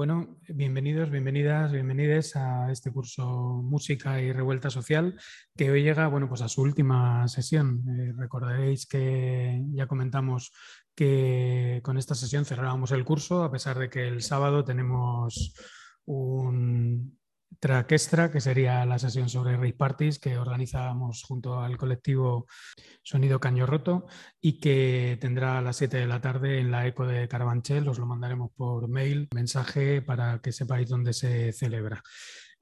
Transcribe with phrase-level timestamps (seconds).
[0.00, 3.22] Bueno, bienvenidos, bienvenidas, bienvenides a este curso
[3.62, 5.20] Música y Revuelta Social
[5.54, 7.84] que hoy llega bueno, pues a su última sesión.
[7.86, 10.52] Eh, recordaréis que ya comentamos
[10.94, 15.52] que con esta sesión cerrábamos el curso, a pesar de que el sábado tenemos
[16.06, 17.19] un,
[17.58, 22.46] track extra, que sería la sesión sobre race parties que organizamos junto al colectivo
[23.02, 24.06] Sonido Caño Roto
[24.40, 27.88] y que tendrá a las 7 de la tarde en la ECO de Carabanchel.
[27.88, 32.02] Os lo mandaremos por mail, mensaje para que sepáis dónde se celebra.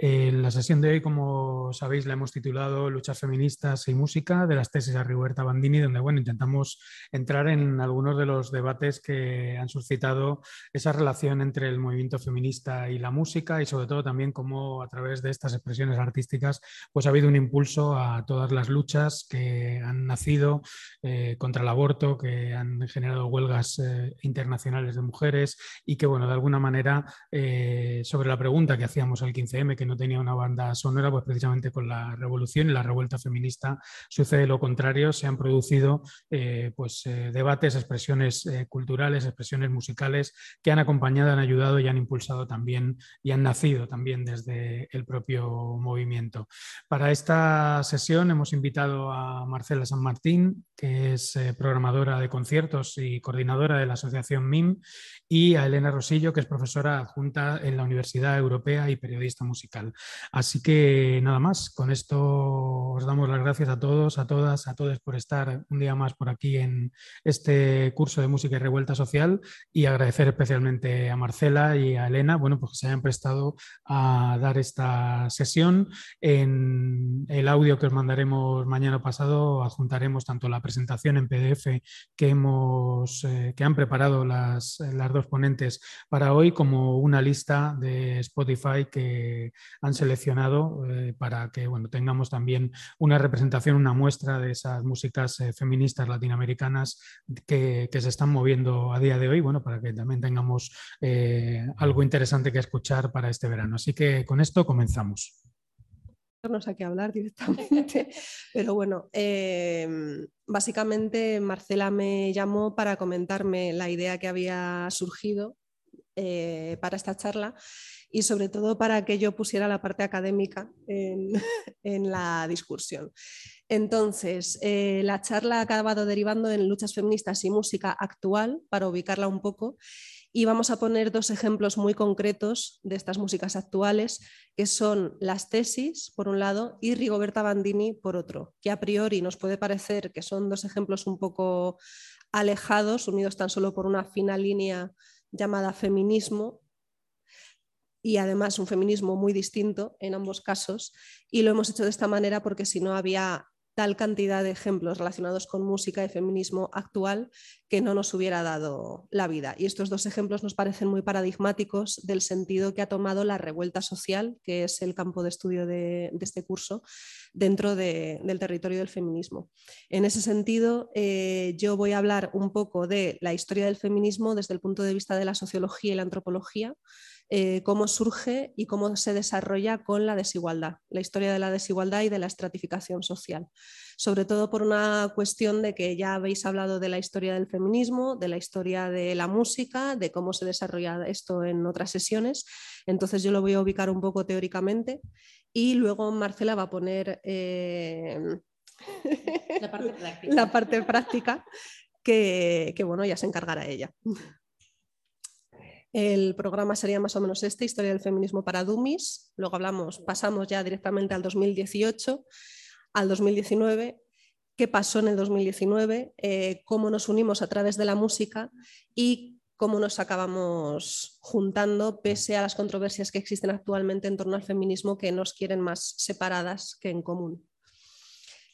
[0.01, 4.55] En la sesión de hoy, como sabéis, la hemos titulado Luchas feministas y música de
[4.55, 9.59] las tesis a Rigoberta Bandini, donde bueno, intentamos entrar en algunos de los debates que
[9.59, 10.41] han suscitado
[10.73, 14.89] esa relación entre el movimiento feminista y la música y sobre todo también cómo a
[14.89, 16.61] través de estas expresiones artísticas
[16.93, 20.63] pues ha habido un impulso a todas las luchas que han nacido
[21.03, 26.29] eh, contra el aborto, que han generado huelgas eh, internacionales de mujeres y que bueno,
[26.29, 30.35] de alguna manera eh, sobre la pregunta que hacíamos al 15M, que no tenía una
[30.35, 35.27] banda sonora, pues precisamente con la revolución y la revuelta feminista sucede lo contrario, se
[35.27, 41.39] han producido eh, pues, eh, debates, expresiones eh, culturales, expresiones musicales que han acompañado, han
[41.39, 46.49] ayudado y han impulsado también y han nacido también desde el propio movimiento.
[46.87, 53.21] Para esta sesión hemos invitado a Marcela San Martín, que es programadora de conciertos y
[53.21, 54.77] coordinadora de la asociación MIM,
[55.29, 59.78] y a Elena Rosillo, que es profesora adjunta en la Universidad Europea y periodista musical.
[60.33, 64.75] Así que nada más, con esto os damos las gracias a todos, a todas, a
[64.75, 66.93] todos por estar un día más por aquí en
[67.25, 69.41] este curso de música y revuelta social
[69.73, 74.39] y agradecer especialmente a Marcela y a Elena, bueno, pues que se hayan prestado a
[74.41, 75.89] dar esta sesión.
[76.21, 81.67] En el audio que os mandaremos mañana pasado adjuntaremos tanto la presentación en PDF
[82.17, 87.77] que, hemos, eh, que han preparado las, las dos ponentes para hoy como una lista
[87.79, 94.39] de Spotify que han seleccionado eh, para que bueno, tengamos también una representación, una muestra
[94.39, 97.01] de esas músicas eh, feministas latinoamericanas
[97.47, 100.71] que, se están moviendo a día de hoy, bueno, para que también tengamos
[101.01, 103.75] eh, algo interesante que escuchar para este verano.
[103.75, 105.45] Así que con esto comenzamos
[106.49, 108.09] no sé qué hablar directamente,
[108.55, 115.57] pero bueno, em, básicamente Marcela me llamó para comentarme la idea que había surgido
[116.81, 117.55] para esta charla
[118.11, 123.13] y sobre todo para que yo pusiera la parte académica en, la discusión.
[123.69, 129.29] Entonces, eh, la charla ha acabado derivando en luchas feministas y música actual, para ubicarla
[129.29, 129.77] un poco,
[130.33, 134.21] y vamos a poner dos ejemplos muy concretos de estas músicas actuales,
[134.57, 139.23] que son las tesis, por un lado, y Rigoberta Bandini, por otro, que a priori
[139.23, 141.79] nos puede parecer que son dos ejemplos un poco
[142.33, 144.93] alejados, unidos tan solo por una fina línea
[145.33, 146.61] llamada feminismo,
[148.03, 150.93] y además un feminismo muy distinto en ambos casos.
[151.31, 153.47] Y lo hemos hecho de esta manera porque si no había
[153.79, 157.31] tal cantidad de ejemplos relacionados con música y feminismo actual
[157.69, 159.55] que no nos hubiera dado la vida.
[159.57, 163.81] Y estos dos ejemplos nos parecen muy paradigmáticos del sentido que ha tomado la revuelta
[163.81, 166.83] social, que es el campo de estudio de, este curso,
[167.33, 169.49] dentro del territorio del feminismo.
[169.91, 174.35] En ese sentido, eh, yo voy a hablar un poco de la historia del feminismo
[174.35, 176.75] desde el punto de vista de la sociología y la antropología
[177.31, 182.01] eh, cómo surge y cómo se desarrolla con la desigualdad, la historia de la desigualdad
[182.01, 183.49] y de la estratificación social.
[183.99, 188.17] Sobre todo por una cuestión de que ya habéis hablado de la historia del feminismo,
[188.17, 192.47] de la historia de la música, de cómo se desarrolla esto en otras sesiones.
[192.87, 195.01] Entonces yo lo voy a ubicar un poco teóricamente
[195.53, 198.19] y luego Marcela va a poner eh,
[200.31, 201.45] la parte práctica,
[202.03, 203.93] que, que bueno, ya se encargará ella.
[206.01, 209.33] El programa sería más o menos este, Historia del Feminismo para Dummies.
[209.35, 212.25] Luego hablamos, pasamos ya directamente al 2018,
[212.93, 214.01] al 2019,
[214.55, 218.53] qué pasó en el 2019, eh, cómo nos unimos a través de la música
[218.95, 224.45] y cómo nos acabamos juntando pese a las controversias que existen actualmente en torno al
[224.45, 227.45] feminismo que nos quieren más separadas que en común.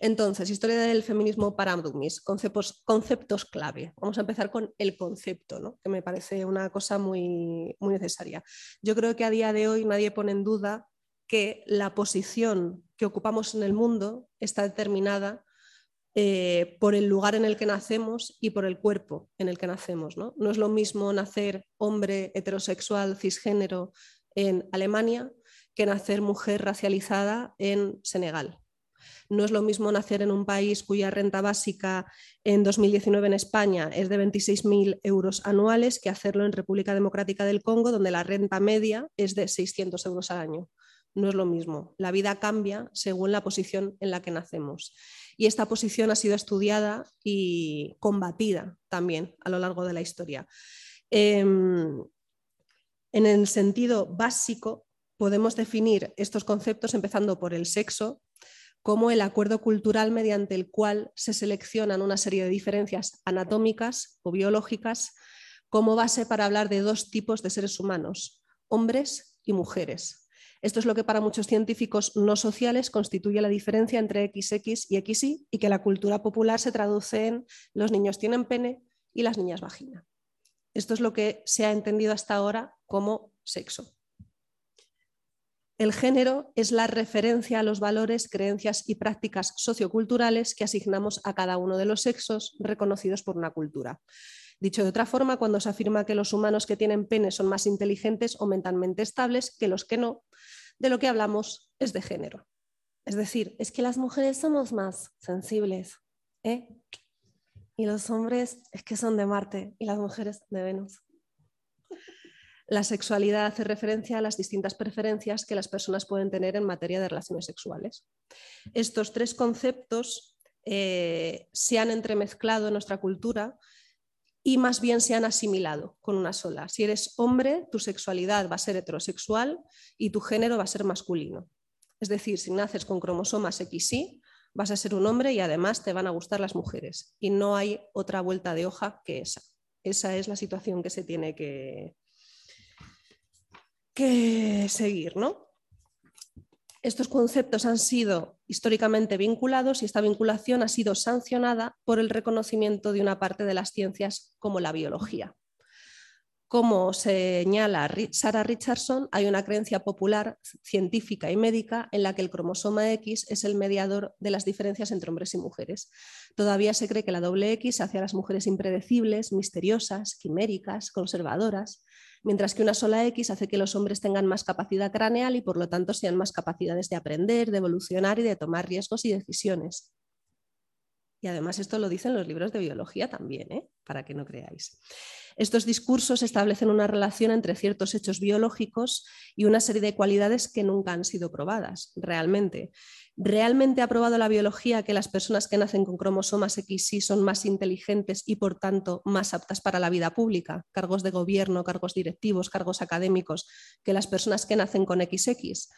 [0.00, 3.94] Entonces, historia del feminismo para dummies, conceptos, conceptos clave.
[4.00, 8.42] Vamos a empezar con el concepto, que me parece una cosa muy, muy necesaria.
[8.82, 10.88] Yo creo que a día de hoy nadie pone en duda
[11.26, 15.44] que la posición que ocupamos en el mundo está determinada
[16.16, 19.66] eh, por el lugar en el que nacemos y por el cuerpo en el que
[19.66, 20.16] nacemos.
[20.16, 20.34] ¿no?
[20.36, 23.92] no es lo mismo nacer hombre heterosexual cisgénero
[24.34, 25.32] en Alemania
[25.74, 28.60] que nacer mujer racializada en Senegal.
[29.28, 32.06] No es lo mismo nacer en un país cuya renta básica
[32.44, 37.62] en 2019 en España es de 26.000 euros anuales que hacerlo en República Democrática del
[37.62, 40.68] Congo, donde la renta media es de 600 euros al año.
[41.14, 41.94] No es lo mismo.
[41.96, 44.94] La vida cambia según la posición en la que nacemos.
[45.36, 50.46] Y esta posición ha sido estudiada y combatida también a lo largo de la historia.
[51.10, 52.04] Em,
[53.12, 54.86] en el sentido básico,
[55.16, 58.20] podemos definir estos conceptos empezando por el sexo
[58.84, 64.30] como el acuerdo cultural mediante el cual se seleccionan una serie de diferencias anatómicas o
[64.30, 65.14] biológicas
[65.70, 70.28] como base para hablar de dos tipos de seres humanos, hombres y mujeres.
[70.60, 75.00] Esto es lo que para muchos científicos no sociales constituye la diferencia entre XX y
[75.00, 78.82] XY y que la cultura popular se traduce en los niños tienen pene
[79.14, 80.04] y las niñas vagina.
[80.74, 83.96] Esto es lo que se ha entendido hasta ahora como sexo.
[85.76, 91.34] El género es la referencia a los valores, creencias y prácticas socioculturales que asignamos a
[91.34, 94.00] cada uno de los sexos reconocidos por una cultura.
[94.60, 97.66] Dicho de otra forma, cuando se afirma que los humanos que tienen pene son más
[97.66, 100.22] inteligentes o mentalmente estables que los que no,
[100.78, 102.46] de lo que hablamos es de género.
[103.04, 105.98] Es decir, es que las mujeres somos más sensibles,
[106.44, 106.68] ¿eh?
[107.76, 111.03] y los hombres es que son de Marte y las mujeres de Venus.
[112.66, 117.00] La sexualidad hace referencia a las distintas preferencias que las personas pueden tener en materia
[117.00, 118.06] de relaciones sexuales.
[118.72, 123.58] Estos tres conceptos eh, se han entremezclado en nuestra cultura
[124.42, 126.68] y más bien se han asimilado con una sola.
[126.68, 129.58] Si eres hombre, tu sexualidad va a ser heterosexual
[129.98, 131.48] y tu género va a ser masculino.
[132.00, 134.20] Es decir, si naces con cromosomas XY,
[134.54, 137.14] vas a ser un hombre y además te van a gustar las mujeres.
[137.20, 139.42] Y no hay otra vuelta de hoja que esa.
[139.82, 141.96] Esa es la situación que se tiene que,
[143.94, 145.44] que seguir, ¿no?
[146.82, 152.92] Estos conceptos han sido históricamente vinculados y esta vinculación ha sido sancionada por el reconocimiento
[152.92, 155.34] de una parte de las ciencias como la biología.
[156.46, 162.30] Como señala Sarah Richardson, hay una creencia popular científica y médica en la que el
[162.30, 165.90] cromosoma X es el mediador de las diferencias entre hombres y mujeres.
[166.36, 171.82] Todavía se cree que la doble X hace a las mujeres impredecibles, misteriosas, quiméricas, conservadoras,
[172.24, 175.56] mientras que una sola X hace que los hombres tengan más capacidad craneal y por
[175.56, 179.92] lo tanto sean más capacidades de aprender, de evolucionar y de tomar riesgos y decisiones.
[181.24, 183.66] Y además esto lo dicen los libros de biología también, ¿eh?
[183.82, 184.78] para que no creáis.
[185.36, 190.62] Estos discursos establecen una relación entre ciertos hechos biológicos y una serie de cualidades que
[190.62, 192.72] nunca han sido probadas realmente.
[193.16, 197.46] ¿Realmente ha probado la biología que las personas que nacen con cromosomas XY son más
[197.46, 202.50] inteligentes y por tanto más aptas para la vida pública, cargos de gobierno, cargos directivos,
[202.50, 203.48] cargos académicos,
[203.82, 205.70] que las personas que nacen con XX?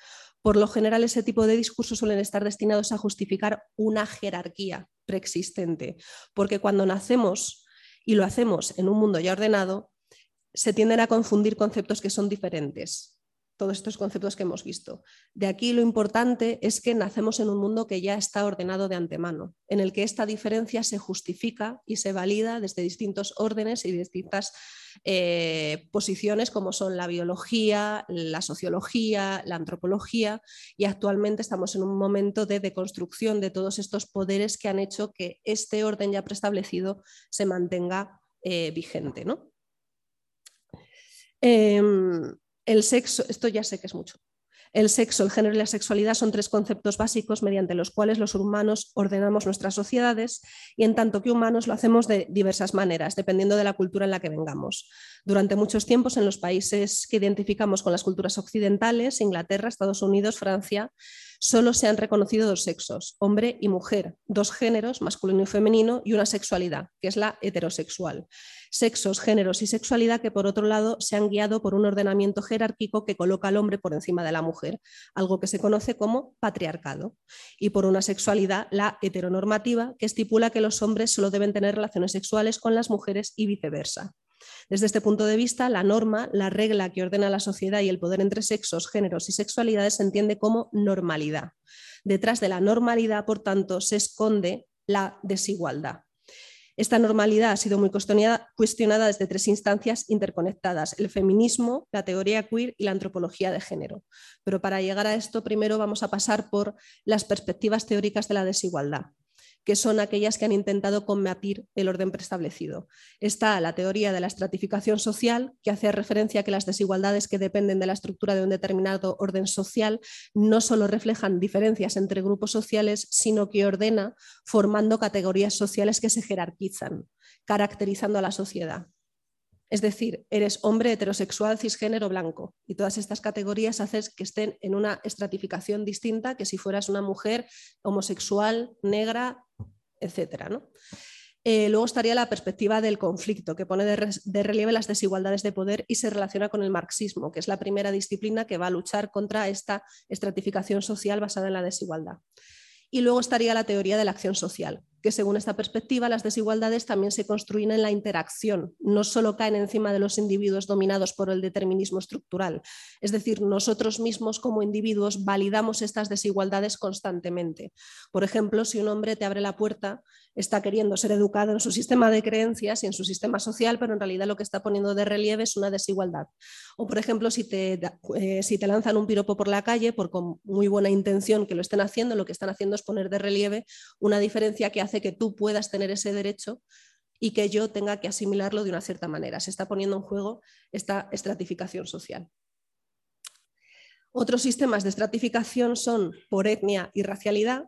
[0.47, 5.97] Por lo general, ese tipo de discursos suelen estar destinados a justificar una jerarquía preexistente,
[6.35, 7.67] porque cuando nacemos
[8.05, 9.91] y lo hacemos en un mundo ya ordenado,
[10.55, 13.16] se tienden a confundir conceptos que son diferentes
[13.57, 15.03] todos estos conceptos que hemos visto.
[15.35, 18.97] De aquí lo importante es que nacemos en un mundo que ya está ordenado de
[18.97, 23.93] antemano, en el que esta diferencia se justifica y se valida desde distintos órdenes y
[23.93, 24.53] distintas
[25.05, 30.43] eh, posiciones como son la biología, la sociología, la antropología
[30.77, 35.13] y actualmente estamos en un momento de deconstrucción de todos estos poderes que han hecho
[35.13, 39.25] que este orden ya preestablecido se mantenga eh, vigente.
[39.25, 39.51] ¿no?
[41.41, 42.35] Em,
[42.67, 44.17] el sexo, esto ya sé que es mucho.
[44.73, 48.35] El sexo, el género y la sexualidad son tres conceptos básicos mediante los cuales los
[48.35, 50.43] humanos ordenamos nuestras sociedades
[50.77, 54.11] y en tanto que humanos lo hacemos de diversas maneras, dependiendo de la cultura en
[54.11, 54.91] la que vengamos.
[55.25, 60.37] Durante muchos tiempos en los países que identificamos con las culturas occidentales, Inglaterra, Estados Unidos,
[60.37, 60.93] Francia,
[61.39, 66.13] solo se han reconocido dos sexos, hombre y mujer, dos géneros, masculino y femenino, y
[66.13, 68.27] una sexualidad, que es la heterosexual.
[68.71, 73.05] Sexos, géneros y sexualidad que, por otro lado, se han guiado por un ordenamiento jerárquico
[73.05, 74.81] que coloca al hombre por encima de la mujer,
[75.15, 77.15] algo que se conoce como patriarcado,
[77.59, 82.13] y por una sexualidad, la heteronormativa, que estipula que los hombres solo deben tener relaciones
[82.13, 84.15] sexuales con las mujeres y viceversa.
[84.69, 88.01] Desde este punto de vista, la norma, la regla que ordena la sociedad y el
[88.01, 91.51] poder entre sexos, géneros y sexualidades se entiende como normalidad.
[92.03, 96.01] Detrás de la normalidad, por tanto, se esconde la desigualdad.
[96.77, 102.75] Esta normalidad ha sido muy cuestionada desde tres instancias interconectadas, el feminismo, la teoría queer
[102.77, 104.03] y la antropología de género.
[104.45, 106.75] Pero para llegar a esto, primero vamos a pasar por
[107.07, 109.07] las perspectivas teóricas de la desigualdad.
[109.67, 112.87] Que son aquellas que han intentado combatir el orden preestablecido.
[113.19, 117.41] Está la teoría de la estratificación social, que hace referencia a que las desigualdades que
[117.41, 119.99] dependen de la estructura de un determinado orden social
[120.35, 126.23] no solo reflejan diferencias entre grupos sociales, sino que ordena formando categorías sociales que se
[126.23, 127.09] jerarquizan,
[127.45, 128.87] caracterizando a la sociedad.
[129.69, 132.55] Es decir, eres hombre heterosexual, cisgénero, blanco.
[132.69, 137.03] Y todas estas categorías haces que estén en una estratificación distinta que si fueras una
[137.03, 137.47] mujer
[137.83, 139.45] homosexual, negra,
[140.01, 140.61] etc.
[141.49, 145.85] Eh, luego estaría la perspectiva del conflicto, que pone de, relieve las desigualdades de poder
[145.87, 149.13] y se relaciona con el marxismo, que es la primera disciplina que va a luchar
[149.13, 152.17] contra esta estratificación social basada en la desigualdad.
[152.91, 156.87] Y luego estaría la teoría de la acción social, que según esta perspectiva las desigualdades
[156.87, 161.31] también se construyen en la interacción, no solo caen encima de los individuos dominados por
[161.31, 162.63] el determinismo estructural.
[163.01, 167.73] Es decir, nosotros mismos como individuos validamos estas desigualdades constantemente.
[168.13, 170.03] Por ejemplo, si un hombre te abre la puerta,
[170.37, 173.95] está queriendo ser educado en su sistema de creencias y en su sistema social, pero
[173.95, 176.27] en realidad lo que está poniendo de relieve es una desigualdad.
[176.77, 177.81] O, por ejemplo, si te,
[178.17, 181.55] eh, si te lanzan un piropo por la calle, por con muy buena intención que
[181.55, 183.65] lo estén haciendo, lo que están haciendo es poner de relieve
[183.99, 186.63] una diferencia que hace que tú puedas tener ese derecho
[187.21, 189.41] y que yo tenga que asimilarlo de una cierta manera.
[189.41, 192.29] Se está poniendo en juego esta estratificación social.
[194.13, 197.65] Otros sistemas de estratificación son por etnia y racialidad,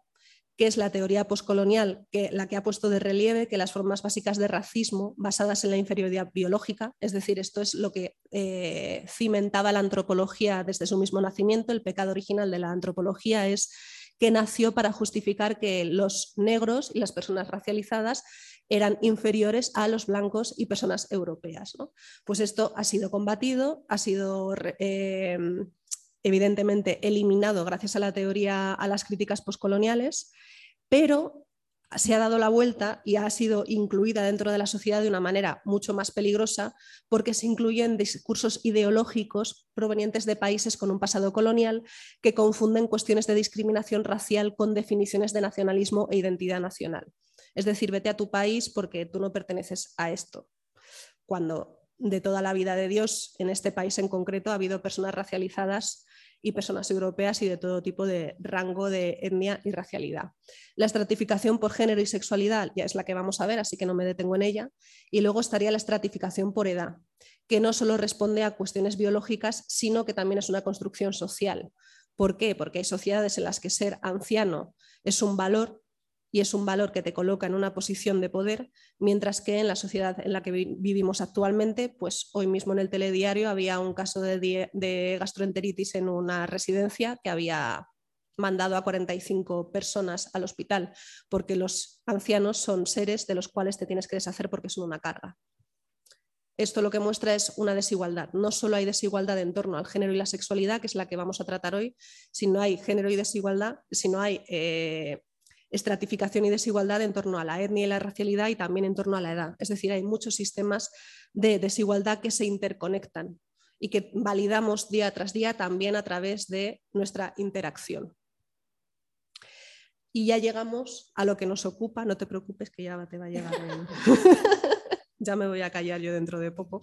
[0.57, 4.03] que es la teoría postcolonial, que, la que ha puesto de relieve que las formas
[4.03, 9.05] básicas de racismo basadas en la inferioridad biológica, es decir, esto es lo que eh,
[9.09, 13.71] cimentaba la antropología desde su mismo nacimiento, el pecado original de la antropología es
[14.19, 18.25] que nació para justificar que los negros y las personas racializadas
[18.69, 21.77] eran inferiores a los blancos y personas europeas.
[22.25, 25.71] Pues esto ha sido combatido, ha sido em,
[26.23, 30.33] evidentemente eliminado gracias a la teoría, a las críticas postcoloniales,
[30.89, 31.48] pero
[31.97, 35.21] se ha dado la vuelta y ha sido incluida dentro de la sociedad de una
[35.21, 36.75] manera mucho más peligrosa
[37.09, 41.83] porque se incluyen discursos ideológicos provenientes de países con un pasado colonial
[42.21, 47.07] que confunden cuestiones de discriminación racial con definiciones de nacionalismo e identidad nacional.
[47.54, 50.49] Es decir, vete a tu país porque tú no perteneces a esto.
[51.25, 55.14] Cuando de toda la vida de Dios, en este país en concreto, ha habido personas
[55.14, 56.07] racializadas
[56.42, 60.33] y personas europeas y de todo tipo de rango de etnia y racialidad.
[60.76, 63.87] La estratificación por género y sexualidad ya es la que vamos a ver, así que
[63.87, 64.71] no me detengo en ella.
[65.11, 66.97] Y luego estaría la estratificación por edad,
[67.49, 71.71] que no solo responde a cuestiones biológicas, sino que también es una construcción social.
[72.16, 72.54] ¿Por qué?
[72.54, 75.83] Porque hay sociedades en las que ser anciano es un valor
[76.30, 79.68] y es un valor que te coloca en una posición de poder, mientras que en
[79.68, 83.94] la sociedad en la que vivimos actualmente, pues hoy mismo en el telediario había un
[83.94, 87.88] caso de, gastroenteritis en una residencia que había
[88.37, 90.92] mandado a 45 personas al hospital,
[91.28, 95.00] porque los ancianos son seres de los cuales te tienes que deshacer porque son una
[95.00, 95.37] carga.
[96.56, 98.30] Esto lo que muestra es una desigualdad.
[98.32, 101.16] No solo hay desigualdad en torno al género y la sexualidad, que es la que
[101.16, 101.97] vamos a tratar hoy,
[102.32, 105.23] sino hay género y desigualdad, sino hay eh,
[105.71, 109.17] estratificación y desigualdad en torno a la etnia y la racialidad y también en torno
[109.17, 109.55] a la edad.
[109.59, 110.91] Es decir, hay muchos sistemas
[111.33, 113.39] de desigualdad que se interconectan
[113.79, 118.15] y que validamos día tras día también a través de nuestra interacción.
[120.13, 123.27] Y ya llegamos a lo que nos ocupa, no te preocupes que ya te va
[123.27, 123.55] a llegar.
[125.19, 126.81] ya me voy a callar yo dentro de poco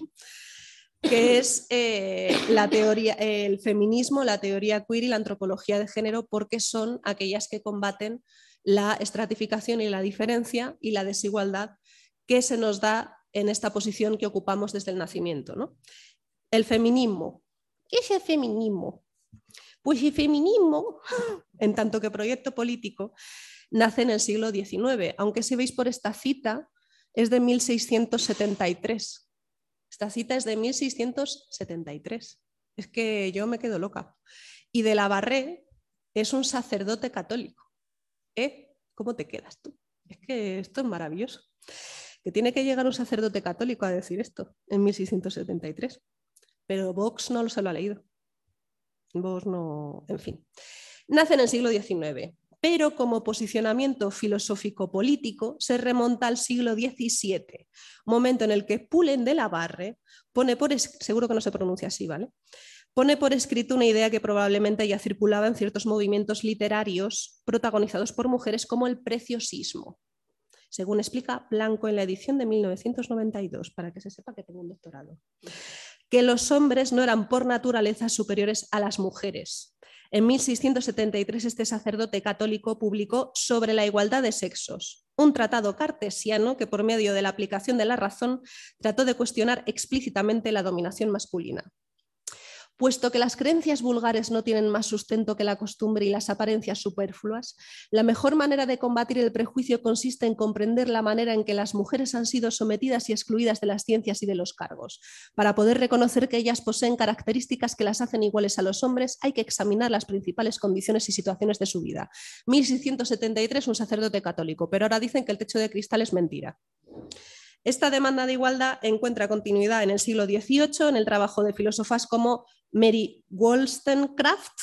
[1.01, 6.25] que es eh, la teoría, el feminismo, la teoría queer y la antropología de género,
[6.25, 8.23] porque son aquellas que combaten
[8.65, 11.77] la estratificación y la diferencia y la desigualdad
[12.25, 15.55] que se nos da en esta posición que ocupamos desde el nacimiento.
[15.55, 15.77] ¿no?
[16.51, 17.43] El feminismo.
[17.87, 19.05] ¿Qué es el feminismo?
[19.83, 20.99] Pues el feminismo,
[21.59, 23.13] en tanto que proyecto político,
[23.69, 26.69] nace en el siglo XIX, aunque si veis por esta cita,
[27.13, 29.29] es de 1673.
[29.91, 32.41] Esta cita es de 1673.
[32.77, 34.15] Es que yo me quedo loca.
[34.71, 35.67] Y de la Barré
[36.15, 37.64] es un sacerdote católico.
[38.35, 38.73] ¿Eh?
[38.93, 39.77] ¿Cómo te quedas tú?
[40.07, 41.41] Es que esto es maravilloso.
[42.23, 46.01] Que tiene que llegar un sacerdote católico a decir esto en 1673.
[46.67, 48.03] Pero Vox no se lo ha leído.
[49.13, 50.45] Vox no, en fin.
[51.07, 57.67] Nace en el siglo XIX, pero como posicionamiento filosófico-político se remonta al siglo XVII,
[58.05, 59.99] momento en el que Pulen de la Barre
[60.33, 62.29] pone por, seguro que no se pronuncia así, ¿vale?
[62.95, 68.29] Pone por escrito una idea que probablemente ya circulaba en ciertos movimientos literarios protagonizados por
[68.29, 69.99] mujeres como el preciosismo,
[70.69, 74.69] según explica Blanco en la edición de 1992, para que se sepa que tengo un
[74.69, 75.19] doctorado,
[76.09, 79.73] que los hombres no eran por naturaleza superiores a las mujeres,
[80.11, 86.67] En 1673 este sacerdote católico publicó Sobre la igualdad de sexos, un tratado cartesiano que
[86.67, 88.41] por medio de la aplicación de la razón
[88.79, 91.73] trató de cuestionar explícitamente la dominación masculina.
[92.77, 96.79] Puesto que las creencias vulgares no tienen más sustento que la costumbre y las apariencias
[96.79, 97.55] superfluas,
[97.89, 101.73] la mejor manera de combatir el prejuicio consiste en comprender la manera en que las
[101.73, 104.99] mujeres han sido sometidas y excluidas de las ciencias y de los cargos.
[105.35, 109.31] Para poder reconocer que ellas poseen características que las hacen iguales a los hombres, hay
[109.31, 112.09] que examinar las principales condiciones y situaciones de su vida.
[112.45, 116.59] 1673, un sacerdote católico, pero ahora dicen que el techo de cristal es mentira.
[117.65, 122.05] Esta demanda de igualdad encuentra continuidad en el siglo XVIII en el trabajo de filósofas
[122.05, 124.59] como Mary Wollstonecraft,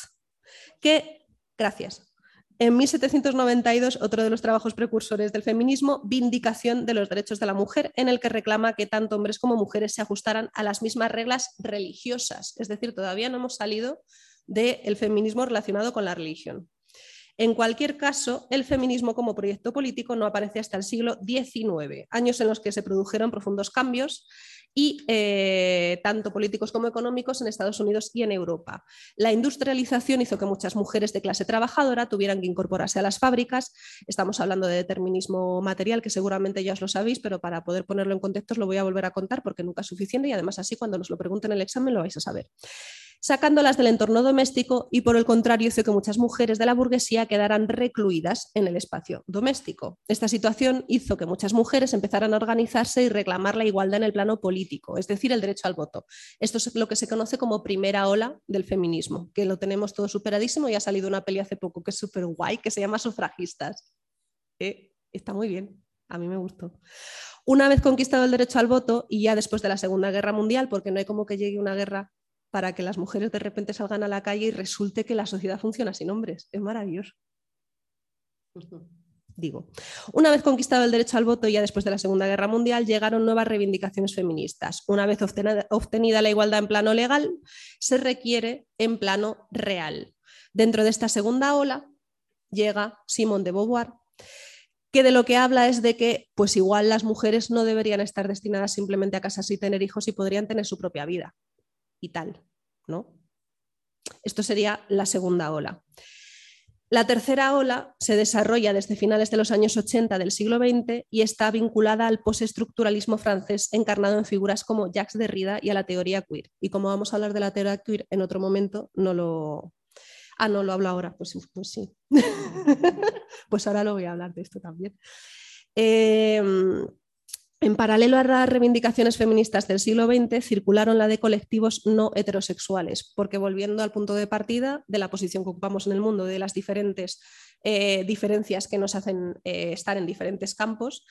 [0.81, 1.25] que,
[1.57, 2.13] gracias,
[2.59, 7.55] en 1792, otro de los trabajos precursores del feminismo, Vindicación de los Derechos de la
[7.55, 11.11] Mujer, en el que reclama que tanto hombres como mujeres se ajustaran a las mismas
[11.11, 12.55] reglas religiosas.
[12.59, 14.03] Es decir, todavía no hemos salido
[14.47, 16.69] del feminismo relacionado con la religión.
[17.39, 22.41] En cualquier caso, el feminismo como proyecto político no aparece hasta el siglo XIX, años
[22.43, 24.29] en los que se produjeron profundos cambios
[24.75, 28.85] y eh, tanto políticos como económicos en Estados Unidos y en Europa.
[29.17, 33.73] La industrialización hizo que muchas mujeres de clase trabajadora tuvieran que incorporarse a las fábricas.
[34.07, 38.15] Estamos hablando de determinismo material, que seguramente ya os lo sabéis, pero para poder ponerlo
[38.15, 40.59] en contexto os lo voy a volver a contar porque nunca es suficiente y además
[40.59, 42.49] así cuando nos lo pregunten en el examen lo vais a saber
[43.23, 47.27] sacándolas del entorno doméstico y por el contrario hizo que muchas mujeres de la burguesía
[47.27, 50.01] quedaran recluidas en el espacio doméstico.
[50.09, 54.13] Esta situación hizo que muchas mujeres empezaran a organizarse y reclamar la igualdad en el
[54.13, 56.05] plano político, es decir, el derecho al voto.
[56.41, 60.09] Esto es lo que se conoce como primera ola del feminismo, que lo tenemos todo
[60.09, 62.99] superadísimo y ha salido una peli hace poco que es súper guay, que se llama
[62.99, 63.95] Sufragistas.
[64.59, 66.73] Eh, está muy bien, a mí me gustó.
[67.47, 70.69] Una vez conquistado el derecho al voto y ya después de la Segunda Guerra Mundial,
[70.69, 72.13] porque no hay como que llegue una guerra
[72.53, 75.59] para que las mujeres de repente salgan a la calle y resulte que la sociedad
[75.59, 76.49] funciona sin hombres.
[76.53, 77.15] Es maravilloso.
[79.35, 79.71] Digo,
[80.13, 83.25] una vez conquistado el derecho al voto, ya después de la Segunda Guerra Mundial, llegaron
[83.25, 84.83] nuevas reivindicaciones feministas.
[84.87, 85.21] Una vez
[85.71, 87.33] obtenida la igualdad en plano legal,
[87.81, 90.15] se requiere en plano real.
[90.53, 91.91] Dentro de esta segunda ola
[92.51, 93.95] llega Simone de Beauvoir,
[94.93, 98.29] que de lo que habla es de que, pues igual las mujeres no deberían estar
[98.29, 101.35] destinadas simplemente a casarse y tener hijos y podrían tener su propia vida
[102.03, 102.45] y tal.
[102.87, 103.07] ¿no?
[104.23, 105.83] Esto sería la segunda ola.
[106.91, 111.23] La tercera ola se desarrolla desde finales de los años 80 del siglo XX y
[111.23, 116.21] está vinculada al postestructuralismo francés encarnado en figuras como Jacques Derrida y a la teoría
[116.21, 116.51] queer.
[116.61, 119.73] Y como vamos a hablar de la teoría queer en otro momento, no lo...
[120.39, 121.17] Ah, no, lo hablo ahora.
[121.17, 121.95] Pues, pues sí.
[123.49, 124.99] pues ahora lo voy a hablar de esto también.
[125.75, 126.43] Eh,
[127.63, 133.13] en paralelo a las reivindicaciones feministas del siglo XX, circularon la de colectivos no heterosexuales,
[133.15, 136.41] porque volviendo al punto de partida de la posición que ocupamos en el mundo, de
[136.41, 137.21] las diferentes
[137.63, 141.07] eh, diferencias que nos hacen eh, estar en diferentes campos,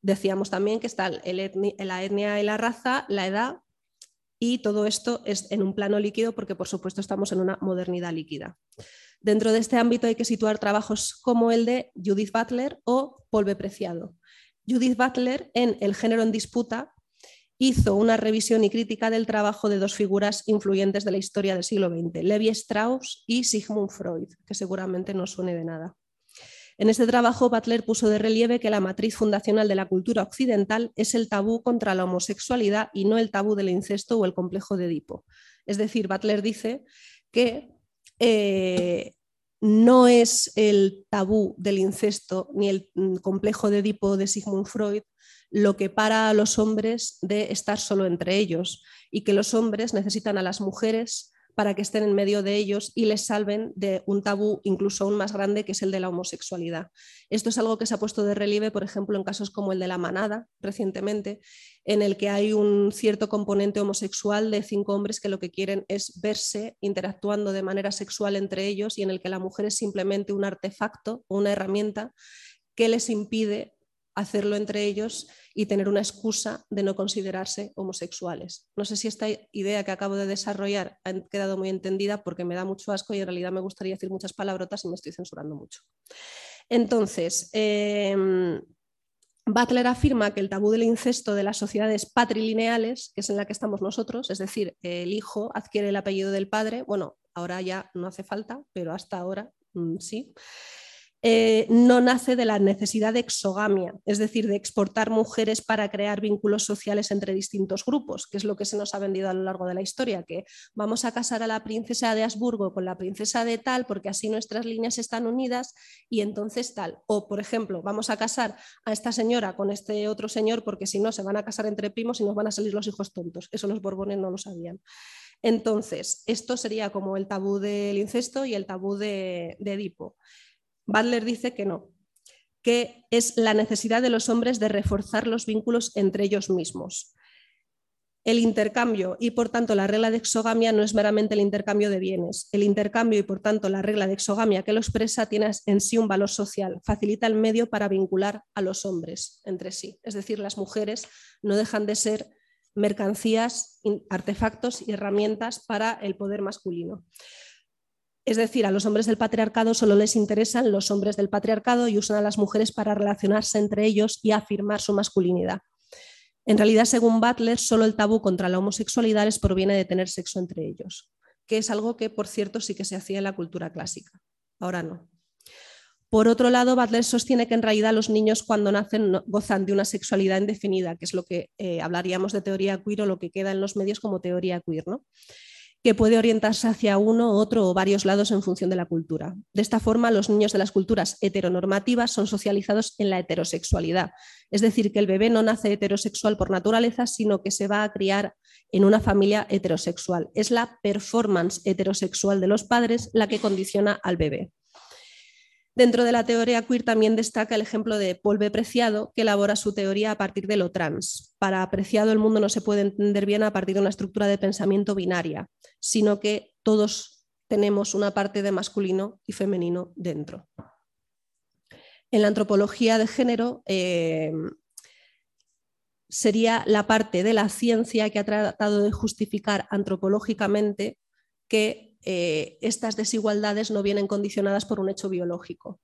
[0.00, 3.56] decíamos también que está la etnia y la raza, la edad,
[4.38, 8.12] y todo esto es en un plano líquido porque, por supuesto, estamos en una modernidad
[8.12, 8.56] líquida.
[9.20, 13.56] Dentro de este ámbito hay que situar trabajos como el de Judith Butler o Paul
[13.56, 14.14] Preciado
[14.66, 16.92] Judith Butler, en El género en disputa,
[17.58, 21.64] hizo una revisión y crítica del trabajo de dos figuras influyentes de la historia del
[21.64, 25.96] siglo XX, Levi Strauss y Sigmund Freud, que seguramente no suene de nada.
[26.78, 30.92] En este trabajo, Butler puso de relieve que la matriz fundacional de la cultura occidental
[30.94, 34.76] es el tabú contra la homosexualidad y no el tabú del incesto o el complejo
[34.76, 35.24] de Edipo.
[35.64, 36.84] Es decir, Butler dice
[37.30, 37.70] que
[38.18, 39.14] eh,
[39.60, 45.02] no es el tabú del incesto ni el mm, complejo de Edipo de Sigmund Freud
[45.50, 49.94] lo que para a los hombres de estar solo entre ellos y que los hombres
[49.94, 54.02] necesitan a las mujeres para que estén en medio de ellos y les salven de
[54.04, 56.88] un tabú incluso aún más grande que es el de la homosexualidad.
[57.30, 59.78] Esto es algo que se ha puesto de relieve, por ejemplo, en casos como el
[59.78, 61.40] de la manada recientemente,
[61.86, 65.86] en el que hay un cierto componente homosexual de cinco hombres que lo que quieren
[65.88, 69.76] es verse interactuando de manera sexual entre ellos y en el que la mujer es
[69.76, 72.12] simplemente un artefacto o una herramienta
[72.74, 73.75] que les impide
[74.16, 78.68] hacerlo entre ellos y tener una excusa de no considerarse homosexuales.
[78.74, 82.54] No sé si esta idea que acabo de desarrollar ha quedado muy entendida porque me
[82.54, 85.54] da mucho asco y en realidad me gustaría decir muchas palabrotas y me estoy censurando
[85.54, 85.82] mucho.
[86.68, 88.60] Entonces, em,
[89.44, 93.44] Butler afirma que el tabú del incesto de las sociedades patrilineales, que es en la
[93.44, 97.90] que estamos nosotros, es decir, el hijo adquiere el apellido del padre, bueno, ahora ya
[97.94, 100.34] no hace falta, pero hasta ahora mm, sí,
[101.22, 106.20] eh, no nace de la necesidad de exogamia, es decir, de exportar mujeres para crear
[106.20, 109.42] vínculos sociales entre distintos grupos, que es lo que se nos ha vendido a lo
[109.42, 112.98] largo de la historia, que vamos a casar a la princesa de Habsburgo con la
[112.98, 115.74] princesa de tal, porque así nuestras líneas están unidas
[116.08, 116.98] y entonces tal.
[117.06, 121.00] O, por ejemplo, vamos a casar a esta señora con este otro señor, porque si
[121.00, 123.48] no se van a casar entre primos y nos van a salir los hijos tontos.
[123.52, 124.80] Eso los borbones no lo sabían.
[125.42, 130.16] Entonces, esto sería como el tabú del incesto y el tabú de, de Edipo.
[130.86, 131.90] Butler dice que no,
[132.62, 137.14] que es la necesidad de los hombres de reforzar los vínculos entre ellos mismos.
[138.26, 142.00] El intercambio y por tanto la regla de exogamia no es meramente el intercambio de
[142.00, 142.48] bienes.
[142.50, 145.96] El intercambio y por tanto la regla de exogamia que lo expresa tiene en sí
[145.96, 150.00] un valor social, facilita el medio para vincular a los hombres entre sí.
[150.02, 151.06] Es decir, las mujeres
[151.40, 152.26] no dejan de ser
[152.74, 157.04] mercancías, artefactos y herramientas para el poder masculino.
[158.26, 161.96] Es decir, a los hombres del patriarcado solo les interesan los hombres del patriarcado y
[161.96, 165.60] usan a las mujeres para relacionarse entre ellos y afirmar su masculinidad.
[166.44, 170.40] En realidad, según Butler, solo el tabú contra la homosexualidad les proviene de tener sexo
[170.40, 171.08] entre ellos,
[171.46, 174.10] que es algo que, por cierto, sí que se hacía en la cultura clásica.
[174.58, 175.08] Ahora no.
[176.08, 179.84] Por otro lado, Butler sostiene que en realidad los niños cuando nacen gozan de una
[179.84, 183.52] sexualidad indefinida, que es lo que eh, hablaríamos de teoría queer o lo que queda
[183.52, 184.84] en los medios como teoría queer.
[184.86, 185.04] ¿no?
[185.82, 189.36] Que puede orientarse hacia uno, otro o varios lados en función de la cultura.
[189.52, 194.10] De esta forma, los niños de las culturas heteronormativas son socializados en la heterosexualidad,
[194.50, 197.92] es decir, que el bebé no nace heterosexual por naturaleza, sino que se va a
[197.92, 198.34] criar
[198.72, 200.28] en una familia heterosexual.
[200.34, 204.50] Es la performance heterosexual de los padres la que condiciona al bebé.
[205.76, 208.50] Dentro de la teoría queer también destaca el ejemplo de Paul B.
[208.50, 211.36] Preciado, que elabora su teoría a partir de lo trans.
[211.38, 214.38] Para Apreciado el mundo no se puede entender bien a partir de una estructura de
[214.38, 220.48] pensamiento binaria, sino que todos tenemos una parte de masculino y femenino dentro.
[222.10, 224.32] En la antropología de género eh,
[226.08, 230.96] sería la parte de la ciencia que ha tratado de justificar antropológicamente
[231.48, 235.80] que eh, estas desigualdades no vienen condicionadas por un hecho biológico.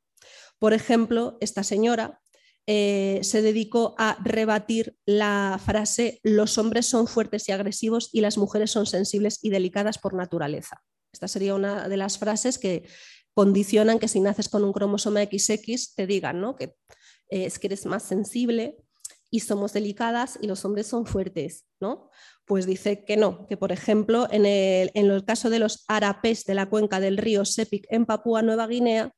[0.58, 2.20] Por ejemplo, esta señora
[2.68, 8.38] eh, se dedicó a rebatir la frase los hombres son fuertes y agresivos y las
[8.38, 10.80] mujeres son sensibles y delicadas por naturaleza.
[11.12, 12.88] Esta sería una de las frases que
[13.34, 16.54] condicionan que si naces con un cromosoma XX te digan ¿no?
[16.54, 16.76] que
[17.30, 18.76] eh, es que eres más sensible
[19.28, 22.10] y somos delicadas y los hombres son fuertes, ¿no?
[22.44, 26.44] Pues dice que no, que por ejemplo en el, en el caso de los arapés
[26.44, 29.12] de la cuenca del río Sepik en Papúa Nueva Guinea,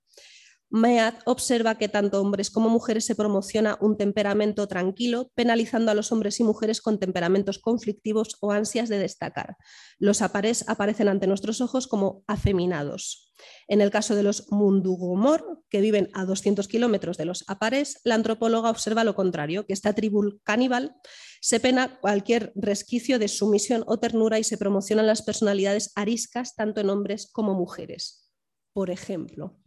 [0.75, 6.11] Mead observa que tanto hombres como mujeres se promociona un temperamento tranquilo, penalizando a los
[6.11, 9.57] hombres y mujeres con temperamentos conflictivos o ansias de destacar.
[9.99, 13.33] Los aparés aparecen ante nuestros ojos como afeminados.
[13.69, 18.17] En el caso de los mundugomor, que viven a 200 kilómetros de los aparés, la
[18.17, 20.97] antropóloga observa lo contrario, que esta tribu caníbal
[21.45, 26.81] se pena cualquier resquicio de sumisión o ternura y se promocionan las personalidades ariscas tanto
[26.81, 28.31] en hombres como mujeres.
[28.73, 29.59] Por ejemplo,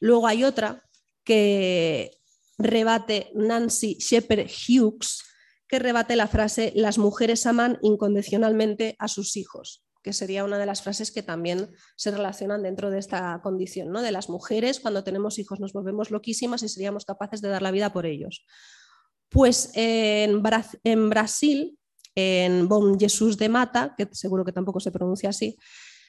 [0.00, 0.82] Luego hay otra
[1.24, 2.10] que
[2.58, 5.22] rebate Nancy Shepard Hughes,
[5.66, 10.66] que rebate la frase las mujeres aman incondicionalmente a sus hijos, que sería una de
[10.66, 14.02] las frases que también se relacionan dentro de esta condición, ¿no?
[14.02, 17.70] de las mujeres cuando tenemos hijos nos volvemos loquísimas y seríamos capaces de dar la
[17.70, 18.44] vida por ellos.
[19.34, 21.76] Pues en, Brasil,
[22.14, 25.58] en Bom Jesús de Mata, que seguro que tampoco se pronuncia así,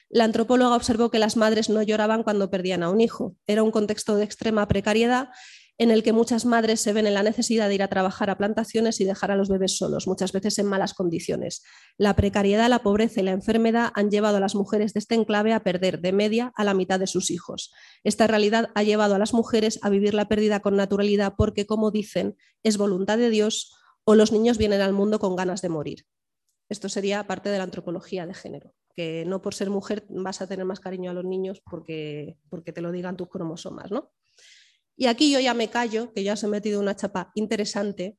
[0.08, 3.34] la antropóloga observó que las madres no lloraban cuando perdían a un hijo.
[3.48, 5.30] Era un contexto de extrema precariedad
[5.78, 8.38] en el que muchas madres se ven en la necesidad de ir a trabajar a
[8.38, 11.62] plantaciones y dejar a los bebés solos, muchas veces en malas condiciones.
[11.98, 15.52] La precariedad, la pobreza y la enfermedad han llevado a las mujeres de este enclave
[15.52, 17.72] a perder de media a la mitad de sus hijos.
[18.04, 21.90] Esta realidad ha llevado a las mujeres a vivir la pérdida con naturalidad porque, como
[21.90, 26.06] dicen, es voluntad de Dios o los niños vienen al mundo con ganas de morir.
[26.68, 30.46] Esto sería parte de la antropología de género que no por ser mujer vas a
[30.46, 34.10] tener más cariño a los niños porque, porque te lo digan tus cromosomas, ¿no?
[34.96, 38.18] Y aquí yo ya me callo, que ya os he metido una chapa interesante,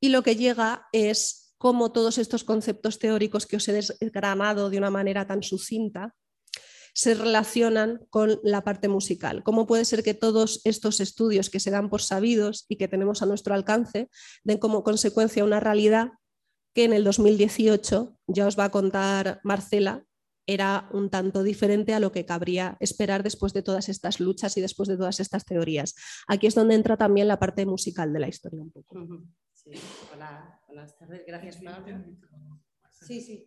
[0.00, 4.78] y lo que llega es cómo todos estos conceptos teóricos que os he desgranado de
[4.78, 6.14] una manera tan sucinta
[6.94, 9.42] se relacionan con la parte musical.
[9.44, 13.22] ¿Cómo puede ser que todos estos estudios que se dan por sabidos y que tenemos
[13.22, 14.08] a nuestro alcance
[14.42, 16.12] den como consecuencia una realidad
[16.74, 20.04] que en el 2018, ya os va a contar Marcela,
[20.52, 24.60] era un tanto diferente a lo que cabría esperar después de todas estas luchas y
[24.60, 25.94] después de todas estas teorías.
[26.26, 29.22] Aquí es donde entra también la parte musical de la historia un poco.
[29.54, 29.70] Sí.
[30.12, 31.22] Hola, buenas tardes.
[31.26, 31.58] Gracias,
[33.06, 33.46] Sí, sí.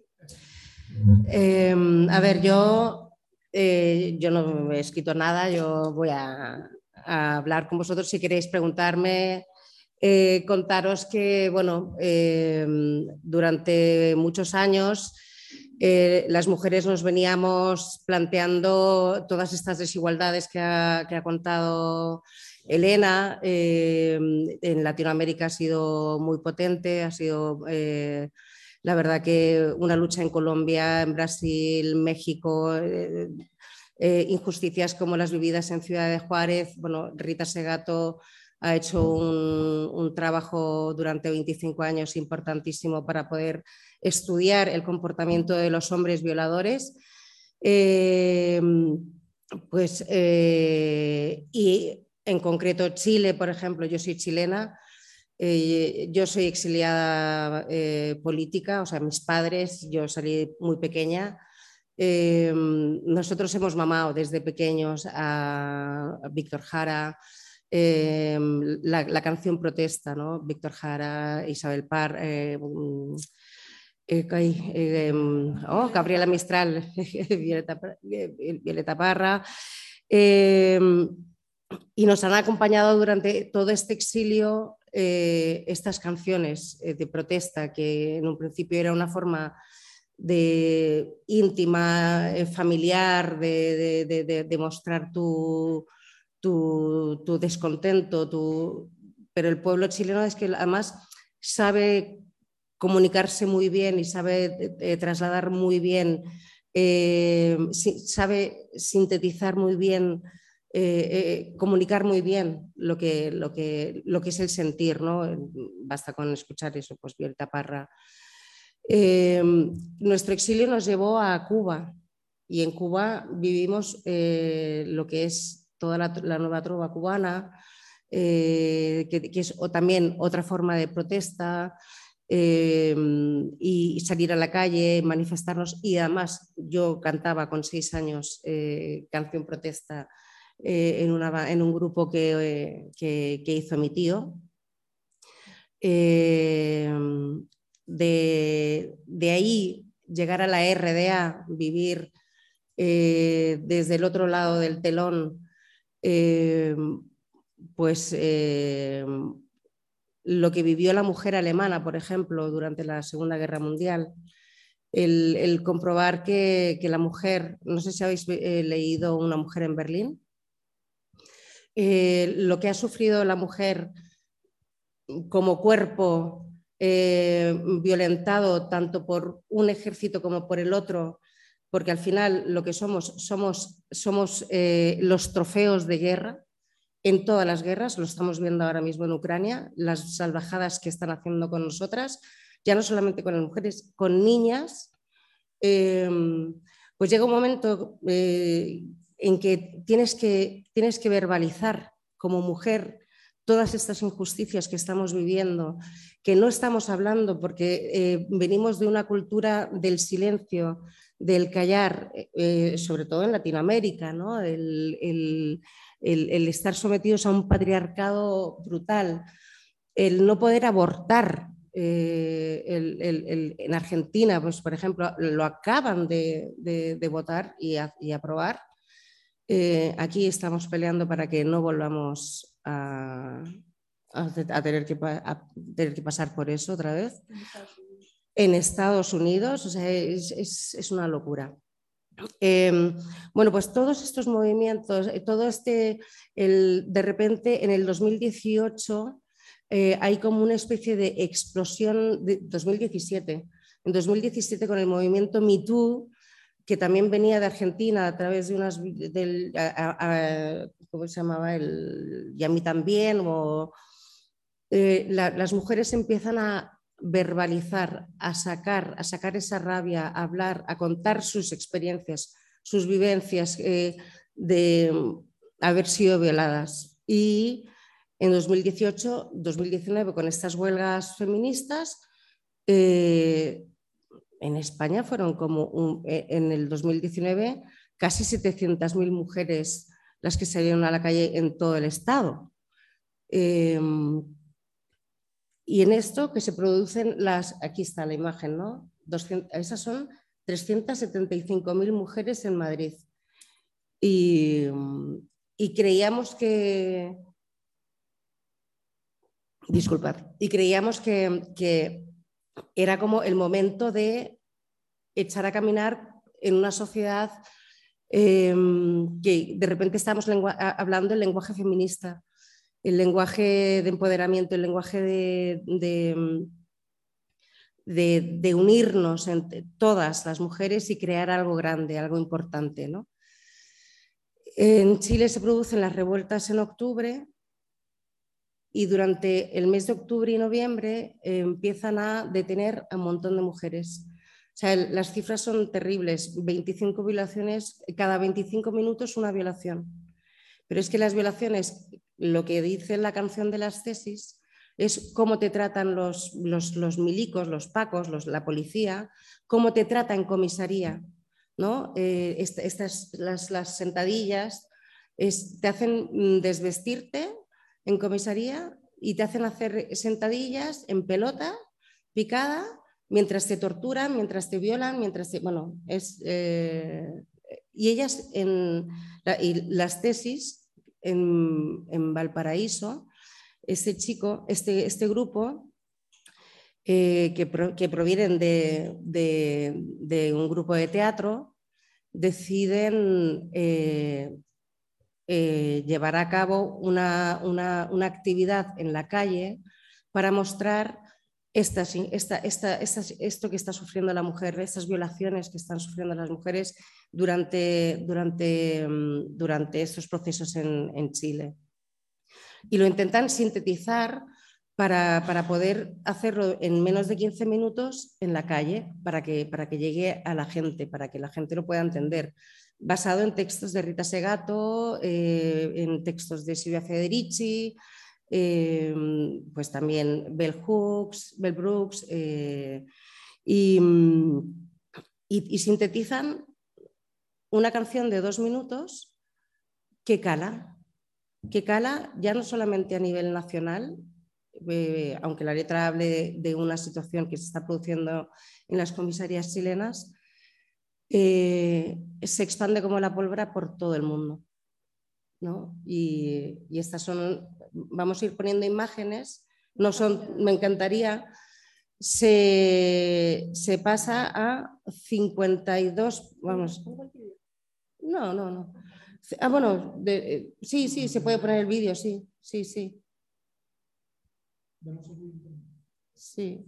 [1.28, 3.10] Em, a ver, yo,
[3.52, 6.70] eh, yo no he escrito nada, yo voy a,
[7.06, 9.46] a hablar con vosotros si queréis preguntarme.
[10.00, 12.66] Eh, contaros que, bueno, eh,
[13.22, 15.14] durante muchos años
[15.80, 22.24] eh, las mujeres nos veníamos planteando todas estas desigualdades que ha, que ha contado
[22.66, 23.40] Elena.
[23.42, 27.60] en Latinoamérica ha sido muy potente, ha sido
[28.86, 32.74] la verdad que una lucha en Colombia, en Brasil, México,
[34.00, 36.76] injusticias como las vividas en Ciudad de Juárez.
[36.78, 38.20] Bueno, Rita Segato
[38.64, 43.64] ha hecho un, trabajo durante 25 años importantísimo para poder
[44.04, 46.98] estudiar el comportamiento de los hombres violadores.
[47.62, 48.62] Eh,
[49.70, 54.78] pues, eh, y en concreto Chile, por ejemplo, yo soy chilena,
[55.40, 57.68] eh, yo soy exiliada
[58.22, 61.38] política, o sea, mis padres, yo salí muy pequeña.
[61.98, 67.18] nosotros hemos mamado desde pequeños a Víctor Jara,
[67.72, 70.40] la, canción protesta, ¿no?
[70.42, 72.18] Víctor Jara, Isabel Par,
[74.08, 76.84] eh, eh, em, oh, Gabriela Mistral,
[77.30, 79.44] Violeta, Parra,
[80.10, 81.10] em,
[81.96, 88.28] y nos han acompañado durante todo este exilio eh, estas canciones de protesta, que en
[88.28, 89.56] un principio era una forma
[90.18, 94.06] de íntima, familiar, de,
[94.48, 95.88] de mostrar tu,
[96.44, 98.92] tu, descontento, tu...
[99.34, 101.08] pero el pueblo chileno es que además
[101.40, 102.23] sabe
[102.84, 106.26] comunicarse muy bien y sabe eh, eh, trasladar muy bien,
[106.74, 110.22] eh, sabe sintetizar muy bien,
[111.58, 115.22] comunicar muy bien lo que, lo, que, lo que es el sentir, ¿no?
[115.86, 117.88] Basta con escuchar eso, pues Violeta Parra.
[120.00, 121.94] nuestro exilio nos llevó a Cuba
[122.50, 127.52] y en Cuba vivimos lo que es toda la, nueva trova cubana,
[128.16, 131.76] eh, que, es también otra forma de protesta
[132.30, 132.96] eh,
[133.60, 135.80] y, salir a la calle, manifestarnos.
[135.84, 140.08] Y además yo cantaba con seis años eh, canción protesta
[140.60, 144.36] en, una, en, un grupo que, que, hizo mi tío.
[147.86, 152.14] De, de, ahí llegar a la RDA, vivir
[152.78, 155.44] desde el otro lado del telón
[156.06, 156.76] eh,
[157.76, 159.06] pues eh,
[160.24, 164.14] lo que vivió la mujer alemana, por ejemplo, durante la Segunda Guerra Mundial,
[164.92, 170.22] el, comprobar que, la mujer, no sé si habéis eh, leído Una mujer en Berlín,
[171.76, 173.90] lo que ha sufrido la mujer
[175.30, 176.48] como cuerpo
[176.80, 181.20] violentado tanto por un ejército como por el otro,
[181.70, 186.44] porque al final lo que somos somos, somos eh, los trofeos de guerra
[187.04, 191.10] en todas las guerras, lo estamos viendo ahora mismo en Ucrania, las salvajadas que están
[191.12, 192.20] haciendo con nosotras,
[192.64, 194.96] ya no solamente con las mujeres, con niñas,
[195.60, 196.54] em,
[196.98, 198.84] pues llega un momento eh,
[199.18, 203.00] en que tienes, que tienes que verbalizar como mujer
[203.46, 205.78] todas estas injusticias que estamos viviendo,
[206.24, 210.84] que no estamos hablando porque eh, venimos de una cultura del silencio,
[211.20, 214.40] del callar, eh, sobre todo en Latinoamérica, ¿no?
[216.04, 219.24] Estar sometidos a un patriarcado brutal,
[219.96, 221.50] el no poder abortar.
[221.76, 228.60] Eh, en Argentina, pues, por ejemplo, lo acaban de, votar y, aprobar.
[229.48, 233.44] Eh, aquí estamos peleando para que no volvamos a,
[234.64, 237.24] tener que, a tener que pasar por eso otra vez
[238.36, 241.56] en Estados Unidos, o sea, es, una locura.
[242.40, 242.96] Em,
[243.34, 246.00] bueno, pues todos estos movimientos, eh, todo este,
[246.36, 249.22] de repente en el 2018
[249.70, 253.46] eh, hay como una especie de explosión, de 2017,
[253.86, 256.10] en 2017 con el movimiento MeToo,
[256.66, 259.52] que también venía de Argentina a través de unas, del,
[260.90, 261.56] ¿cómo se llamaba?
[261.56, 263.74] El, y a mí también, o,
[264.70, 266.73] eh, las mujeres empiezan a,
[267.04, 273.60] verbalizar, a sacar, a sacar esa rabia, a hablar, a contar sus experiencias, sus vivencias
[273.60, 273.98] eh,
[274.36, 274.92] de
[275.60, 276.98] haber sido violadas.
[277.06, 277.68] Y
[278.20, 282.00] en 2018, 2019, con estas huelgas feministas,
[282.68, 283.68] eh,
[284.40, 287.64] en España fueron como eh, en el 2019
[287.98, 289.90] casi 700.000 mujeres
[290.22, 292.54] las que salieron a la calle en todo el Estado.
[295.66, 298.90] Y en esto que se producen las, aquí está la imagen, ¿no?
[299.52, 300.10] esas son
[300.48, 302.94] 375.000 mujeres en Madrid.
[304.02, 304.68] Y,
[305.58, 307.18] y creíamos que,
[309.68, 312.04] disculpad, y creíamos que,
[312.76, 314.38] era como el momento de
[315.16, 317.32] echar a caminar en una sociedad
[318.10, 320.28] em, que de repente estamos
[320.60, 322.24] hablando el lenguaje feminista,
[322.84, 325.62] el lenguaje de empoderamiento, el lenguaje de,
[327.86, 332.88] de, unirnos entre todas las mujeres y crear algo grande, algo importante.
[332.88, 333.08] ¿no?
[334.56, 337.26] En Chile se producen las revueltas en octubre
[338.72, 343.36] y durante el mes de octubre y noviembre eh, empiezan a detener a un montón
[343.36, 344.08] de mujeres.
[344.54, 349.86] O sea, las cifras son terribles, 25 violaciones, cada 25 minutos una violación.
[350.68, 354.40] Pero es que las violaciones, lo que dice la canción de las tesis,
[354.78, 359.10] es cómo te tratan los, los, milicos, los pacos, la policía,
[359.48, 361.04] cómo te trata en comisaría.
[361.58, 361.94] ¿no?
[361.96, 364.68] Eh, estas, las, sentadillas
[365.16, 367.30] te hacen mm, desvestirte
[367.86, 371.54] en comisaría y te hacen hacer sentadillas en pelota,
[372.14, 372.66] picada,
[373.10, 375.40] mientras te torturan, mientras te violan, mientras te...
[375.40, 375.78] Bueno.
[375.88, 377.24] Eh,
[377.76, 378.88] y ellas en
[379.40, 380.63] y las tesis
[381.04, 383.08] en, en Valparaíso
[383.66, 385.70] este chico, este, este grupo,
[386.86, 387.46] eh, que,
[387.88, 391.56] provienen de, un grupo de teatro,
[392.12, 394.36] deciden eh,
[395.28, 399.62] eh, llevar a cabo una, actividad en la calle
[400.12, 401.00] para mostrar
[401.54, 401.84] esta,
[402.40, 406.76] esto que está sufriendo la mujer, estas violaciones que están sufriendo las mujeres
[407.12, 407.98] durante,
[408.88, 409.38] mm,
[409.74, 411.56] estos procesos en Chile
[412.70, 414.24] y lo intentan sintetizar
[414.76, 419.78] para, poder hacerlo en menos de 15 minutos en la calle, para que, para que
[419.78, 422.34] llegue a la gente, para que la gente lo pueda entender.
[422.80, 427.76] Basado en textos de Rita Segato, eh, en textos de Silvia Federici,
[428.30, 428.96] eh,
[429.54, 432.86] pues también Bell Hooks, Bell Brooks, eh,
[433.46, 433.80] y,
[435.28, 436.46] y sintetizan
[437.50, 439.16] una canción de dos minutos
[440.04, 440.78] que cala,
[441.52, 443.98] que cala ya no solamente a nivel nacional,
[444.70, 448.30] eh, aunque la letra hable de, una situación que se está produciendo
[448.68, 450.14] en las comisarías chilenas,
[451.10, 454.42] eh, se expande como la pólvora por todo el mundo.
[455.86, 461.26] Y, estas son, vamos a ir poniendo imágenes, no son, me encantaría,
[462.00, 466.84] se, se pasa a 52, vamos,
[468.02, 468.74] no, no, no.
[469.40, 470.04] Ah, bueno,
[470.62, 473.02] sí, sí, se puede poner el vídeo, sí, sí, sí.
[476.14, 476.66] Sí.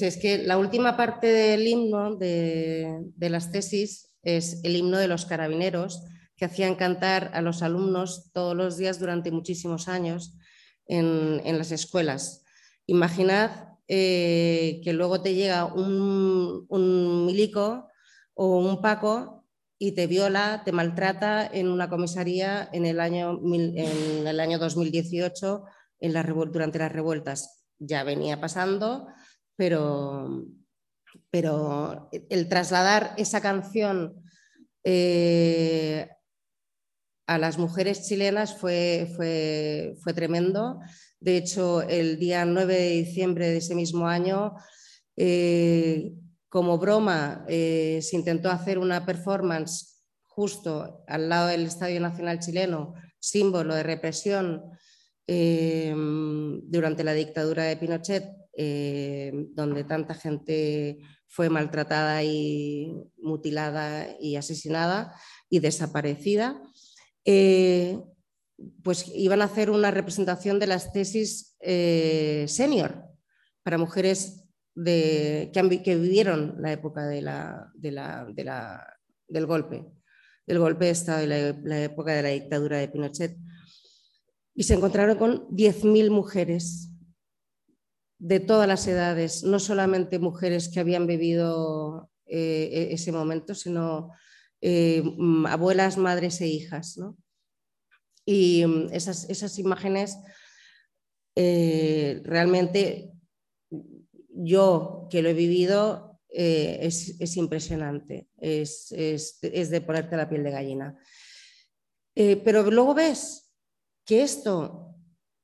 [0.00, 5.08] Pues es que la última parte del himno de, las tesis es el himno de
[5.08, 6.02] los carabineros
[6.38, 10.38] que hacían cantar a los alumnos todos los días durante muchísimos años
[10.86, 12.44] en, las escuelas.
[12.86, 16.66] Imaginad eh, que luego te llega un,
[17.26, 17.88] milico
[18.32, 19.44] o un paco
[19.78, 25.62] y te viola, te maltrata en una comisaría en el año, en el año 2018
[25.98, 26.14] en
[26.50, 27.66] durante las revueltas.
[27.78, 29.06] Ya venía pasando,
[29.60, 30.46] pero,
[31.30, 34.24] pero el trasladar esa canción
[34.84, 36.08] eh,
[37.26, 40.80] a las mujeres chilenas fue, fue, fue, tremendo.
[41.20, 44.54] De hecho, el día 9 de diciembre de ese mismo año,
[45.18, 46.14] eh,
[46.48, 52.94] como broma, eh, se intentó hacer una performance justo al lado del Estadio Nacional chileno,
[53.18, 54.62] símbolo de represión
[55.26, 65.14] durante la dictadura de Pinochet, eh, donde tanta gente fue maltratada y mutilada y asesinada
[65.48, 66.60] y desaparecida.
[67.24, 67.98] Eh,
[68.82, 73.02] pues iban a hacer una representación de las tesis eh, senior
[73.62, 74.44] para mujeres
[74.74, 77.24] que, han, que, vivieron la época del
[79.46, 79.86] golpe,
[80.46, 83.38] del golpe de Estado y la, la, época de la dictadura de Pinochet.
[84.54, 86.89] Y se encontraron con 10.000 mujeres
[88.20, 94.12] de todas las edades, no solamente mujeres que habían vivido eh, ese momento, sino
[94.60, 95.02] eh,
[95.48, 96.98] abuelas, madres e hijas.
[96.98, 97.16] ¿no?
[98.26, 100.18] Y mm, esas, esas imágenes
[101.34, 103.10] eh, realmente
[104.28, 110.44] yo que lo he vivido es, es, impresionante, es, es, es, de ponerte la piel
[110.44, 110.96] de gallina.
[112.14, 113.52] Pero luego ves
[114.04, 114.94] que esto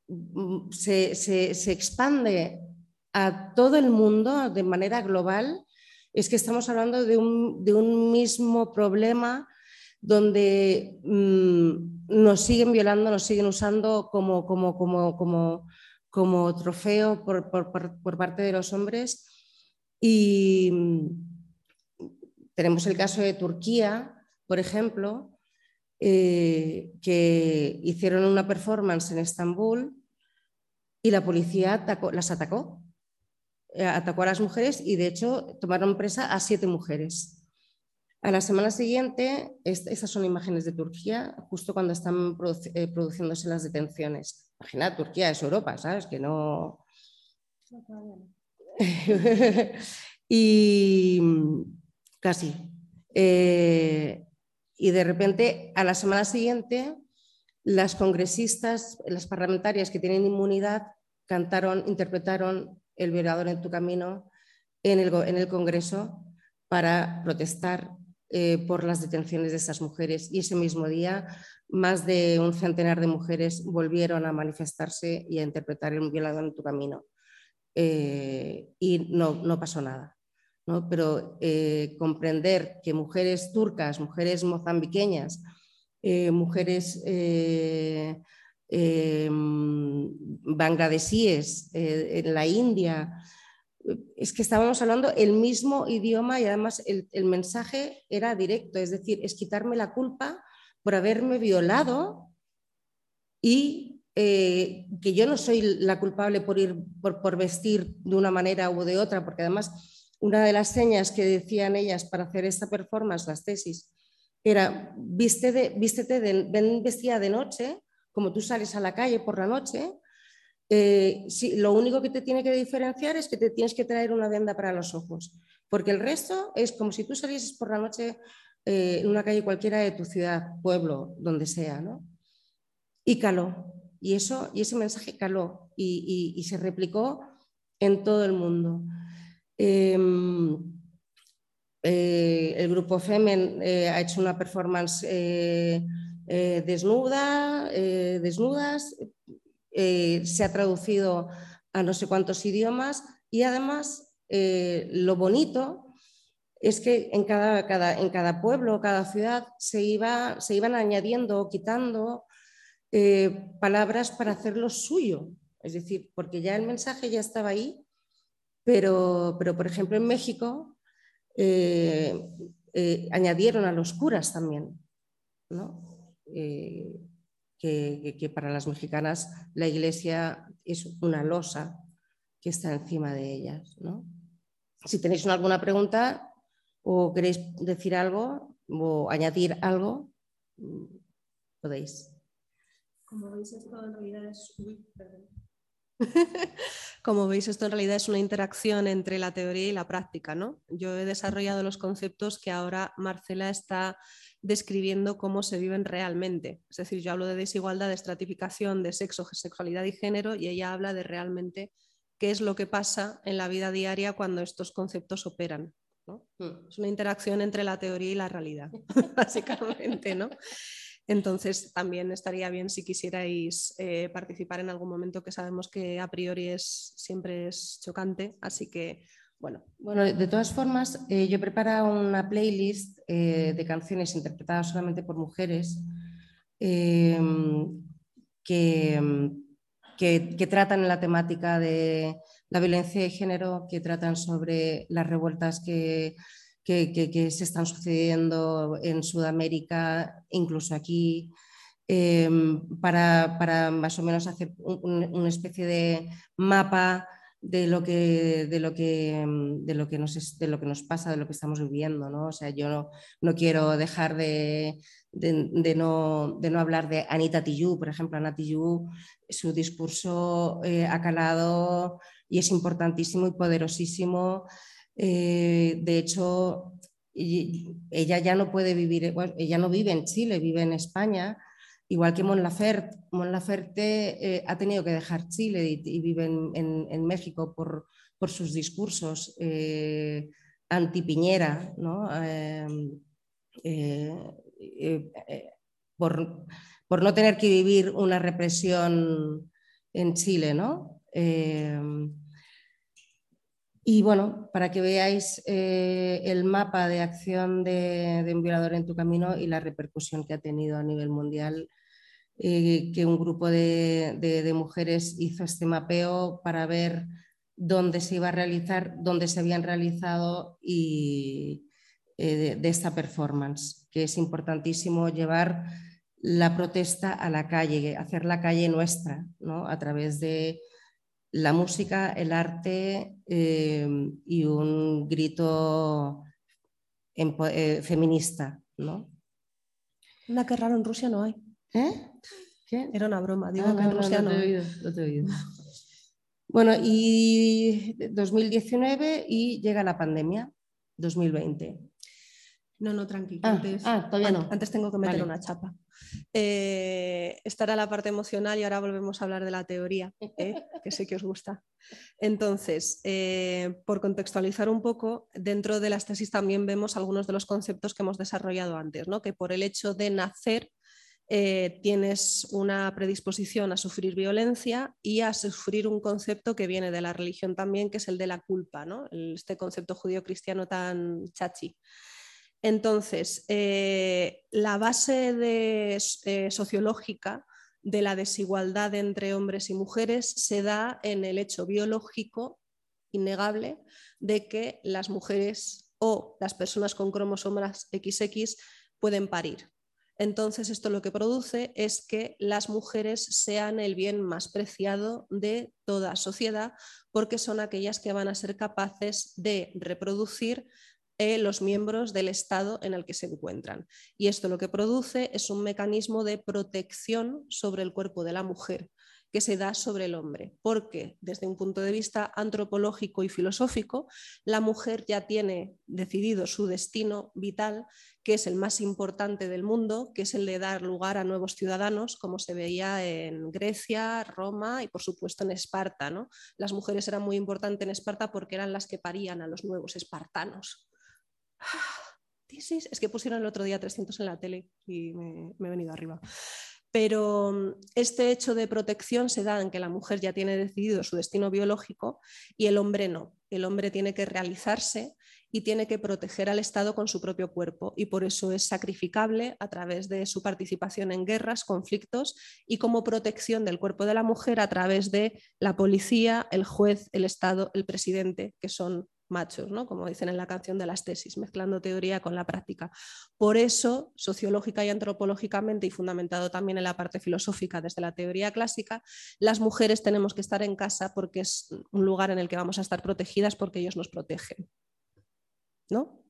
[0.06, 2.65] mm, se, se, se, expande
[3.18, 5.64] a todo el mundo de manera global,
[6.12, 9.48] es que estamos hablando de un, de un mismo problema
[10.02, 15.66] donde mmm, nos siguen violando, nos siguen usando como, como, como, como,
[16.10, 19.24] como trofeo por, por, por, parte de los hombres.
[19.98, 21.08] Y mm,
[22.54, 24.14] tenemos el caso de Turquía,
[24.46, 25.40] por ejemplo,
[26.00, 29.96] eh, que hicieron una performance en Estambul
[31.02, 32.82] y la policía las atacó.
[33.74, 37.42] Eh, atacó a las mujeres y de hecho tomaron presa a siete mujeres.
[38.22, 42.36] A la semana siguiente, estas son imágenes de Turquía, justo cuando están
[42.74, 44.50] eh, produciéndose las detenciones.
[44.60, 46.06] Imagina, Turquía es Europa, ¿sabes?
[46.06, 46.84] Que no...
[50.28, 51.20] y
[52.20, 52.54] casi.
[53.14, 54.26] Eh,
[54.76, 56.96] y de repente, a la semana siguiente,
[57.62, 60.88] las congresistas, las parlamentarias que tienen inmunidad,
[61.26, 64.30] cantaron, interpretaron El violador en tu camino
[64.92, 66.22] en el, Congreso
[66.68, 67.90] para protestar
[68.30, 71.26] eh, por las detenciones de esas mujeres y ese mismo día
[71.68, 76.54] más de un centenar de mujeres volvieron a manifestarse y a interpretar el violador en
[76.54, 77.04] tu camino.
[77.74, 80.16] Eh, y no, no, pasó nada.
[80.66, 80.88] ¿no?
[80.88, 85.42] Pero eh, comprender que mujeres turcas, mujeres mozambiqueñas,
[86.30, 87.02] mujeres
[88.68, 93.22] eh, bangladesíes en la India,
[94.16, 99.20] es que estábamos hablando el mismo idioma y además el, mensaje era directo, es decir,
[99.22, 100.42] es quitarme la culpa
[100.82, 102.30] por haberme violado
[103.40, 108.70] y eh, que yo no soy la culpable por ir por, vestir de una manera
[108.70, 112.68] u de otra, porque además una de las señas que decían ellas para hacer esta
[112.68, 113.92] performance, las tesis,
[114.42, 117.80] era vístete, de, vístete de, vestida de noche,
[118.16, 119.92] como tú sales a la calle por la noche,
[120.70, 124.26] eh, lo único que te tiene que diferenciar es que te tienes que traer una
[124.26, 125.38] venda para los ojos,
[125.68, 128.16] porque el resto es como si tú salieses por la noche
[128.64, 132.08] eh, en una calle cualquiera de tu ciudad, pueblo, donde sea, ¿no?
[133.04, 137.20] Y caló, y, eso, y ese mensaje caló y, se replicó
[137.78, 138.82] en todo el mundo.
[139.58, 139.98] Eh,
[141.82, 145.04] eh, el grupo Femen ha hecho una performance
[146.26, 148.96] eh, desnuda, eh, desnudas,
[149.70, 151.28] eh, se ha traducido
[151.72, 155.94] a no sé cuántos idiomas y además lo bonito
[156.60, 161.48] es que en cada, en cada pueblo, cada ciudad, se, iba, se iban añadiendo o
[161.48, 162.24] quitando
[163.60, 165.28] palabras para hacerlo suyo.
[165.62, 167.86] Es decir, porque ya el mensaje ya estaba ahí,
[168.64, 170.76] pero, pero por ejemplo en México
[173.12, 174.76] añadieron a los curas también,
[175.50, 175.95] ¿no?
[176.26, 177.00] Eh,
[177.58, 181.82] que, para las mexicanas la iglesia es una losa
[182.40, 183.76] que está encima de ellas.
[183.80, 184.04] ¿no?
[184.84, 186.32] Si tenéis alguna pregunta
[186.82, 190.12] o queréis decir algo o añadir algo,
[190.56, 190.84] mm,
[191.60, 192.12] podéis.
[193.04, 194.54] Como veis, esto en realidad es.
[194.58, 194.84] uy.
[197.02, 200.60] Como veis, esto en realidad es una interacción entre la teoría y la práctica, ¿no?
[200.68, 203.96] Yo he desarrollado los conceptos que ahora Marcela está
[204.46, 206.62] describiendo cómo se viven realmente.
[206.70, 210.72] Es decir, yo hablo de desigualdad, de estratificación, de sexo, sexualidad y género, y ella
[210.72, 211.72] habla de realmente
[212.18, 215.74] qué es lo que pasa en la vida diaria cuando estos conceptos operan.
[216.06, 216.28] ¿no?
[216.68, 218.70] Es una interacción entre la teoría y la realidad,
[219.16, 220.30] básicamente, ¿no?
[221.08, 226.08] Entonces, también estaría bien si quisierais eh, participar en algún momento que sabemos que a
[226.08, 228.36] priori es, siempre es chocante.
[228.40, 229.06] Así que,
[229.38, 234.70] bueno, Bueno, de todas formas, eh, yo he preparado una playlist eh, de canciones interpretadas
[234.70, 235.78] solamente por mujeres
[236.60, 237.18] eh,
[238.44, 239.00] que,
[239.98, 242.16] que- que tratan la temática de
[242.50, 246.16] la violencia de género, que tratan sobre las revueltas que,
[246.64, 251.30] que- se están sucediendo en Sudamérica, incluso aquí,
[251.88, 252.28] eh,
[252.80, 257.06] para, para más o menos hacer un- un- una especie de mapa
[257.48, 260.82] de lo que, de lo que, mm, de lo que, nos, de lo que nos
[260.82, 262.10] pasa, de lo que estamos viviendo.
[262.10, 262.26] ¿no?
[262.28, 262.90] O sea, yo no,
[263.20, 264.78] no quiero dejar de,
[265.12, 268.18] de- no, de no hablar de Anita Tijoux, por ejemplo.
[268.18, 268.90] Anita Tijoux,
[269.28, 274.44] su discurso eh, ha calado y es importantísimo y poderosísimo.
[274.96, 276.72] Eh, de hecho,
[277.14, 281.38] ella ya no puede vivir, bueno, ella no vive en Chile, vive en España,
[281.88, 282.96] igual que Mon Laferte.
[283.12, 287.86] Mon Laferte eh, ha tenido que dejar Chile y, vive en, México por,
[288.18, 290.30] por sus discursos eh,
[290.68, 292.08] anti-Piñera, ¿no?
[293.64, 294.12] Eh,
[294.78, 295.50] eh, eh,
[295.96, 296.44] por,
[296.88, 299.50] por no tener que vivir una represión
[299.92, 301.02] en Chile, ¿no?
[303.88, 308.96] Y bueno, para que veáis eh, el mapa de acción de, un violador en tu
[308.96, 311.68] camino y la repercusión que ha tenido a nivel mundial,
[312.36, 317.06] eh, que un grupo de, mujeres hizo este mapeo para ver
[317.54, 321.70] dónde se iba a realizar, dónde se habían realizado y
[322.18, 325.62] eh, de esta performance, que es importantísimo llevar
[326.16, 329.68] la protesta a la calle, hacer la calle nuestra, ¿no?
[329.68, 330.58] a través de
[331.32, 333.88] la música, el arte eh,
[334.26, 336.22] y un grito
[337.14, 338.62] eh, feminista.
[338.78, 339.10] ¿no?
[340.28, 341.34] una que raro en Rusia no hay.
[341.72, 341.92] ¿Eh?
[342.66, 342.90] ¿Qué?
[342.92, 344.92] Era una broma, digo Ah, que no, en Rusia no no, te he oído, no
[344.92, 345.26] te he oído.
[346.48, 350.50] Bueno, y 2019 y llega la pandemia,
[350.96, 351.78] 2020.
[352.78, 353.40] No, no, tranquilo.
[353.44, 354.48] Ah, antes, ah, todavía no.
[354.50, 355.24] Antes tengo que meter Vale.
[355.24, 355.74] una chapa.
[356.32, 360.54] Eh, esta era la parte emocional y ahora volvemos a hablar de la teoría, ¿eh?
[360.84, 361.62] que sé que os gusta.
[362.18, 367.46] Entonces, eh, por contextualizar un poco, dentro de las tesis también vemos algunos de los
[367.46, 369.22] conceptos que hemos desarrollado antes, ¿no?
[369.22, 370.70] que por el hecho de nacer
[371.28, 377.12] tienes una predisposición a sufrir violencia y a sufrir un concepto que viene de la
[377.12, 379.08] religión también, que es el de la culpa, ¿no?
[379.10, 381.76] Este concepto judío-cristiano tan chachi.
[382.62, 387.46] Entonces, eh, la base eh, sociológica
[387.82, 392.58] de la desigualdad entre hombres y mujeres se da en el hecho biológico
[393.12, 393.78] innegable
[394.18, 398.56] de que las mujeres o las personas con cromosomas XX
[398.98, 399.70] pueden parir.
[400.18, 405.72] Entonces, esto lo que produce es que las mujeres sean el bien más preciado de
[405.84, 406.72] toda sociedad
[407.10, 410.66] porque son aquellas que van a ser capaces de reproducir
[411.18, 413.86] eh, los miembros del Estado en el que se encuentran.
[414.18, 418.42] Y esto lo que produce es un mecanismo de protección sobre el cuerpo de la
[418.42, 418.90] mujer
[419.32, 424.08] que se da sobre el hombre, porque desde un punto de vista antropológico y filosófico,
[424.44, 427.84] la mujer ya tiene decidido su destino vital,
[428.22, 431.54] que es el más importante del mundo, que es el de dar lugar a nuevos
[431.54, 436.08] ciudadanos, como se veía en Grecia, Roma y por supuesto en Esparta.
[436.08, 436.30] ¿no?
[436.56, 439.96] Las mujeres eran muy importantes en Esparta porque eran las que parían a los nuevos
[439.96, 440.88] espartanos.
[442.48, 445.92] es que pusieron el otro día 300 en la tele y me, me he venido
[445.92, 446.20] arriba.
[446.90, 451.02] Pero mm, este hecho de protección se da en que la mujer ya tiene decidido
[451.02, 452.20] su destino biológico
[452.56, 453.34] y el hombre no.
[453.50, 455.14] El hombre tiene que realizarse
[455.52, 459.56] y tiene que proteger al Estado con su propio cuerpo y por eso es sacrificable
[459.60, 462.34] a través de su participación en guerras, conflictos
[462.66, 467.08] y como protección del cuerpo de la mujer a través de la policía, el juez,
[467.12, 469.86] el Estado, el presidente, que son machos, ¿no?
[469.86, 472.90] como dicen en la canción de las tesis, mezclando teoría con la práctica.
[473.36, 478.52] Por eso, sociológica y antropológicamente, y fundamentado también en la parte filosófica desde la teoría
[478.52, 479.02] clásica,
[479.38, 482.78] las mujeres tenemos que estar en casa porque es un lugar en el que vamos
[482.78, 484.68] a estar protegidas porque ellos nos protegen.
[485.90, 486.24] ¿No?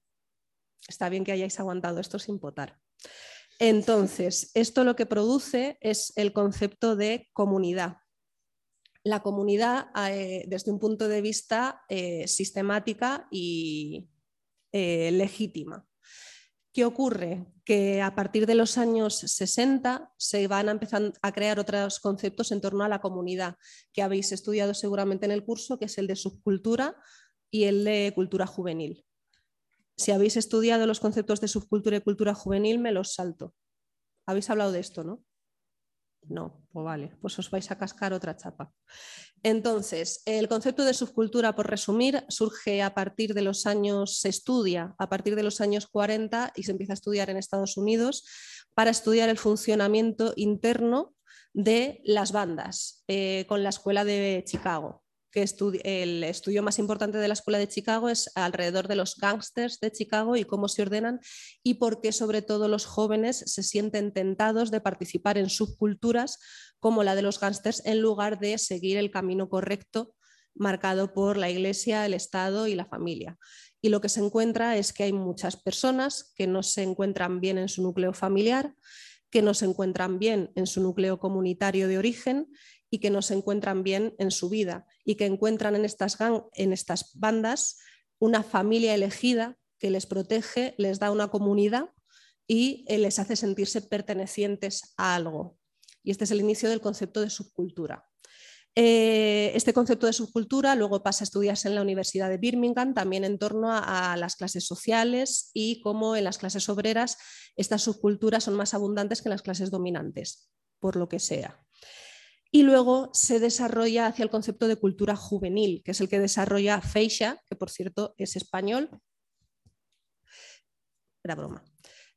[0.88, 2.78] Está bien que hayáis aguantado esto sin potar.
[3.58, 7.96] Entonces, esto lo que produce es el concepto de comunidad,
[9.06, 14.08] la comunidad eh, desde un punto de vista eh, sistemática y
[14.72, 15.86] eh, legítima.
[16.72, 17.46] ¿Qué ocurre?
[17.64, 22.50] Que a partir de los años 60 se van a empezar a crear otros conceptos
[22.50, 23.54] en torno a la comunidad
[23.92, 26.96] que habéis estudiado seguramente en el curso, que es el de subcultura
[27.48, 29.06] y el de cultura juvenil.
[29.96, 33.54] Si habéis estudiado los conceptos de subcultura y cultura juvenil, me los salto.
[34.26, 35.22] Habéis hablado de esto, ¿no?
[36.28, 38.72] No, pues vale, pues os vais a cascar otra chapa.
[39.42, 44.94] Entonces, el concepto de subcultura, por resumir, surge a partir de los años, se estudia
[44.98, 48.24] a partir de los años 40 y se empieza a estudiar en Estados Unidos
[48.74, 51.14] para estudiar el funcionamiento interno
[51.52, 55.05] de las bandas eh, con la Escuela de Chicago
[55.36, 55.44] que
[55.84, 59.92] el estudio más importante de la Escuela de Chicago es alrededor de los gángsters de
[59.92, 61.20] Chicago y cómo se ordenan
[61.62, 66.38] y por qué sobre todo los jóvenes se sienten tentados de participar en subculturas
[66.80, 70.14] como la de los gángsters en lugar de seguir el camino correcto
[70.54, 73.36] marcado por la Iglesia, el Estado y la familia.
[73.82, 77.58] Y lo que se encuentra es que hay muchas personas que no se encuentran bien
[77.58, 78.74] en su núcleo familiar,
[79.28, 82.48] que no se encuentran bien en su núcleo comunitario de origen
[82.90, 86.18] y que no se encuentran bien en su vida y que encuentran en estas,
[86.54, 87.78] en estas bandas
[88.18, 91.90] una familia elegida que les protege, les da una comunidad
[92.46, 95.58] y eh, les hace sentirse pertenecientes a algo.
[96.02, 98.08] Y este es el inicio del concepto de subcultura.
[98.78, 103.24] Eh, este concepto de subcultura luego pasa a estudiarse en la Universidad de Birmingham, también
[103.24, 107.16] en torno a, a, las clases sociales y cómo en las clases obreras
[107.56, 111.65] estas subculturas son más abundantes que en las clases dominantes, por lo que sea
[112.56, 116.80] y luego se desarrolla hacia el concepto de cultura juvenil, que es el que desarrolla
[116.80, 118.88] Feixa, que por cierto es español.
[121.22, 121.62] Era broma.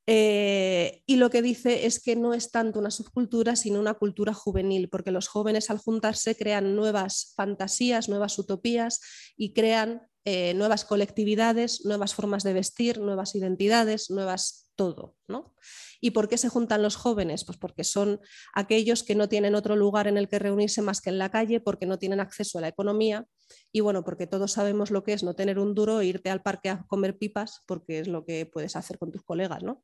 [0.07, 4.33] Eh, y lo que dice es que no es tanto una subcultura, sino una cultura
[4.33, 9.01] juvenil, porque los jóvenes al juntarse crean nuevas fantasías, nuevas utopías
[9.35, 15.17] y crean eh, nuevas colectividades, nuevas formas de vestir, nuevas identidades, nuevas todo.
[15.27, 15.53] ¿no?
[15.99, 17.43] ¿Y por qué se juntan los jóvenes?
[17.43, 18.21] Pues porque son
[18.53, 21.59] aquellos que no tienen otro lugar en el que reunirse más que en la calle,
[21.59, 23.27] porque no tienen acceso a la economía
[23.73, 26.41] y bueno, porque todos sabemos lo que es no tener un duro e irte al
[26.41, 29.83] parque a comer pipas, porque es lo que puedes hacer con tus colegas, ¿no?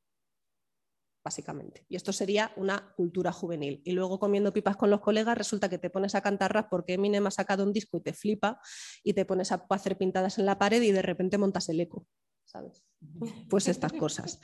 [1.25, 1.83] básicamente.
[1.89, 3.81] Y esto sería una cultura juvenil.
[3.83, 6.93] Y luego comiendo pipas con los colegas resulta que te pones a cantar rap porque
[6.93, 8.59] Eminem ha sacado un disco y te flipa
[9.03, 12.05] y te pones a hacer pintadas en la pared y de repente montas el eco,
[12.45, 12.83] ¿sabes?
[13.49, 14.39] Pues estas cosas.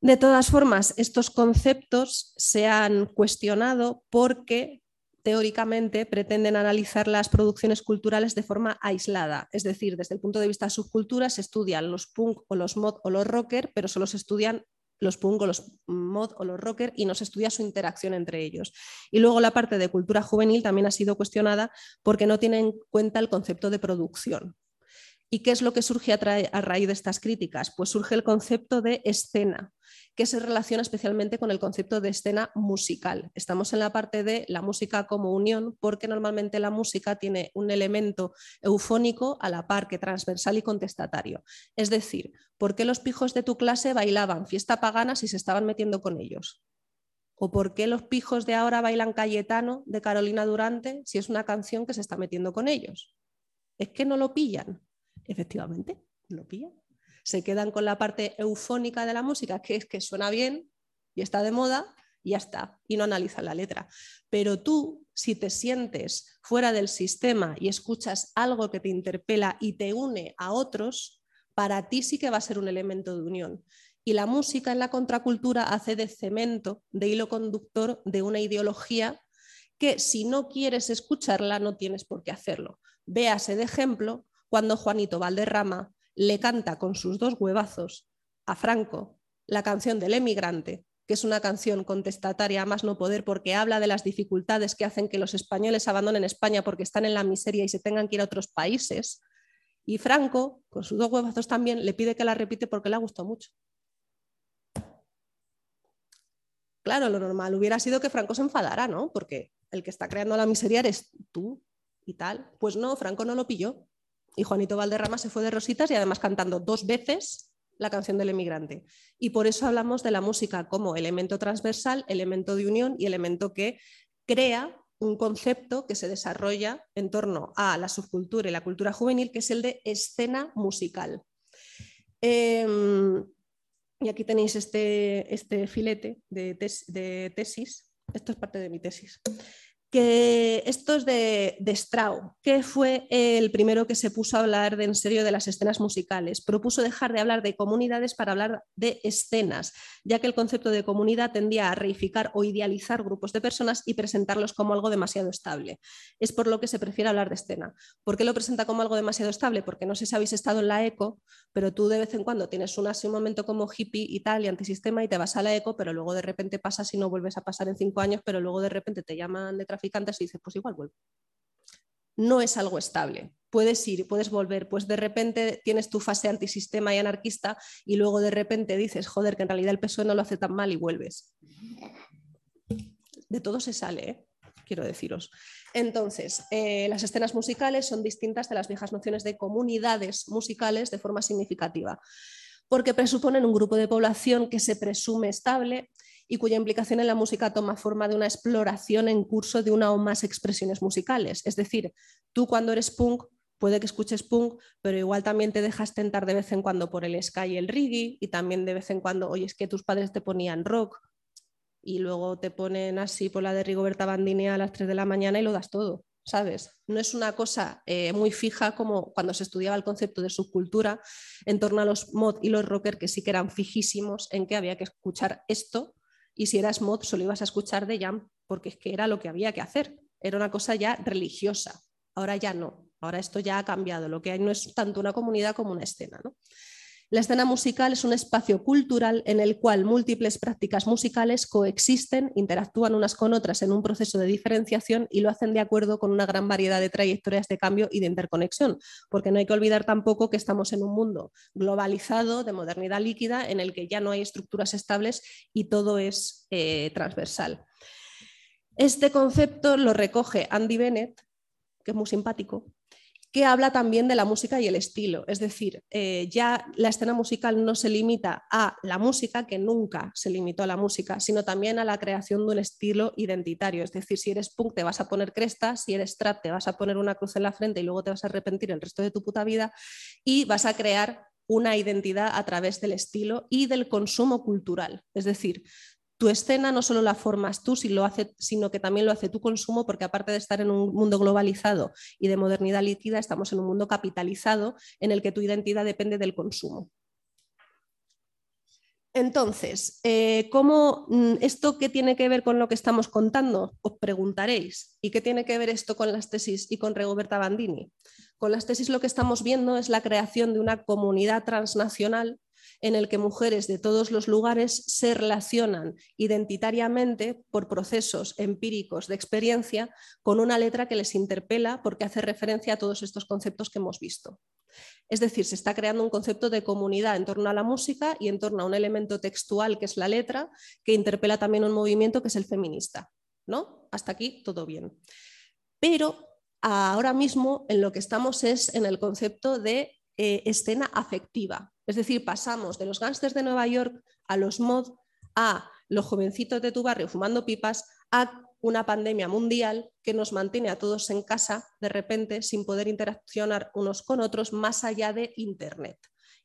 [0.00, 4.82] De todas formas, estos conceptos se han cuestionado porque
[5.22, 10.48] teóricamente pretenden analizar las producciones culturales de forma aislada, es decir, desde el punto de
[10.48, 14.06] vista de subcultura se estudian los punk o los mod o los rocker, pero solo
[14.06, 14.64] se estudian
[14.98, 18.42] los punk o los mod o los rocker y no se estudia su interacción entre
[18.44, 18.72] ellos.
[19.10, 21.72] Y luego la parte de cultura juvenil también ha sido cuestionada
[22.02, 24.56] porque no tiene en cuenta el concepto de producción.
[25.34, 27.72] ¿Y qué es lo que surge a, raíz de estas críticas?
[27.74, 29.72] Pues surge el concepto de escena,
[30.14, 33.30] que se relaciona especialmente con el concepto de escena musical.
[33.34, 37.70] Estamos en la parte de la música como unión, porque normalmente la música tiene un
[37.70, 41.42] elemento eufónico a la par que transversal y contestatario.
[41.76, 45.64] Es decir, ¿por qué los pijos de tu clase bailaban fiesta pagana si se estaban
[45.64, 46.62] metiendo con ellos?
[47.36, 51.44] ¿O por qué los pijos de ahora bailan Cayetano de Carolina Durante si es una
[51.44, 53.16] canción que se está metiendo con ellos?
[53.78, 54.82] Es que no lo pillan
[55.26, 56.72] efectivamente, lo pillan.
[57.24, 60.70] Se quedan con la parte eufónica de la música, que es que suena bien
[61.14, 63.88] y está de moda, y ya está, y no analizan la letra.
[64.30, 69.74] Pero tú, si te sientes fuera del sistema y escuchas algo que te interpela y
[69.74, 71.22] te une a otros,
[71.54, 73.64] para ti sí que va a ser un elemento de unión.
[74.04, 79.20] Y la música en la contracultura hace de cemento, de hilo conductor de una ideología
[79.78, 82.80] que si no quieres escucharla no tienes por qué hacerlo.
[83.04, 88.06] Véase de ejemplo cuando Juanito Valderrama le canta con sus dos huevazos
[88.44, 93.24] a Franco la canción del emigrante, que es una canción contestataria a más no poder
[93.24, 97.14] porque habla de las dificultades que hacen que los españoles abandonen España porque están en
[97.14, 99.22] la miseria y se tengan que ir a otros países.
[99.86, 102.98] Y Franco, con sus dos huevazos también, le pide que la repite porque le ha
[102.98, 103.48] gustado mucho.
[106.82, 109.10] Claro, lo normal hubiera sido que Franco se enfadara, ¿no?
[109.12, 111.64] Porque el que está creando la miseria eres tú
[112.04, 112.50] y tal.
[112.58, 113.88] Pues no, Franco no lo pilló.
[114.36, 118.30] Y Juanito Valderrama se fue de rositas y además cantando dos veces la canción del
[118.30, 118.84] emigrante.
[119.18, 123.52] Y por eso hablamos de la música como elemento transversal, elemento de unión y elemento
[123.52, 123.78] que
[124.26, 129.32] crea un concepto que se desarrolla en torno a la subcultura y la cultura juvenil,
[129.32, 131.22] que es el de escena musical.
[132.20, 133.24] Em,
[134.00, 137.90] y aquí tenéis este, este filete de, de tesis.
[138.14, 139.20] Esto es parte de mi tesis
[139.92, 144.84] que esto es de, Strauss, que fue el primero que se puso a hablar de,
[144.84, 146.40] en serio de las escenas musicales.
[146.40, 150.82] Propuso dejar de hablar de comunidades para hablar de escenas, ya que el concepto de
[150.82, 155.78] comunidad tendía a reificar o idealizar grupos de personas y presentarlos como algo demasiado estable.
[156.18, 157.74] Es por lo que se prefiere hablar de escena.
[158.02, 159.62] ¿Por qué lo presenta como algo demasiado estable?
[159.62, 161.20] Porque no sé si habéis estado en la ECO,
[161.52, 164.46] pero tú de vez en cuando tienes un, así un momento como hippie y tal,
[164.46, 167.10] y antisistema, y te vas a la ECO, pero luego de repente pasas y no
[167.10, 170.24] vuelves a pasar en cinco años, pero luego de repente te llaman de traficantes y
[170.24, 170.94] dices, pues igual vuelvo.
[172.16, 173.34] No es algo estable.
[173.50, 178.20] Puedes ir, puedes volver, pues de repente tienes tu fase antisistema y anarquista y luego
[178.20, 180.76] de repente dices, joder, que en realidad el PSOE no lo hace tan mal y
[180.76, 181.34] vuelves.
[183.28, 184.26] De todo se sale, ¿eh?
[184.66, 185.30] quiero deciros.
[185.74, 190.98] Entonces, eh, las escenas musicales son distintas de las viejas nociones de comunidades musicales de
[190.98, 191.98] forma significativa,
[192.68, 195.90] porque presuponen un grupo de población que se presume estable
[196.32, 199.92] y cuya implicación en la música toma forma de una exploración en curso de una
[199.92, 201.42] o más expresiones musicales.
[201.44, 201.92] Es decir,
[202.32, 203.24] tú cuando eres punk
[203.58, 207.04] puede que escuches punk, pero igual también te dejas tentar de vez en cuando por
[207.04, 209.82] el ska y el reggae y también de vez en cuando, oye, es que tus
[209.82, 211.00] padres te ponían rock
[211.82, 215.04] y luego te ponen así por la de Rigoberta Bandini a las 3 de la
[215.04, 216.06] mañana y lo das todo.
[216.24, 216.70] ¿sabes?
[216.86, 221.02] No es una cosa eh, muy fija como cuando se estudiaba el concepto de subcultura
[221.44, 224.56] en torno a los mod y los rocker, que sí que eran fijísimos en que
[224.56, 225.94] había que escuchar esto
[226.34, 229.18] y si eras mod solo ibas a escuchar de Jam porque es que era lo
[229.18, 231.80] que había que hacer, era una cosa ya religiosa,
[232.14, 235.12] ahora ya no, ahora esto ya ha cambiado, lo que hay no es tanto una
[235.12, 236.20] comunidad como una escena.
[237.12, 242.94] La escena musical es un espacio cultural en el cual múltiples prácticas musicales coexisten, interactúan
[242.94, 246.24] unas con otras en un proceso de diferenciación y lo hacen de acuerdo con una
[246.24, 248.78] gran variedad de trayectorias de cambio y de interconexión,
[249.10, 253.46] porque no hay que olvidar tampoco que estamos en un mundo globalizado, de modernidad líquida,
[253.46, 257.62] en el que ya no hay estructuras estables y todo es eh, transversal.
[258.76, 261.20] Este concepto lo recoge Andy Bennett,
[261.84, 262.72] que es muy simpático,
[263.32, 265.24] que habla también de la música y el estilo.
[265.26, 270.12] Es decir, eh, ya la escena musical no se limita a la música, que nunca
[270.14, 273.84] se limitó a la música, sino también a la creación de un estilo identitario.
[273.84, 276.68] Es decir, si eres punk te vas a poner cresta, si eres trap te vas
[276.68, 279.02] a poner una cruz en la frente y luego te vas a arrepentir el resto
[279.02, 279.72] de tu puta vida
[280.24, 285.02] y vas a crear una identidad a través del estilo y del consumo cultural.
[285.14, 285.62] Es decir,
[286.22, 290.04] tu escena no solo la formas tú, sino que también lo hace tu consumo, porque
[290.04, 293.88] aparte de estar en un mundo globalizado y de modernidad líquida, estamos en un mundo
[293.88, 296.88] capitalizado en el que tu identidad depende del consumo.
[299.12, 303.76] Entonces, eh, ¿cómo, mm, ¿esto qué tiene que ver con lo que estamos contando?
[303.82, 304.96] Os preguntaréis.
[305.00, 307.90] ¿Y qué tiene que ver esto con las tesis y con Rigoberta Bandini?
[308.38, 312.38] Con las tesis lo que estamos viendo es la creación de una comunidad transnacional
[312.80, 319.14] en el que mujeres de todos los lugares se relacionan identitariamente por procesos empíricos de
[319.14, 323.78] experiencia con una letra que les interpela porque hace referencia a todos estos conceptos que
[323.78, 324.40] hemos visto.
[325.08, 328.28] Es decir, se está creando un concepto de comunidad en torno a la música y
[328.28, 330.50] en torno a un elemento textual que es la letra,
[330.84, 333.10] que interpela también un movimiento que es el feminista.
[333.46, 333.88] ¿no?
[333.90, 334.92] Hasta aquí todo bien.
[335.80, 336.28] Pero
[336.60, 341.71] ahora mismo en lo que estamos es en el concepto de eh, escena afectiva.
[341.86, 344.94] Es decir, pasamos de los gángsters de Nueva York a los mod,
[345.34, 350.70] a los jovencitos de tu barrio fumando pipas, a una pandemia mundial que nos mantiene
[350.70, 355.32] a todos en casa de repente sin poder interaccionar unos con otros más allá de
[355.36, 355.98] Internet.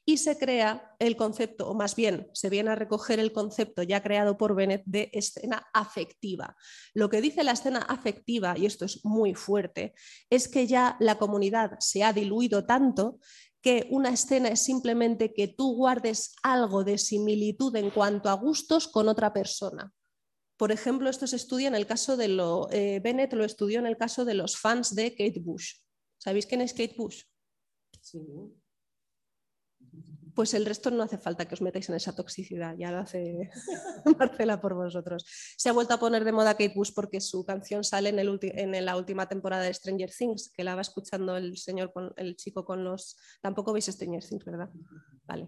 [0.10, 4.02] Y se crea el concepto, o más bien se viene a recoger el concepto ya
[4.02, 6.56] creado por Bennett de escena afectiva.
[6.94, 9.94] Lo que dice la escena afectiva, y esto es muy fuerte,
[10.30, 13.20] es que ya la comunidad se ha diluido tanto
[13.68, 18.88] que una escena es simplemente que tú guardes algo de similitud en cuanto a gustos
[18.88, 19.94] con otra persona.
[20.56, 23.86] Por ejemplo, esto se estudia en el caso de lo, eh, Bennett lo estudió en
[23.86, 25.82] el caso de los fans de Kate Bush.
[26.18, 27.24] ¿Sabéis quién es Kate Bush?
[28.00, 28.22] Sí.
[30.38, 33.50] Pues el resto no hace falta que os metáis en esa toxicidad, ya lo hace
[34.20, 35.26] Marcela por vosotros.
[35.58, 38.96] Se ha vuelto a poner de moda Kate Bush porque su canción sale en, la
[38.96, 42.84] última temporada de Stranger Things, que la va escuchando el señor, con, el chico con
[42.84, 43.18] los...
[43.42, 44.70] Tampoco veis Stranger Things, ¿verdad?
[45.26, 45.48] Vale.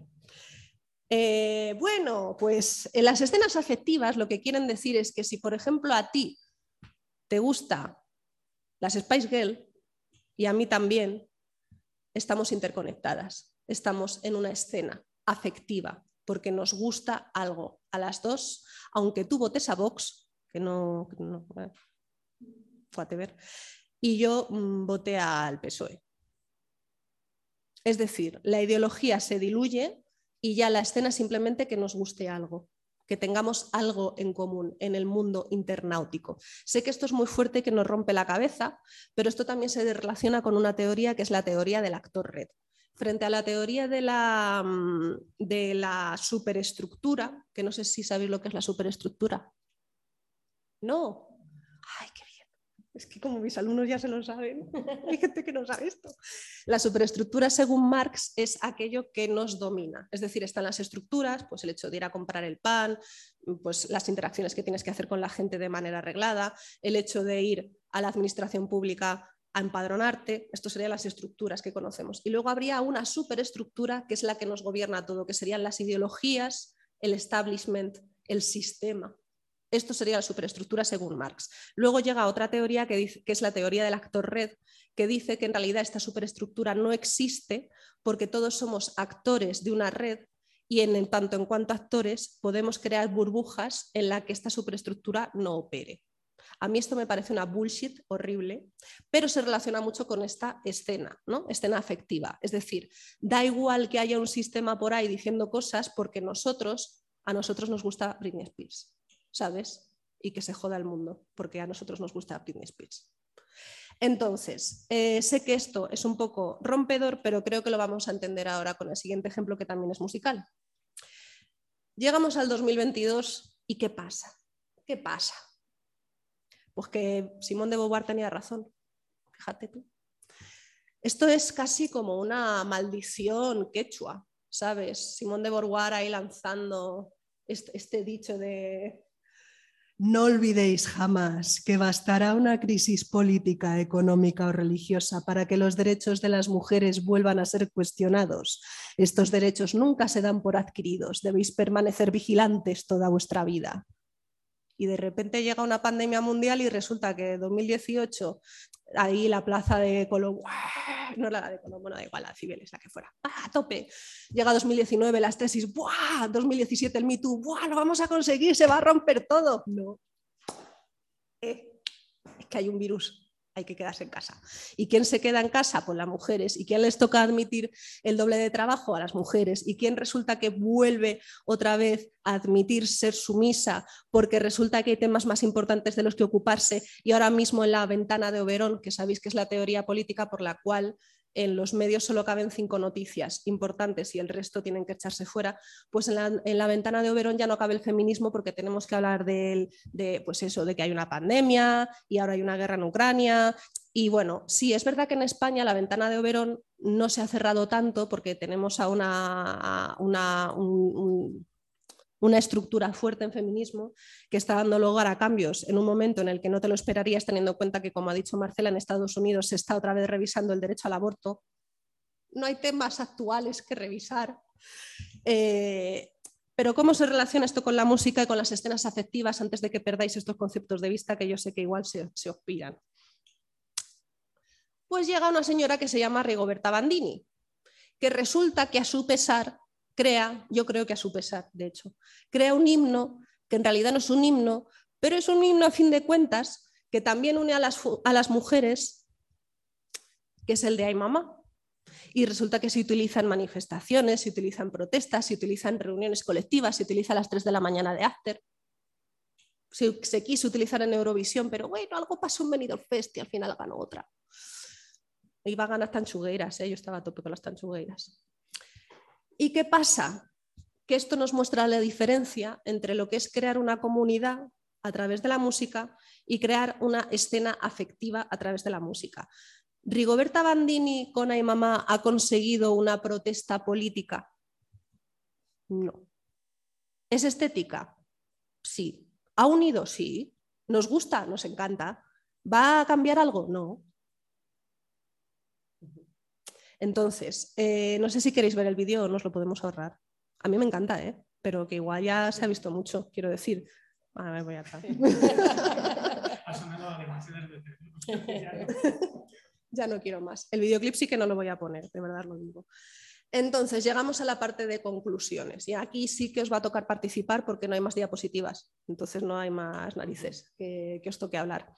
[1.08, 5.54] Eh, bueno, pues en las escenas afectivas lo que quieren decir es que si, por
[5.54, 6.36] ejemplo, a ti
[7.28, 7.96] te gusta
[8.80, 9.64] las Spice Girl
[10.36, 11.28] y a mí también,
[12.12, 19.24] estamos interconectadas estamos en una escena afectiva, porque nos gusta algo a las dos, aunque
[19.24, 21.08] tú votes a Vox, que no,
[22.90, 23.36] fue a ver,
[24.00, 26.02] y yo mm, voté al PSOE.
[27.84, 30.04] Es decir, la ideología se diluye
[30.42, 32.68] y ya la escena simplemente que nos guste algo,
[33.06, 36.38] que tengamos algo en común en el mundo internáutico.
[36.64, 38.80] Sé que esto es muy fuerte, que nos rompe la cabeza,
[39.14, 42.48] pero esto también se relaciona con una teoría que es la teoría del actor red
[43.00, 48.28] frente a la teoría de la, mm, de la superestructura, que no sé si sabéis
[48.28, 49.50] lo que es la superestructura.
[50.82, 51.26] No.
[51.98, 52.46] Ay, qué bien.
[52.92, 54.68] Es que como mis alumnos ya se lo saben,
[55.08, 56.10] hay gente que no sabe esto.
[56.66, 60.06] La superestructura, según Marx, es aquello que nos domina.
[60.12, 62.98] Es decir, están las estructuras, pues el hecho de ir a comprar el pan,
[63.62, 67.24] pues las interacciones que tienes que hacer con la gente de manera arreglada, el hecho
[67.24, 72.20] de ir a la administración pública a empadronarte, esto serían las estructuras que conocemos.
[72.24, 75.80] Y luego habría una superestructura que es la que nos gobierna todo, que serían las
[75.80, 77.98] ideologías, el establishment,
[78.28, 79.16] el sistema.
[79.72, 81.48] Esto sería la superestructura según Marx.
[81.76, 84.50] Luego llega otra teoría que, dice, que es la teoría del actor red,
[84.96, 87.70] que dice que en realidad esta superestructura no existe
[88.02, 90.26] porque todos somos actores de una red
[90.68, 95.30] y en, en tanto en cuanto actores podemos crear burbujas en la que esta superestructura
[95.34, 96.02] no opere.
[96.60, 98.70] A mí esto me parece una bullshit horrible,
[99.10, 101.46] pero se relaciona mucho con esta escena, ¿no?
[101.48, 102.38] Escena afectiva.
[102.42, 107.32] Es decir, da igual que haya un sistema por ahí diciendo cosas porque nosotros, a
[107.32, 108.94] nosotros nos gusta Britney Spears,
[109.30, 109.90] ¿sabes?
[110.20, 113.10] Y que se joda el mundo porque a nosotros nos gusta Britney Spears.
[113.98, 118.10] Entonces, eh, sé que esto es un poco rompedor, pero creo que lo vamos a
[118.10, 120.46] entender ahora con el siguiente ejemplo que también es musical.
[121.96, 124.34] Llegamos al 2022 y ¿qué pasa?
[124.86, 125.34] ¿Qué pasa?
[126.74, 128.72] Pues que Simón de Beauvoir tenía razón,
[129.32, 129.86] fíjate tú.
[131.02, 135.16] Esto es casi como una maldición quechua, ¿sabes?
[135.16, 137.14] Simón de Beauvoir ahí lanzando
[137.46, 139.02] este, este dicho de
[140.02, 146.22] no olvidéis jamás que bastará una crisis política, económica o religiosa para que los derechos
[146.22, 148.62] de las mujeres vuelvan a ser cuestionados.
[148.96, 153.86] Estos derechos nunca se dan por adquiridos, debéis permanecer vigilantes toda vuestra vida
[154.80, 158.40] y de repente llega una pandemia mundial y resulta que en 2018
[158.96, 160.38] ahí la plaza de Colón,
[161.18, 163.88] no la de Colón, bueno, da igual, la civil es la que fuera, a tope.
[164.30, 166.28] Llega 2019 las tesis, ¡buah!
[166.32, 167.68] 2017 el Me Too, ¡buah!
[167.68, 169.62] Lo vamos a conseguir, se va a romper todo.
[169.66, 170.00] No.
[171.42, 171.62] Eh,
[172.38, 173.29] es que hay un virus
[173.60, 174.40] hay que quedarse en casa.
[174.76, 175.84] ¿Y quién se queda en casa?
[175.86, 176.56] Pues las mujeres.
[176.56, 177.70] ¿Y quién les toca admitir
[178.02, 178.94] el doble de trabajo?
[178.94, 179.66] A las mujeres.
[179.66, 184.96] ¿Y quién resulta que vuelve otra vez a admitir ser sumisa porque resulta que hay
[184.96, 186.82] temas más importantes de los que ocuparse?
[187.04, 190.28] Y ahora mismo en la ventana de Oberón, que sabéis que es la teoría política
[190.28, 190.96] por la cual
[191.34, 195.58] en los medios solo caben cinco noticias importantes y el resto tienen que echarse fuera,
[195.90, 196.14] pues en
[196.58, 200.22] la, ventana de Oberón ya no cabe el feminismo porque tenemos que hablar de, de,
[200.24, 203.56] pues eso, de que hay una pandemia y ahora hay una guerra en Ucrania.
[203.92, 207.26] Y bueno, sí, es verdad que en España la ventana de Oberón no se ha
[207.26, 211.46] cerrado tanto porque tenemos a una, una un,
[212.20, 213.94] una estructura fuerte en feminismo
[214.28, 216.74] que está dando lugar a cambios en un momento en el que no te lo
[216.74, 219.94] esperarías, teniendo en cuenta que, como ha dicho Marcela, en Estados Unidos se está otra
[219.94, 221.42] vez revisando el derecho al aborto.
[222.32, 224.38] No hay temas actuales que revisar.
[225.24, 226.12] Eh,
[226.54, 229.70] pero ¿cómo se relaciona esto con la música y con las escenas afectivas antes de
[229.70, 232.38] que perdáis estos conceptos de vista que yo sé que igual se, se os
[234.86, 237.24] Pues llega una señora que se llama Rigoberta Bandini,
[237.98, 239.58] que resulta que a su pesar
[240.00, 241.94] crea, yo creo que a su pesar, de hecho,
[242.30, 244.66] crea un himno que en realidad no es un himno,
[244.98, 248.30] pero es un himno a fin de cuentas que también une a las, a las
[248.30, 249.06] mujeres,
[250.46, 251.36] que es el de Ay Mamá.
[252.14, 256.24] Y resulta que se utiliza en manifestaciones, se utiliza en protestas, se utiliza en reuniones
[256.24, 258.42] colectivas, se utiliza a las 3 de la mañana de after.
[259.70, 263.28] Se, se quiso utilizar en Eurovisión, pero bueno, algo pasó en Benidorm Fest y al
[263.28, 264.08] final ganó otra.
[265.44, 266.70] Iba a ganar tanchugueiras, ¿eh?
[266.70, 268.29] yo estaba a tope con las tanchugueiras.
[269.40, 270.30] ¿Y qué pasa?
[270.86, 274.48] Que esto nos muestra la diferencia entre lo que es crear una comunidad
[274.82, 279.30] a través de la música y crear una escena afectiva a través de la música.
[279.82, 284.30] ¿Rigoberta Bandini con Ay Mamá ha conseguido una protesta política?
[285.70, 286.06] No.
[287.08, 287.96] ¿Es estética?
[288.62, 289.08] Sí.
[289.36, 289.86] ¿Ha unido?
[289.86, 290.36] Sí.
[290.68, 291.24] ¿Nos gusta?
[291.24, 292.04] Nos encanta.
[292.44, 293.46] ¿Va a cambiar algo?
[293.48, 293.82] No.
[296.80, 299.98] Entonces, eh, no sé si queréis ver el vídeo o nos lo podemos ahorrar.
[300.40, 301.14] A mí me encanta, ¿eh?
[301.42, 303.66] pero que igual ya se ha visto mucho, quiero decir.
[304.14, 304.82] A ver, voy atrás.
[306.98, 307.78] Demasiadas veces.
[309.70, 310.48] ya no quiero más.
[310.50, 312.66] El videoclip sí que no lo voy a poner, de verdad lo digo.
[313.32, 315.68] Entonces, llegamos a la parte de conclusiones.
[315.68, 318.72] Y aquí sí que os va a tocar participar porque no hay más diapositivas.
[318.88, 321.72] Entonces, no hay más narices que, que os toque hablar.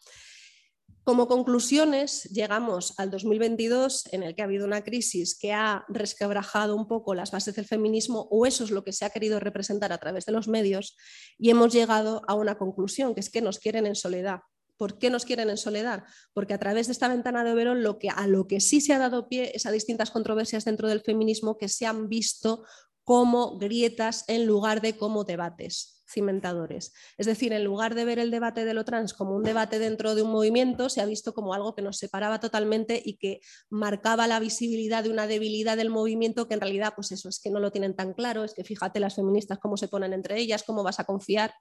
[1.04, 6.76] Como conclusiones, llegamos al 2022 en el que ha habido una crisis que ha resquebrajado
[6.76, 9.92] un poco las bases del feminismo, o eso es lo que se ha querido representar
[9.92, 10.96] a través de los medios,
[11.38, 14.42] y hemos llegado a una conclusión, que es que nos quieren en soledad.
[14.76, 16.04] ¿Por qué nos quieren en soledad?
[16.34, 18.92] Porque a través de esta ventana de Oberón lo que, a lo que sí se
[18.92, 22.64] ha dado pie es a distintas controversias dentro del feminismo que se han visto
[23.02, 26.92] como grietas en lugar de como debates cimentadores.
[27.18, 30.14] Es decir, en lugar de ver el debate de lo trans como un debate dentro
[30.14, 33.40] de un movimiento, se ha visto como algo que nos separaba totalmente y que
[33.70, 37.50] marcaba la visibilidad de una debilidad del movimiento que en realidad, pues eso, es que
[37.50, 40.62] no lo tienen tan claro, es que fíjate las feministas cómo se ponen entre ellas,
[40.62, 41.52] cómo vas a confiar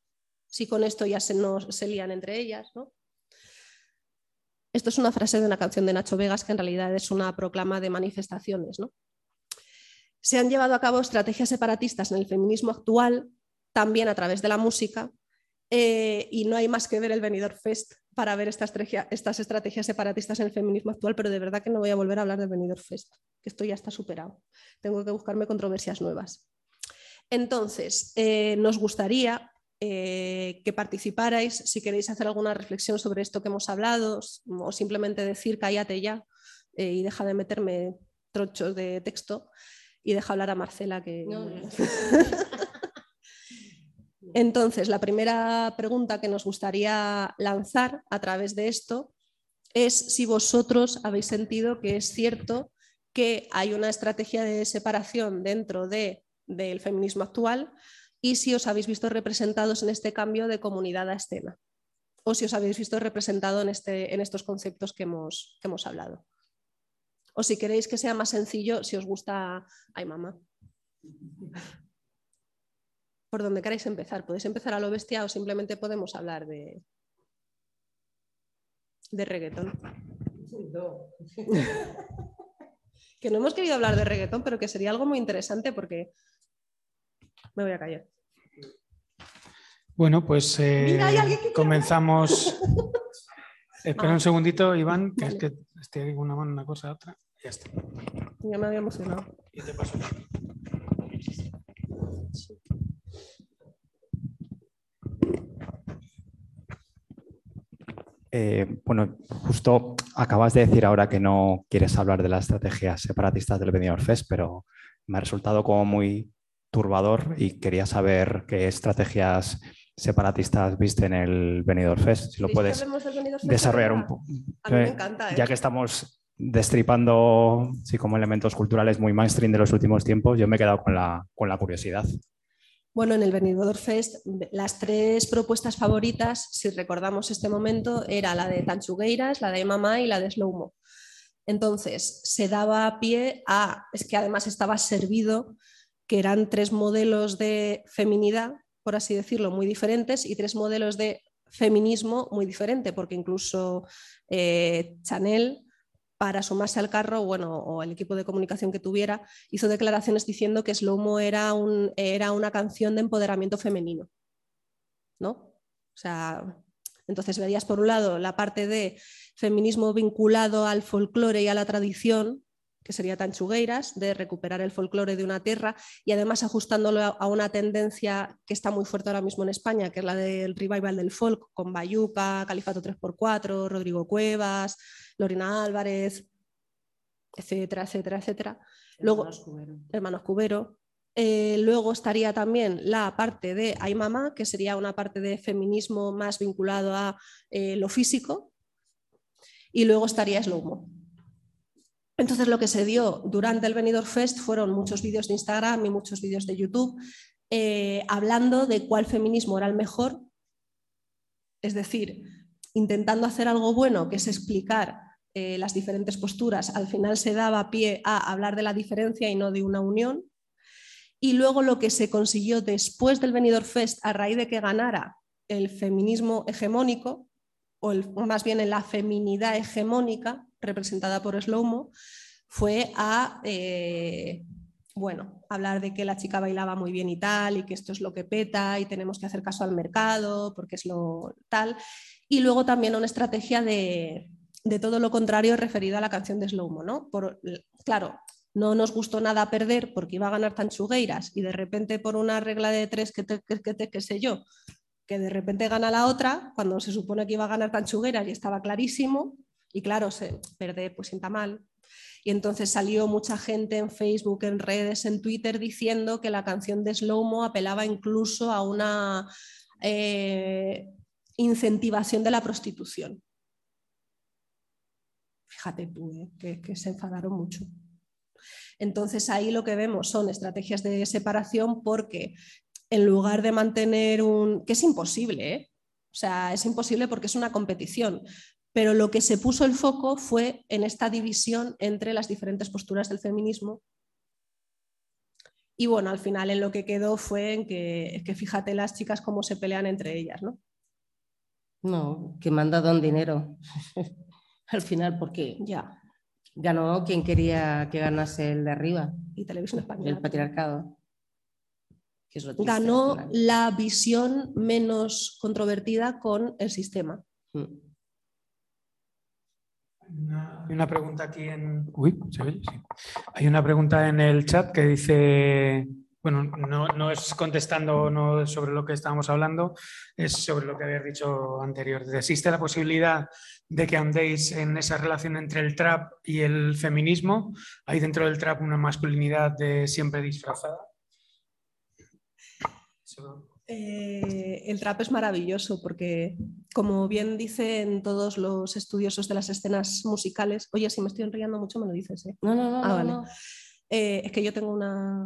[0.52, 2.72] si con esto ya se, no, se lían entre ellas.
[2.76, 2.92] ¿no?
[4.74, 7.36] Esto es una frase de una canción de Nacho Vegas que en realidad es una
[7.36, 8.78] proclama de manifestaciones.
[8.78, 8.92] ¿no?
[10.22, 13.30] Se han llevado a cabo estrategias separatistas en el feminismo actual
[13.74, 15.12] también a través de la música.
[15.70, 18.74] Eh, y no hay más que ver el Benidorm Fest para ver estas,
[19.10, 22.20] estas estrategias separatistas en el feminismo actual, pero de verdad que no voy a volver
[22.20, 23.08] a hablar del Benidorm Fest,
[23.42, 24.42] que esto ya está superado.
[24.82, 26.46] Tengo que buscarme controversias nuevas.
[27.30, 29.50] Entonces, eh, nos gustaría
[29.80, 34.20] eh, que participarais, si queréis hacer alguna reflexión sobre esto que hemos hablado,
[34.50, 36.26] o simplemente decir cállate ya
[36.76, 37.96] y deja de meterme
[38.32, 39.50] trochos de texto
[40.04, 41.26] y deja hablar a Marcela que...
[44.34, 49.14] Entonces, la primera pregunta que nos gustaría lanzar a través de esto
[49.74, 52.72] es si vosotros habéis sentido que es cierto
[53.14, 57.72] que hay una estrategia de separación dentro de, del feminismo actual
[58.22, 61.58] y si os habéis visto representados en este cambio de comunidad a escena
[62.24, 66.26] o si os habéis visto representado en, este, estos conceptos que hemos, que hemos hablado.
[67.34, 69.66] O si queréis que sea más sencillo, si os gusta...
[69.94, 70.38] Ay, mamá
[73.32, 74.26] por donde queráis empezar.
[74.26, 76.84] Podéis empezar a lo bestia o simplemente podemos hablar de,
[79.10, 79.72] de reggaetón.
[83.22, 86.12] que no hemos querido hablar de reggaetón, pero que sería algo muy interesante porque
[87.56, 88.06] me voy a callar.
[89.96, 91.00] Bueno, pues eh,
[91.56, 92.60] comenzamos.
[93.84, 97.18] Espera un segundito, Iván, que es que estoy con una mano, una cosa, otra.
[97.42, 97.72] Ya está.
[98.40, 99.26] Ya me había emocionado.
[99.54, 99.98] Y te paso.
[108.32, 113.60] Eh, bueno, justo acabas de decir ahora que no quieres hablar de las estrategias separatistas
[113.60, 114.66] del Benidorm Fest, pero
[115.08, 116.32] me ha resultado como muy
[116.72, 119.60] turbador y quería saber qué estrategias
[119.98, 122.32] separatistas viste en el Benidorm Fest.
[122.32, 122.86] Si lo puedes
[123.44, 124.24] desarrollar un poco.
[124.64, 125.32] A mí me encanta.
[125.32, 125.36] ¿eh?
[125.36, 130.48] Ya que estamos destripando sí, como elementos culturales muy mainstream de los últimos tiempos, yo
[130.48, 132.06] me he quedado con la, con la curiosidad.
[132.94, 138.50] Bueno, en el Benidorm Fest, las tres propuestas favoritas, si recordamos este momento, era la
[138.50, 140.74] de Tanchugueiras, la de Mamá y la de Slowmo.
[141.46, 145.56] Entonces, se daba pie a, es que además estaba servido,
[146.06, 151.22] que eran tres modelos de feminidad, por así decirlo, muy diferentes y tres modelos de
[151.50, 153.88] feminismo muy diferente, porque incluso
[154.30, 155.66] eh, Chanel
[156.22, 160.64] para sumarse al carro, bueno, o el equipo de comunicación que tuviera, hizo declaraciones diciendo
[160.64, 164.08] que Slowmo era, un, era una canción de empoderamiento femenino.
[165.18, 165.32] ¿No?
[165.32, 166.64] O sea,
[167.08, 169.02] entonces verías por un lado la parte de
[169.36, 172.46] feminismo vinculado al folclore y a la tradición,
[172.84, 175.76] que sería Tanchugueiras, de recuperar el folclore de una tierra
[176.06, 180.00] y además ajustándolo a una tendencia que está muy fuerte ahora mismo en España, que
[180.00, 184.78] es la del revival del folk, con Bayuca, Califato 3x4, Rodrigo Cuevas,
[185.18, 186.28] Lorena Álvarez,
[187.36, 188.60] etcétera, etcétera, etcétera.
[189.00, 189.28] Luego,
[189.92, 190.78] Hermanos Cubero.
[191.14, 196.14] Eh, luego estaría también la parte de Ay Mamá, que sería una parte de feminismo
[196.14, 197.20] más vinculado a
[197.50, 198.52] eh, lo físico.
[199.74, 200.90] Y luego estaría Slowmo.
[202.22, 205.90] Entonces lo que se dio durante el Benidorm Fest fueron muchos vídeos de Instagram y
[205.90, 206.96] muchos vídeos de YouTube
[207.50, 210.22] eh, hablando de cuál feminismo era el mejor.
[211.64, 212.22] Es decir,
[212.76, 215.02] intentando hacer algo bueno, que es explicar
[215.34, 219.34] eh, las diferentes posturas, al final se daba pie a hablar de la diferencia y
[219.34, 220.24] no de una unión.
[221.20, 225.18] Y luego lo que se consiguió después del Benidorm Fest, a raíz de que ganara
[225.48, 227.28] el feminismo hegemónico,
[227.80, 231.92] o, o más bien en la feminidad hegemónica representada por Slowmo,
[232.48, 234.46] fue a eh,
[234.96, 238.02] bueno, hablar de que la chica bailaba muy bien y tal, y que esto es
[238.02, 241.78] lo que peta, y tenemos que hacer caso al mercado, porque es lo tal.
[242.28, 244.30] Y luego también una estrategia de,
[244.64, 247.10] de todo lo contrario referido a la canción de Slowmo, ¿no?
[247.10, 247.40] Por,
[247.86, 248.20] claro,
[248.54, 252.40] no nos gustó nada perder porque iba a ganar Tanchugueiras y de repente por una
[252.40, 254.44] regla de tres que te, que, que sé yo,
[255.08, 258.32] que de repente gana la otra, cuando se supone que iba a ganar Tanchugueras y
[258.32, 259.38] estaba clarísimo,
[259.74, 261.64] y claro, se perder pues sienta mal.
[262.24, 266.84] Y entonces salió mucha gente en Facebook, en redes, en Twitter diciendo que la canción
[266.84, 269.28] de Slowmo apelaba incluso a una
[269.82, 270.88] eh,
[271.38, 273.24] incentivación de la prostitución.
[275.48, 276.30] Fíjate tú, ¿eh?
[276.38, 277.66] que, que se enfadaron mucho.
[278.78, 282.36] Entonces ahí lo que vemos son estrategias de separación porque
[282.90, 284.66] en lugar de mantener un...
[284.66, 285.72] que es imposible, ¿eh?
[286.12, 288.22] o sea, es imposible porque es una competición,
[288.74, 293.10] pero lo que se puso el foco fue en esta división entre las diferentes posturas
[293.10, 293.82] del feminismo.
[295.78, 299.44] Y bueno, al final en lo que quedó fue en que, fíjate las chicas cómo
[299.44, 300.60] se pelean entre ellas, ¿no?
[301.84, 303.58] No, que dado un dinero.
[304.68, 306.00] Al final, porque Ya,
[306.56, 310.10] ganó quien quería que ganase el de arriba, y Televisión Española.
[310.10, 310.98] el patriarcado.
[312.30, 317.22] Que es lo triste, Ganó la visión menos controvertida con el sistema.
[317.54, 317.91] Mm.
[320.68, 321.90] Hay una pregunta aquí en.
[321.94, 322.62] Uy, ¿se oye?
[322.62, 322.82] Sí.
[323.34, 325.88] Hay una pregunta en el chat que dice.
[326.24, 329.74] Bueno, no, no es contestando no sobre lo que estábamos hablando,
[330.16, 332.04] es sobre lo que habías dicho anterior.
[332.14, 333.28] ¿Existe la posibilidad
[333.68, 337.54] de que andéis en esa relación entre el trap y el feminismo?
[337.88, 340.78] ¿Hay dentro del trap una masculinidad de siempre disfrazada?
[343.04, 346.36] Eso- Eh, el trap es maravilloso porque,
[346.74, 351.58] como bien dicen todos los estudiosos de las escenas musicales, oye, si me estoy enrollando
[351.58, 352.36] mucho me lo dices, ¿eh?
[352.42, 353.10] No, no, no, Ah, no, vale.
[353.10, 353.26] no.
[353.90, 355.26] Eh, es que yo tengo una...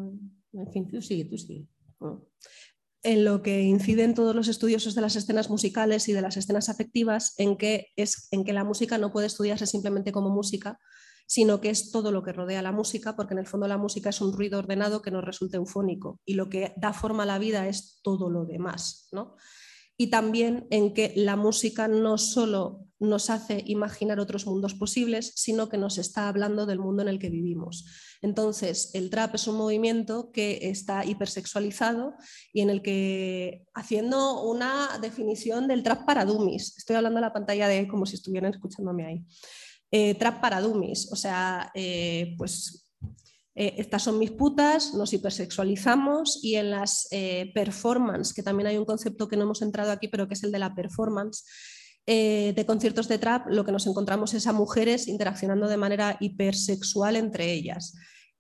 [0.54, 1.66] En fin, tú sigue, tú sigue.
[2.00, 2.18] Mm.
[3.04, 6.70] en lo que inciden todos los estudiosos de las escenas musicales y de las escenas
[6.70, 10.80] afectivas, en que, es, en que la música no puede estudiarse simplemente como música,
[11.26, 14.09] sino que es todo lo que rodea la música, porque en el fondo la música
[14.09, 17.39] es un ruido ordenado que nos resulta eufónico y lo que da forma a la
[17.39, 19.07] vida es todo lo demás.
[19.11, 19.36] ¿no?
[19.97, 25.69] Y también en que la música no solo nos hace imaginar otros mundos posibles, sino
[25.69, 27.86] que nos está hablando del mundo en el que vivimos.
[28.21, 32.13] Entonces, el trap es un movimiento que está hipersexualizado
[32.51, 37.34] y en el que, haciendo una definición del trap para dummies, estoy hablando a la
[37.34, 39.26] pantalla de como si estuvieran escuchándome ahí,
[39.98, 42.91] Eh, trap para dummies, o sea, eh, pues
[43.56, 47.08] eh, estas son mis putas, nos hipersexualizamos y en las
[47.54, 50.52] performance, que también hay un concepto que no hemos entrado aquí, pero que es el
[50.52, 51.46] de la performance,
[52.06, 57.16] de conciertos de trap, lo que nos encontramos es a mujeres interaccionando de manera hipersexual
[57.16, 57.93] entre ellas.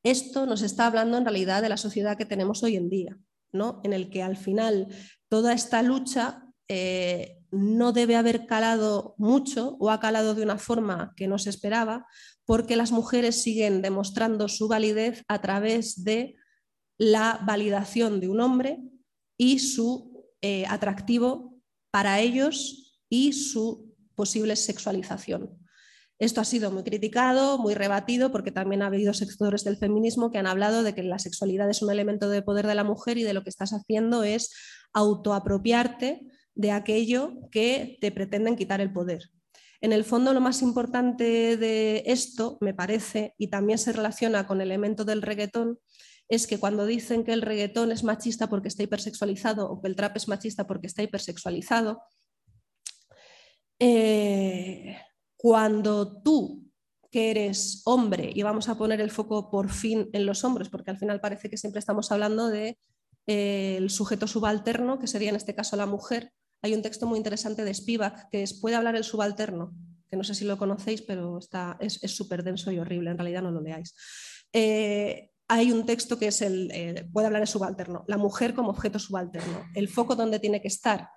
[0.03, 3.17] Esto nos está hablando en realidad de la sociedad que tenemos hoy en día,
[3.53, 3.79] ¿no?
[3.85, 4.89] en el que al final
[5.29, 6.43] toda esta lucha
[7.55, 12.05] no debe haber calado mucho o ha calado de una forma que no se esperaba,
[12.45, 16.35] porque las mujeres siguen demostrando su validez a través de
[16.97, 18.79] la validación de un hombre
[19.37, 21.59] y su eh, atractivo
[21.91, 25.57] para ellos y su posible sexualización.
[26.17, 30.37] Esto ha sido muy criticado, muy rebatido, porque también ha habido sectores del feminismo que
[30.37, 33.23] han hablado de que la sexualidad es un elemento de poder de la mujer y
[33.23, 34.53] de lo que estás haciendo es
[34.93, 36.21] autoapropiarte
[36.55, 39.29] de aquello que te pretenden quitar el poder.
[39.81, 44.61] En el fondo, lo más importante de esto, me parece, y también se relaciona con
[44.61, 45.79] el elemento del reggaetón,
[46.27, 49.95] es que cuando dicen que el reggaetón es machista porque está hipersexualizado o que el
[49.95, 52.01] trap es machista porque está hipersexualizado,
[53.79, 54.97] eh,
[55.37, 56.63] cuando tú,
[57.11, 60.91] que eres hombre, y vamos a poner el foco por fin en los hombres, porque
[60.91, 62.77] al final parece que siempre estamos hablando del
[63.27, 67.17] de, eh, sujeto subalterno, que sería en este caso la mujer, hay un texto muy
[67.17, 69.73] interesante de Spivak que es ¿Puede hablar el subalterno?
[70.09, 73.41] Que no sé si lo conocéis, pero está, es súper denso y horrible, en realidad
[73.41, 73.93] no lo leáis.
[74.53, 78.69] Eh, hay un texto que es el eh, Puede hablar el subalterno, la mujer como
[78.69, 81.09] objeto subalterno, el foco donde tiene que estar,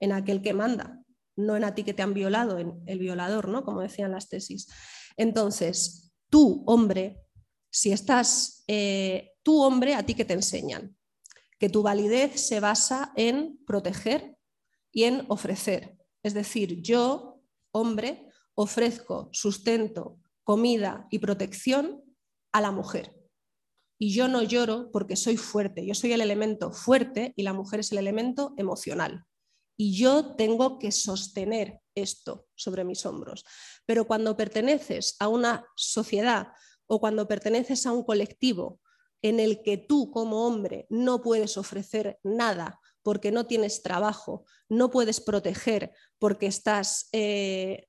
[0.00, 1.00] en aquel que manda,
[1.36, 3.64] no en a ti que te han violado, en el violador, ¿no?
[3.64, 4.68] Como decían las tesis.
[5.16, 7.22] Entonces, tú, hombre,
[7.70, 10.96] si estás, eh, tú, hombre, a ti que te enseñan,
[11.58, 14.35] que tu validez se basa en proteger
[14.96, 15.94] y en ofrecer.
[16.22, 22.02] Es decir, yo, hombre, ofrezco sustento, comida y protección
[22.50, 23.14] a la mujer.
[24.00, 27.80] Y yo no lloro porque soy fuerte, yo soy el elemento fuerte y la mujer
[27.80, 29.26] es el elemento emocional.
[29.76, 33.44] Y yo tengo que sostener esto sobre mis hombros.
[33.84, 36.48] Pero cuando perteneces a una sociedad
[36.86, 38.80] o cuando perteneces a un colectivo
[39.20, 44.90] en el que tú como hombre no puedes ofrecer nada porque no tienes trabajo, no
[44.90, 47.86] puedes proteger porque estás eh,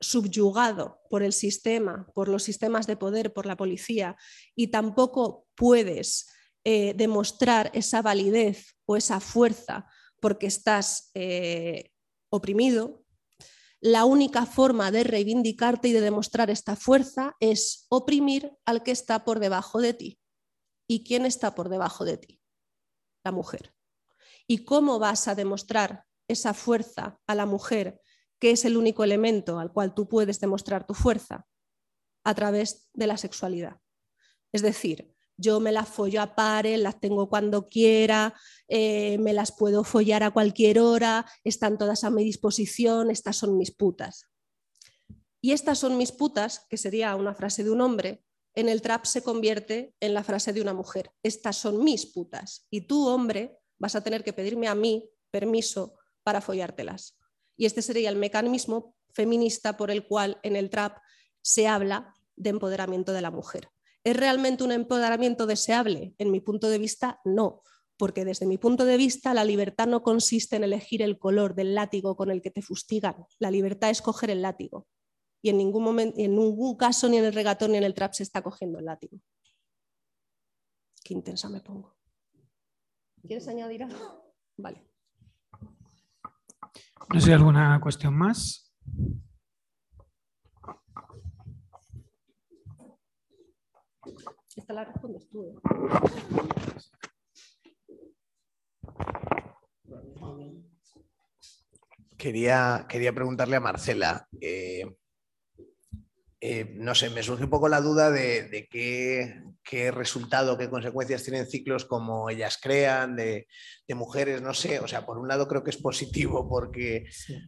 [0.00, 4.16] subyugado por el sistema, por los sistemas de poder, por la policía,
[4.54, 6.28] y tampoco puedes
[6.62, 9.88] eh, demostrar esa validez o esa fuerza
[10.20, 11.90] porque estás eh,
[12.28, 13.02] oprimido,
[13.80, 19.24] la única forma de reivindicarte y de demostrar esta fuerza es oprimir al que está
[19.24, 20.20] por debajo de ti.
[20.86, 22.40] ¿Y quién está por debajo de ti?
[23.24, 23.74] La mujer.
[24.50, 28.00] ¿Y cómo vas a demostrar esa fuerza a la mujer,
[28.40, 31.46] que es el único elemento al cual tú puedes demostrar tu fuerza?
[32.24, 33.76] A través de la sexualidad.
[34.50, 38.34] Es decir, yo me las follo a pares, las tengo cuando quiera,
[38.66, 43.56] eh, me las puedo follar a cualquier hora, están todas a mi disposición, estas son
[43.56, 44.32] mis putas.
[45.40, 48.24] Y estas son mis putas, que sería una frase de un hombre,
[48.56, 51.12] en el trap se convierte en la frase de una mujer.
[51.22, 52.66] Estas son mis putas.
[52.68, 57.18] Y tú, hombre, vas a tener que pedirme a mí permiso para follártelas.
[57.56, 60.98] Y este sería el mecanismo feminista por el cual en el trap
[61.42, 63.68] se habla de empoderamiento de la mujer.
[64.04, 66.14] ¿Es realmente un empoderamiento deseable?
[66.18, 67.62] En mi punto de vista, no,
[67.96, 71.74] porque desde mi punto de vista la libertad no consiste en elegir el color del
[71.74, 74.86] látigo con el que te fustigan, la libertad es coger el látigo.
[75.42, 78.12] Y en ningún, momento, en ningún caso, ni en el regatón ni en el trap
[78.12, 79.18] se está cogiendo el látigo.
[81.02, 81.99] Qué intensa me pongo.
[83.22, 84.34] ¿Quieres añadir algo?
[84.56, 84.86] Vale.
[87.12, 88.72] No sé, ¿alguna cuestión más?
[94.56, 95.44] Esta la respondes tú.
[95.44, 95.54] ¿eh?
[102.16, 104.28] Quería, quería preguntarle a Marcela.
[104.40, 104.84] eh,
[106.42, 110.70] eh, no sé, me surge un poco la duda de, de qué, qué resultado, qué
[110.70, 113.46] consecuencias tienen ciclos como ellas crean, de,
[113.86, 114.80] de mujeres, no sé.
[114.80, 117.04] O sea, por un lado creo que es positivo porque,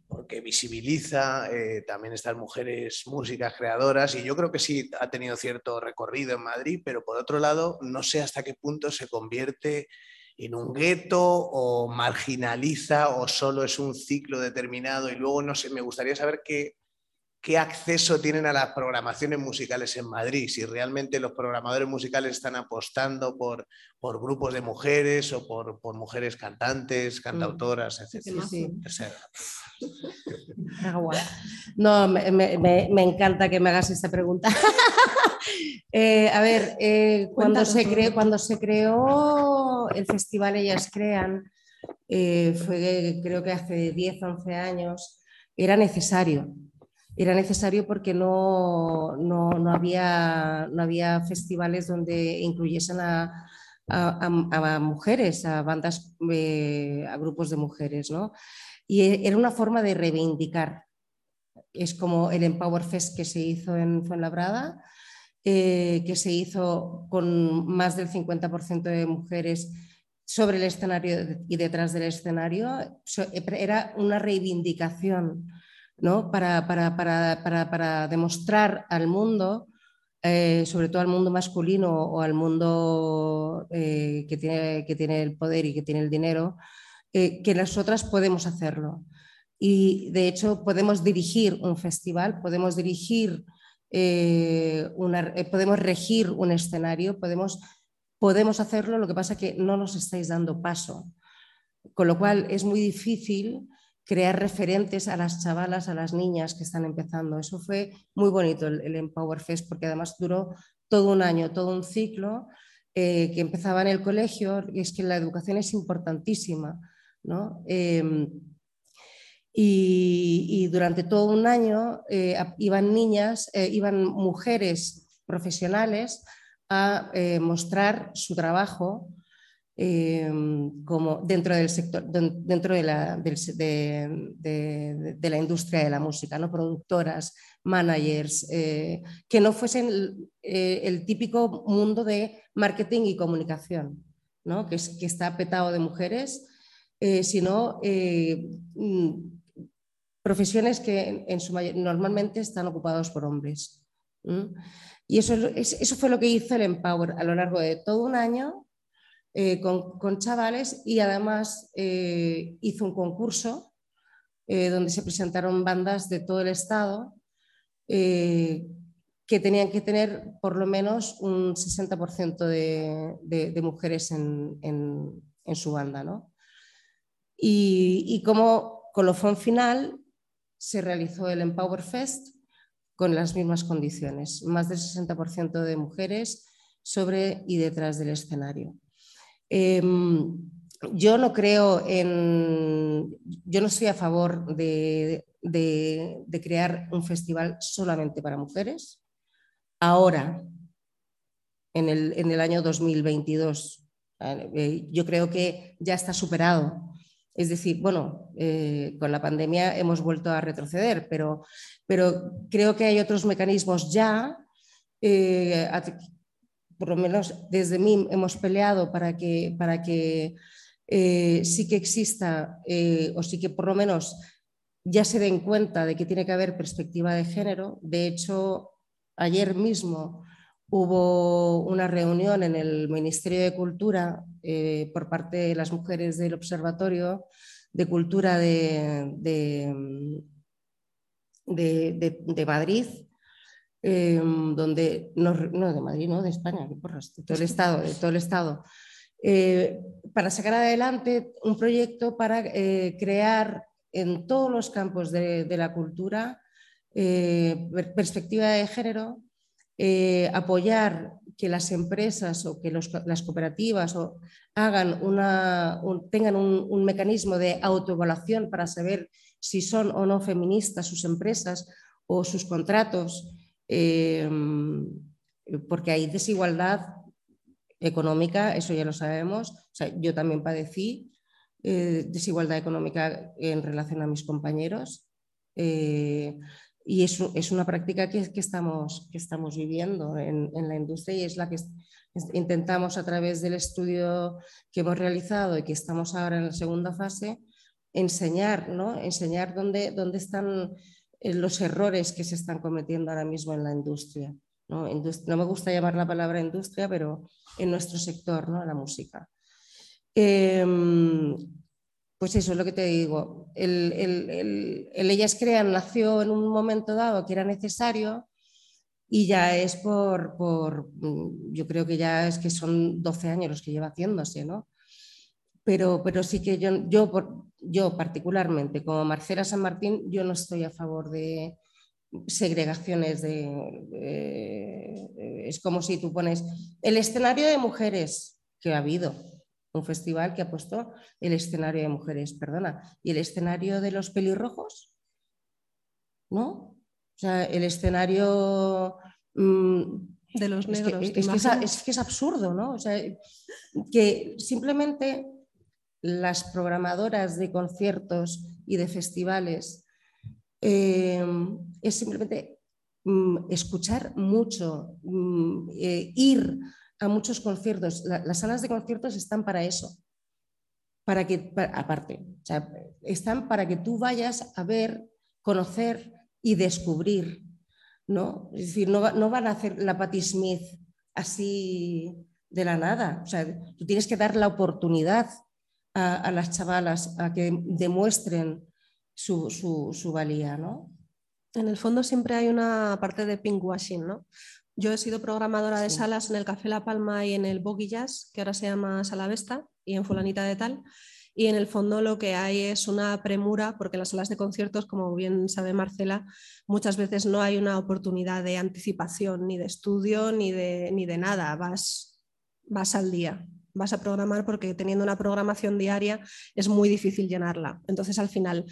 [0.06, 5.36] porque visibiliza eh, también estas mujeres músicas creadoras y yo creo que sí ha tenido
[5.36, 9.88] cierto recorrido en Madrid, pero por otro lado no sé hasta qué punto se convierte
[10.36, 15.70] en un gueto o marginaliza o solo es un ciclo determinado y luego no sé,
[15.70, 16.76] me gustaría saber qué,
[17.42, 22.54] qué acceso tienen a las programaciones musicales en Madrid, si realmente los programadores musicales están
[22.54, 23.66] apostando por,
[23.98, 28.22] por grupos de mujeres o por, por mujeres cantantes, cantautoras, etc.
[28.48, 29.04] Sí, sí.
[30.84, 31.14] Agua.
[31.76, 34.48] No, me, me- me- encanta que me hagas esta pregunta.
[35.94, 37.92] Eh, a ver, eh, cuando, Cuéntanos se todo.
[37.92, 41.52] creó, cuando se creó el festival Ellas Crean,
[42.08, 45.20] eh, fue creo que hace 10, 11 años,
[45.54, 46.48] era necesario.
[47.16, 53.24] Era necesario porque no, no, no había, no había festivales donde incluyesen a,
[53.88, 58.32] a- a- a mujeres, a bandas, eh, a grupos de mujeres, ¿no?
[58.86, 60.84] Y era una forma de reivindicar.
[61.72, 64.82] Es como el Empower Fest que se hizo en Fuenlabrada,
[65.44, 69.70] eh, que se hizo con más del 50% de mujeres
[70.24, 71.16] sobre el escenario
[71.48, 72.68] y detrás del escenario.
[73.04, 75.48] So- Era una reivindicación
[76.02, 76.30] ¿no?
[76.30, 79.68] para, para- para- para- demostrar al mundo,
[80.22, 85.36] eh, sobre todo al mundo masculino o al mundo eh, que, tiene, que tiene el
[85.36, 86.56] poder y que tiene el dinero,
[87.12, 89.04] eh, que nosotras podemos hacerlo.
[89.58, 93.44] Y de hecho podemos dirigir un festival, podemos dirigir,
[93.92, 97.60] eh, una- podemos regir un escenario, podemos,
[98.18, 101.06] podemos hacerlo, lo que pasa que no nos estáis dando paso.
[101.94, 103.68] Con lo cual es muy difícil
[104.04, 107.38] crear referentes a las chavalas, a las niñas que están empezando.
[107.38, 110.54] Eso fue muy bonito el, el Empower Fest porque además duró
[110.88, 112.48] todo un año, todo un ciclo
[112.94, 116.78] eh, que empezaba en el colegio y es que la educación es importantísima.
[117.22, 117.62] ¿no?
[117.66, 118.28] Eh,
[119.54, 126.24] y, durante todo un año eh, iban niñas, eh, iban mujeres profesionales
[126.70, 129.08] a mostrar su trabajo
[129.76, 130.30] eh,
[130.84, 136.50] como dentro del sector, den- dentro de la, de, la industria de la música, ¿no?
[136.50, 137.34] productoras,
[137.64, 144.04] managers, eh, que no fuesen el, eh, el típico mundo de marketing y comunicación,
[144.44, 144.66] ¿no?
[144.66, 146.46] que, es- que está petado de mujeres,
[147.00, 149.12] eh, sino eh, mm,
[150.22, 153.84] profesiones que en, su normalmente están ocupados por hombres.
[155.08, 158.04] Y eso, es- eso fue lo que hizo el Empower a lo largo de todo
[158.04, 158.61] un año
[159.34, 163.72] eh, con, chavales y además eh, hizo un concurso
[164.46, 167.14] eh, donde se presentaron bandas de todo el estado
[167.88, 175.22] que tenían que tener por lo menos un 60% de, de- mujeres en
[175.54, 176.02] su banda.
[176.02, 176.32] ¿no?
[177.36, 179.98] Y, y como colofón final
[180.56, 182.36] se realizó el Empower Fest
[182.94, 186.46] con las mismas condiciones, más del 60% de mujeres
[186.84, 188.76] sobre y detrás del escenario.
[189.54, 190.50] Em,
[190.94, 193.14] yo no creo en,
[193.44, 195.26] yo no estoy a favor de,
[196.42, 199.02] crear un festival solamente para mujeres.
[199.78, 200.42] Ahora,
[201.74, 203.86] en el, en el año 2022,
[204.20, 206.90] eh, yo creo que ya está superado.
[207.34, 211.44] Es decir, bueno, eh, con la pandemia hemos vuelto a retroceder, pero,
[211.86, 214.38] pero creo que hay otros mecanismos ya.
[215.02, 215.68] eh,
[216.82, 220.34] por lo menos desde mí hemos peleado para que, para que
[220.88, 224.16] eh, sí que exista eh, o sí que por lo menos
[224.84, 227.78] ya se den cuenta de que tiene que haber perspectiva de género.
[227.82, 228.70] De hecho,
[229.16, 230.24] ayer mismo
[230.70, 236.34] hubo una reunión en el Ministerio de Cultura eh, por parte de las mujeres del
[236.34, 237.26] Observatorio
[237.72, 240.20] de Cultura de, de-
[241.46, 242.86] de- de- de Madrid,
[243.82, 247.94] eh, donde, no, no de Madrid, no de España, porras, de todo el Estado, de
[247.94, 248.62] todo el Estado,
[249.22, 249.80] eh,
[250.14, 255.72] para sacar adelante un proyecto para eh, crear en todos los campos de, de la
[255.74, 256.40] cultura
[256.94, 259.18] eh, per- perspectiva de género,
[260.32, 264.18] apoyar que las empresas o que los- las cooperativas o
[264.54, 269.08] hagan una, un- tengan un, un mecanismo de autoevaluación para saber
[269.40, 271.66] si son o no feministas sus empresas
[272.06, 273.34] o sus contratos,
[273.74, 274.28] eh,
[275.68, 276.80] porque hay desigualdad
[277.80, 279.50] económica, eso ya lo sabemos.
[279.50, 281.10] O sea, yo también padecí
[281.62, 285.06] eh, desigualdad económica en relación a mis compañeros.
[285.56, 286.38] eh,
[286.84, 291.16] y es, es una práctica que, que estamos, que estamos viviendo en, en la industria
[291.16, 291.56] y es la que
[292.32, 294.38] intentamos a través del estudio
[294.72, 297.38] que hemos realizado y que estamos ahora en la segunda fase,
[297.92, 299.00] enseñar, ¿no?
[299.00, 300.72] enseñar dónde, dónde están
[301.24, 304.34] los errores que se están cometiendo ahora mismo en la industria.
[304.68, 304.88] ¿no?
[305.26, 307.28] No me gusta llamar la palabra industria, pero
[307.58, 308.64] en nuestro sector, ¿no?
[308.64, 309.28] la música.
[310.14, 311.36] Em,
[312.18, 313.50] pues eso es lo que te digo.
[313.54, 318.28] El, el- el- el Ellas Crean nació en un momento dado que era necesario
[319.08, 323.50] y ya es por, por, mm, yo creo que ya es que son 12 años
[323.50, 324.68] los que lleva haciéndose, ¿no?
[325.64, 330.64] Pero, pero sí que yo, yo, yo particularmente, como Marcela San Martín, yo no estoy
[330.64, 331.56] a favor de
[332.26, 333.44] segregaciones de...
[333.94, 336.44] eh, es como si tú pones
[336.82, 339.14] el escenario de mujeres que ha habido,
[339.72, 344.10] un festival que ha puesto el escenario de mujeres, perdona, y el escenario de los
[344.10, 344.92] pelirrojos,
[346.30, 346.50] ¿no?
[346.50, 348.96] O sea, el escenario
[349.34, 349.82] mm,
[350.34, 351.02] De los es que, negros.
[351.02, 352.72] es, ¿te que es, es que es absurdo, ¿no?
[352.72, 353.02] O sea,
[353.90, 355.26] que simplemente
[356.02, 359.86] las programadoras de conciertos y de festivales
[360.60, 361.24] eh,
[361.80, 362.58] es simplemente
[363.04, 366.58] mm, escuchar mucho, mm, eh, ir
[367.00, 368.02] a muchos conciertos.
[368.04, 369.96] La- las salas de conciertos están para eso.
[371.04, 372.24] Para que, pa- aparte,
[373.02, 375.08] están para que tú vayas a ver,
[375.40, 376.12] conocer
[376.42, 377.42] y descubrir.
[378.06, 378.50] ¿no?
[378.52, 380.62] Es decir, no, no van a hacer la Patti Smith
[381.14, 383.20] así de la nada.
[383.24, 383.46] O sea,
[383.76, 385.30] tú tienes que dar la oportunidad
[385.94, 388.64] a, a las chavalas a que demuestren
[389.14, 390.90] su, su- su valía, ¿no?
[391.54, 394.26] En el fondo siempre hay una parte de pinkwashing, ¿no?
[394.74, 397.88] Yo he sido programadora de salas en el Café La Palma y en el Boggy
[397.88, 400.82] Jazz, que ahora se llama Sala Vesta, y en Fulanita de Tal.
[401.34, 404.36] Y en el fondo lo que hay es una premura, porque en las salas de
[404.38, 406.26] conciertos, como bien sabe Marcela,
[406.66, 411.18] muchas veces no hay una oportunidad de anticipación, ni de estudio, ni de, ni de
[411.18, 411.54] nada.
[411.56, 412.18] Vas,
[412.66, 416.20] vas al día, vas a programar porque teniendo una programación diaria
[416.54, 417.80] es muy difícil llenarla.
[417.86, 418.66] Entonces al final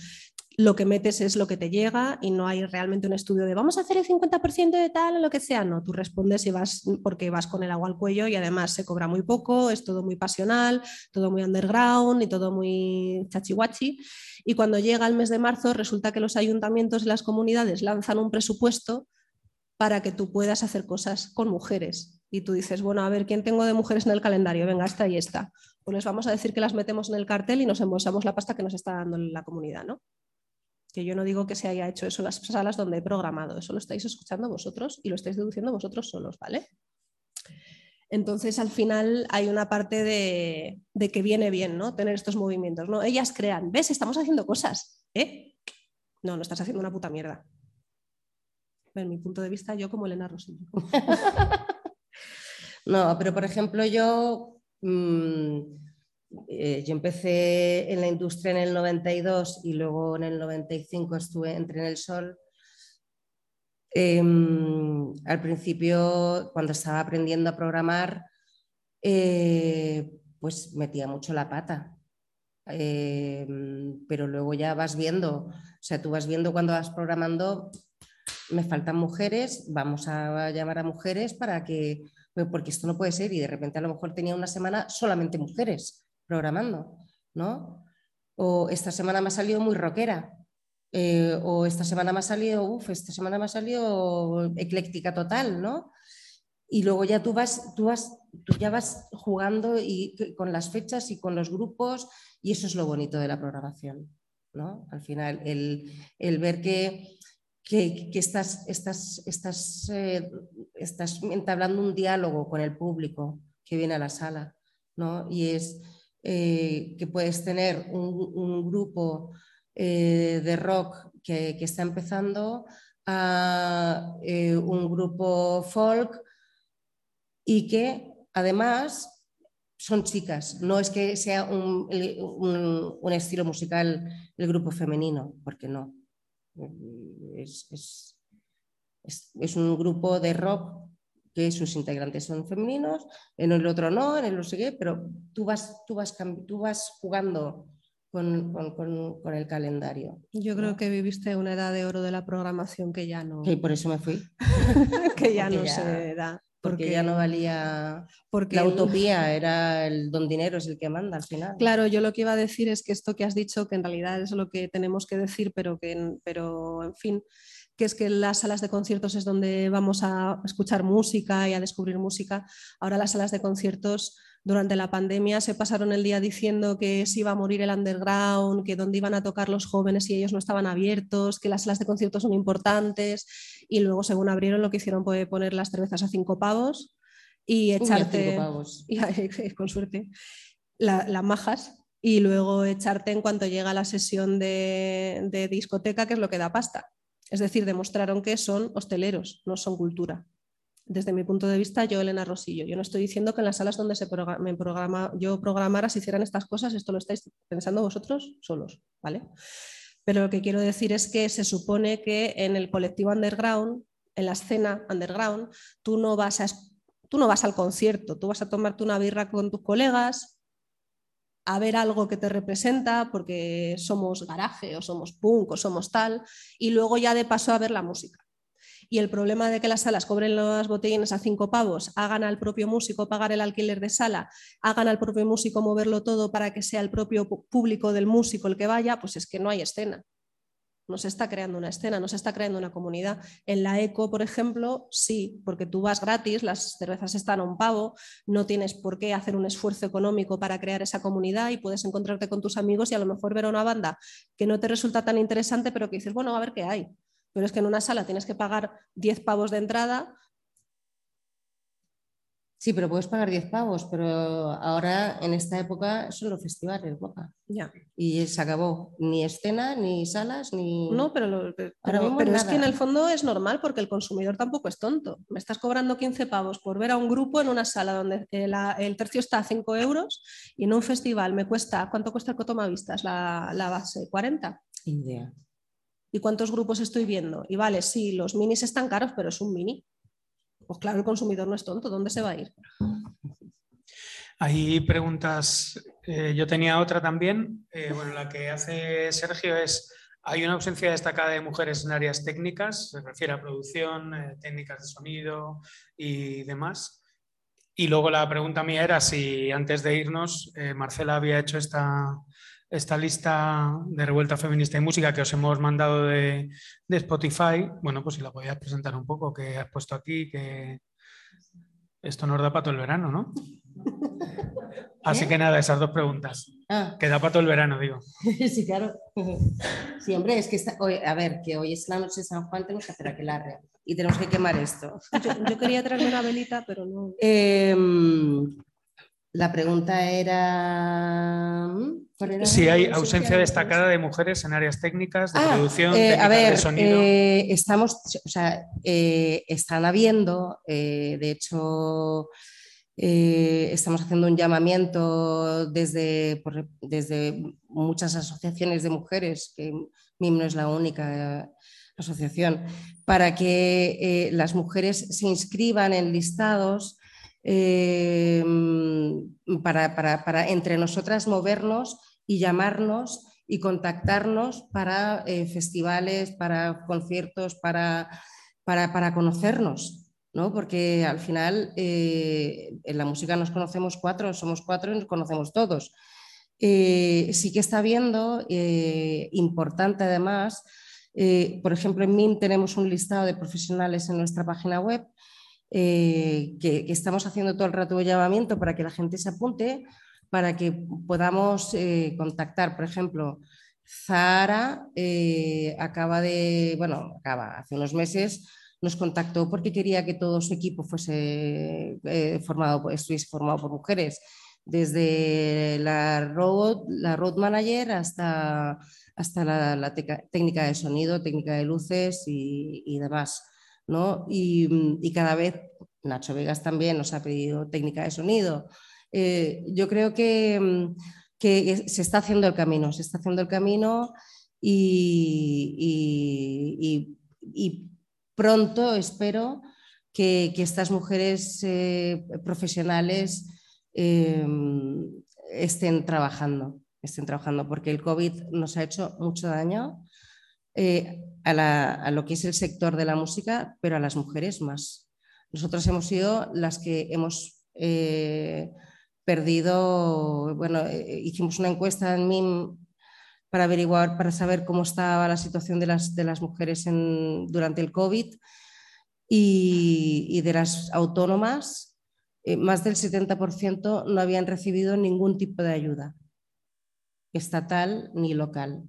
[0.57, 3.55] lo que metes es lo que te llega y no hay realmente un estudio de
[3.55, 5.65] vamos a hacer el 50% de tal o lo que sea.
[5.65, 8.85] No, tú respondes y vas porque vas con el agua al cuello y además se
[8.85, 10.83] cobra muy poco, es todo muy pasional,
[11.13, 14.01] todo muy underground y todo muy chachihuachi.
[14.45, 18.19] Y cuando llega el mes de marzo resulta que los ayuntamientos y las comunidades lanzan
[18.19, 19.07] un presupuesto
[19.79, 22.20] para que tú puedas hacer cosas con mujeres.
[22.31, 24.67] Y tú dices, bueno, a ver, ¿quién tengo de mujeres en el calendario?
[24.67, 25.53] Venga, esta y esta.
[25.83, 28.35] Pues les vamos a decir que las metemos en el cartel y nos embolsamos la
[28.35, 30.01] pasta que nos está dando la comunidad, ¿no?
[30.93, 33.59] Que yo no digo que se haya hecho eso en las salas donde he programado,
[33.59, 36.69] eso lo estáis escuchando vosotros y lo estáis deduciendo vosotros solos, ¿vale?
[38.11, 41.95] Entonces, al final hay una parte de, de que viene bien, ¿no?
[41.95, 43.03] Tener estos movimientos, ¿no?
[43.03, 43.91] Ellas crean, ¿ves?
[43.91, 45.55] Estamos haciendo cosas, ¿eh?
[46.23, 47.45] No, no estás haciendo una puta mierda.
[48.95, 50.67] En mi punto de vista, yo como Elena Rosillo.
[52.87, 55.61] No, pero por ejemplo, yo, mm,
[56.49, 61.55] eh, yo empecé en la industria en el 92 y luego en el 95 estuve,
[61.55, 62.39] entré en el Sol.
[63.93, 68.25] Em, al principio, cuando estaba aprendiendo a programar,
[69.03, 71.97] eh, pues metía mucho la pata.
[72.67, 77.71] Em, pero luego ya vas viendo, o sea, tú vas viendo cuando vas programando,
[78.51, 82.05] me faltan mujeres, vamos a llamar a mujeres para que,
[82.51, 85.39] porque esto no puede ser y de repente a lo mejor tenía una semana solamente
[85.39, 86.99] mujeres programando,
[87.35, 87.85] ¿no?
[88.37, 90.33] O esta semana me ha salido muy rockera,
[90.93, 95.63] eh, o esta semana me ha salido, uff, esta semana me ha salido ecléctica total,
[95.63, 95.93] ¿no?
[96.69, 101.11] Y luego ya tú vas, tú vas, tú ya vas jugando y, con las fechas
[101.11, 102.09] y con los grupos
[102.43, 104.09] y eso es lo bonito de la programación,
[104.53, 104.87] ¿no?
[104.91, 107.19] Al final, el, el ver que,
[107.71, 110.29] que, estás, estás, estás, eh,
[110.75, 114.57] estás entablando un diálogo con el público que viene a la sala,
[114.97, 115.31] ¿no?
[115.31, 115.81] Y es
[116.25, 119.31] eh, que puedes tener un, grupo
[119.77, 122.67] eh, de rock que, está empezando
[123.07, 126.21] a un grupo folk
[127.45, 129.25] y que además
[129.77, 131.89] son chicas, no es que sea un,
[132.19, 136.00] un, un estilo musical el grupo femenino, porque no.
[137.37, 138.19] Es, es,
[139.05, 140.89] es, es, un grupo de rock
[141.33, 143.07] que sus integrantes son femeninos,
[143.37, 146.17] en el otro no, en el no sé qué, pero tú vas, tú vas,
[146.47, 147.69] tú vas jugando
[148.11, 148.75] con, con,
[149.23, 150.21] con, el calendario.
[150.33, 150.77] Yo creo ¿no?
[150.77, 153.43] que viviste una edad de oro de la programación que ya no.
[153.45, 154.21] Y por eso me fui.
[155.17, 156.43] que ya no ya, se da.
[156.63, 158.07] Porque, porque, ya no valía.
[158.29, 161.57] Porque la utopía era el don dinero, es el que manda al final.
[161.59, 163.85] Claro, yo lo que iba a decir es que esto que has dicho, que en
[163.85, 167.23] realidad es lo que tenemos que decir, pero que, pero en fin,
[167.81, 171.61] que es que las salas de conciertos es donde vamos a escuchar música y a
[171.61, 172.47] descubrir música.
[172.79, 177.21] Ahora las salas de conciertos durante la pandemia se pasaron el día diciendo que se
[177.21, 180.39] iba a morir el underground, que dónde iban a tocar los jóvenes y ellos no
[180.39, 183.27] estaban abiertos, que las salas de conciertos son importantes
[183.67, 186.99] y luego según abrieron lo que hicieron fue poner las cervezas a cinco pavos
[187.47, 188.85] y echarte, pavos.
[188.89, 190.11] Y, con suerte,
[190.77, 196.13] las la majas y luego echarte en cuanto llega la sesión de, de discoteca, que
[196.13, 196.91] es lo que da pasta.
[197.31, 200.27] Es decir, demostraron que son hosteleros, no son cultura.
[200.85, 203.59] Desde mi punto de vista, yo, Elena Rosillo, yo no estoy diciendo que en las
[203.59, 204.09] salas donde se
[204.41, 209.23] me programa, yo programara se hicieran estas cosas, esto lo estáis pensando vosotros solos, ¿vale?
[210.05, 213.85] Pero lo que quiero decir es que se supone que en el colectivo underground,
[214.17, 215.49] en la escena underground,
[215.83, 216.47] tú no vas, a,
[217.09, 220.40] tú no vas al concierto, tú vas a tomarte una birra con tus colegas,
[221.55, 226.23] a ver algo que te representa porque somos garaje o somos punk o somos tal
[226.61, 228.25] y luego ya de paso a ver la música.
[228.89, 232.39] Y el problema de que las salas cobren los botellines a cinco pavos, hagan al
[232.39, 234.31] propio músico pagar el alquiler de sala,
[234.63, 238.57] hagan al propio músico moverlo todo para que sea el propio público del músico el
[238.57, 240.05] que vaya, pues es que no hay escena.
[240.91, 243.21] No se está creando una escena, no se está creando una comunidad.
[243.47, 247.57] En la ECO, por ejemplo, sí, porque tú vas gratis, las cervezas están a un
[247.57, 247.95] pavo,
[248.27, 252.29] no tienes por qué hacer un esfuerzo económico para crear esa comunidad y puedes encontrarte
[252.29, 253.99] con tus amigos y a lo mejor ver a una banda
[254.37, 256.89] que no te resulta tan interesante, pero que dices, bueno, a ver qué hay.
[257.33, 260.15] Pero es que en una sala tienes que pagar 10 pavos de entrada.
[262.63, 267.31] Sí, pero puedes pagar 10 pavos, pero ahora en esta época son los festivales, guapa.
[267.49, 267.73] Ya.
[267.97, 268.95] Y se acabó.
[268.99, 270.91] Ni escena, ni salas, ni.
[270.91, 274.37] No, pero, lo, pero, pero es que en el fondo es normal porque el consumidor
[274.37, 275.21] tampoco es tonto.
[275.31, 278.53] Me estás cobrando 15 pavos por ver a un grupo en una sala donde el,
[278.79, 280.23] el tercio está a 5 euros
[280.55, 281.89] y en un festival me cuesta.
[281.91, 284.01] ¿Cuánto cuesta el Cotomavistas la, la base?
[284.13, 284.61] ¿40?
[284.85, 285.33] Idea.
[286.13, 287.43] ¿Y cuántos grupos estoy viendo?
[287.49, 289.83] Y vale, sí, los minis están caros, pero es un mini.
[290.71, 292.55] Pues claro, el consumidor no es tonto, ¿dónde se va a ir?
[294.39, 299.93] Hay preguntas, eh, yo tenía otra también, eh, bueno, la que hace Sergio es,
[300.23, 304.83] hay una ausencia destacada de mujeres en áreas técnicas, se refiere a producción, eh, técnicas
[304.83, 305.61] de sonido
[305.97, 307.03] y demás.
[307.75, 312.15] Y luego la pregunta mía era si antes de irnos, Marcela había hecho esta,
[312.71, 316.49] esta lista de revuelta feminista y música que os hemos mandado de,
[316.89, 320.79] de Spotify, bueno, pues si la podías presentar un poco, que has puesto aquí, que...
[322.03, 323.35] Esto nos da para todo el verano, ¿no?
[325.05, 326.51] Así que nada, esas dos preguntas.
[326.69, 327.99] Ah, Que da para todo el verano, digo.
[328.49, 328.95] sí, claro.
[330.01, 332.45] Sí, hombre, es que está, hoy- a ver, que hoy es la noche de San
[332.45, 334.99] Juan, tenemos que hacer aquelarre y tenemos que quemar esto.
[335.23, 337.13] Yo, yo quería traerme una velita, pero no.
[337.21, 338.57] Em,
[339.35, 341.69] la pregunta era.
[342.45, 346.17] Si hay ausencia ausencia de destacada de mujeres en áreas técnicas, de Ah, producción, eh,
[346.19, 347.01] a ver, de sonido.
[347.01, 352.29] eh, estamos, o sea, eh, están habiendo, eh, de hecho,
[353.03, 359.73] estamos haciendo un llamamiento desde, por- desde muchas asociaciones de mujeres, que
[360.19, 361.49] MIM no es la única
[361.97, 362.63] asociación,
[363.07, 366.99] para que las mujeres se inscriban en listados
[367.43, 368.45] eh,
[369.63, 371.97] para, para- para entre nosotras movernos
[372.31, 378.09] y llamarnos y contactarnos para eh, festivales, para conciertos, para,
[378.63, 380.13] para, para conocernos.
[380.33, 380.53] ¿no?
[380.53, 385.53] Porque al final eh, en la música nos conocemos cuatro, somos cuatro y nos conocemos
[385.53, 385.93] todos.
[386.61, 390.63] Eh, sí que está habiendo, eh, importante además,
[391.15, 395.05] eh, por ejemplo, en MIM tenemos un listado de profesionales en nuestra página web
[395.69, 399.85] que, que estamos haciendo todo el rato de llamamiento para que la gente se apunte,
[400.31, 400.73] para que
[401.07, 403.41] podamos eh, contactar, por ejemplo,
[403.85, 408.49] Zahara eh, acaba de, bueno, acaba hace unos meses,
[408.81, 414.21] nos contactó porque quería que todo su equipo fuese eh, formado, estuviese formado por mujeres,
[414.65, 418.79] desde la road, la road manager hasta,
[419.17, 419.95] hasta la,
[420.31, 423.43] técnica de sonido, técnica de luces y, demás.
[423.89, 424.27] ¿no?
[424.29, 425.55] Y cada vez
[426.03, 428.69] Nacho Vegas también nos ha pedido técnica de sonido.
[429.13, 430.97] Eh, yo creo que, mm,
[431.39, 434.13] que se está haciendo el camino, se está haciendo el camino
[434.61, 435.87] y,
[438.35, 439.63] pronto espero
[440.13, 443.49] que, que estas mujeres eh, profesionales
[443.95, 444.47] eh,
[445.51, 450.05] estén trabajando, estén trabajando, porque el COVID nos ha hecho mucho daño
[451.45, 455.11] a, lo que es el sector de la música, pero a las mujeres más.
[455.53, 457.67] Nosotros hemos sido las que hemos
[459.25, 462.77] perdido, bueno, eh, hicimos una encuesta en MIM
[463.51, 467.81] para averiguar, para saber cómo estaba la situación de las, de las mujeres en- durante
[467.83, 468.35] el COVID
[469.29, 471.97] y, y de las autónomas,
[472.45, 476.17] eh, más del 70% no habían recibido ningún tipo de ayuda,
[477.33, 478.85] estatal ni local.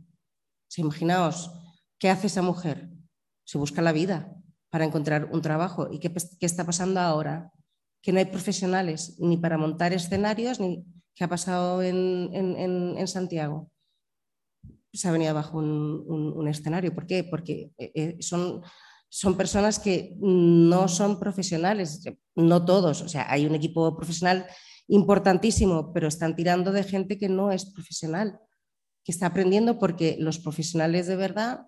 [0.67, 1.51] Sea, imaginaos,
[1.99, 2.89] ¿qué hace esa mujer?
[3.45, 4.35] Se busca la vida
[4.69, 5.89] para encontrar un trabajo.
[5.91, 7.51] ¿Y qué, qué está pasando ahora?
[8.01, 10.83] Que no hay profesionales ni para montar escenarios, ni
[11.15, 13.69] qué ha pasado en, en- en- en Santiago.
[14.93, 16.93] Se ha venido abajo un, un- un escenario.
[16.93, 17.23] ¿Por qué?
[17.23, 18.61] Porque eh, eh, son,
[19.09, 22.03] son personas que no son profesionales,
[22.35, 23.01] no todos.
[23.01, 24.45] O sea, hay un equipo profesional
[24.87, 28.39] importantísimo, pero están tirando de gente que no es profesional
[29.03, 31.67] que está aprendiendo porque los profesionales de verdad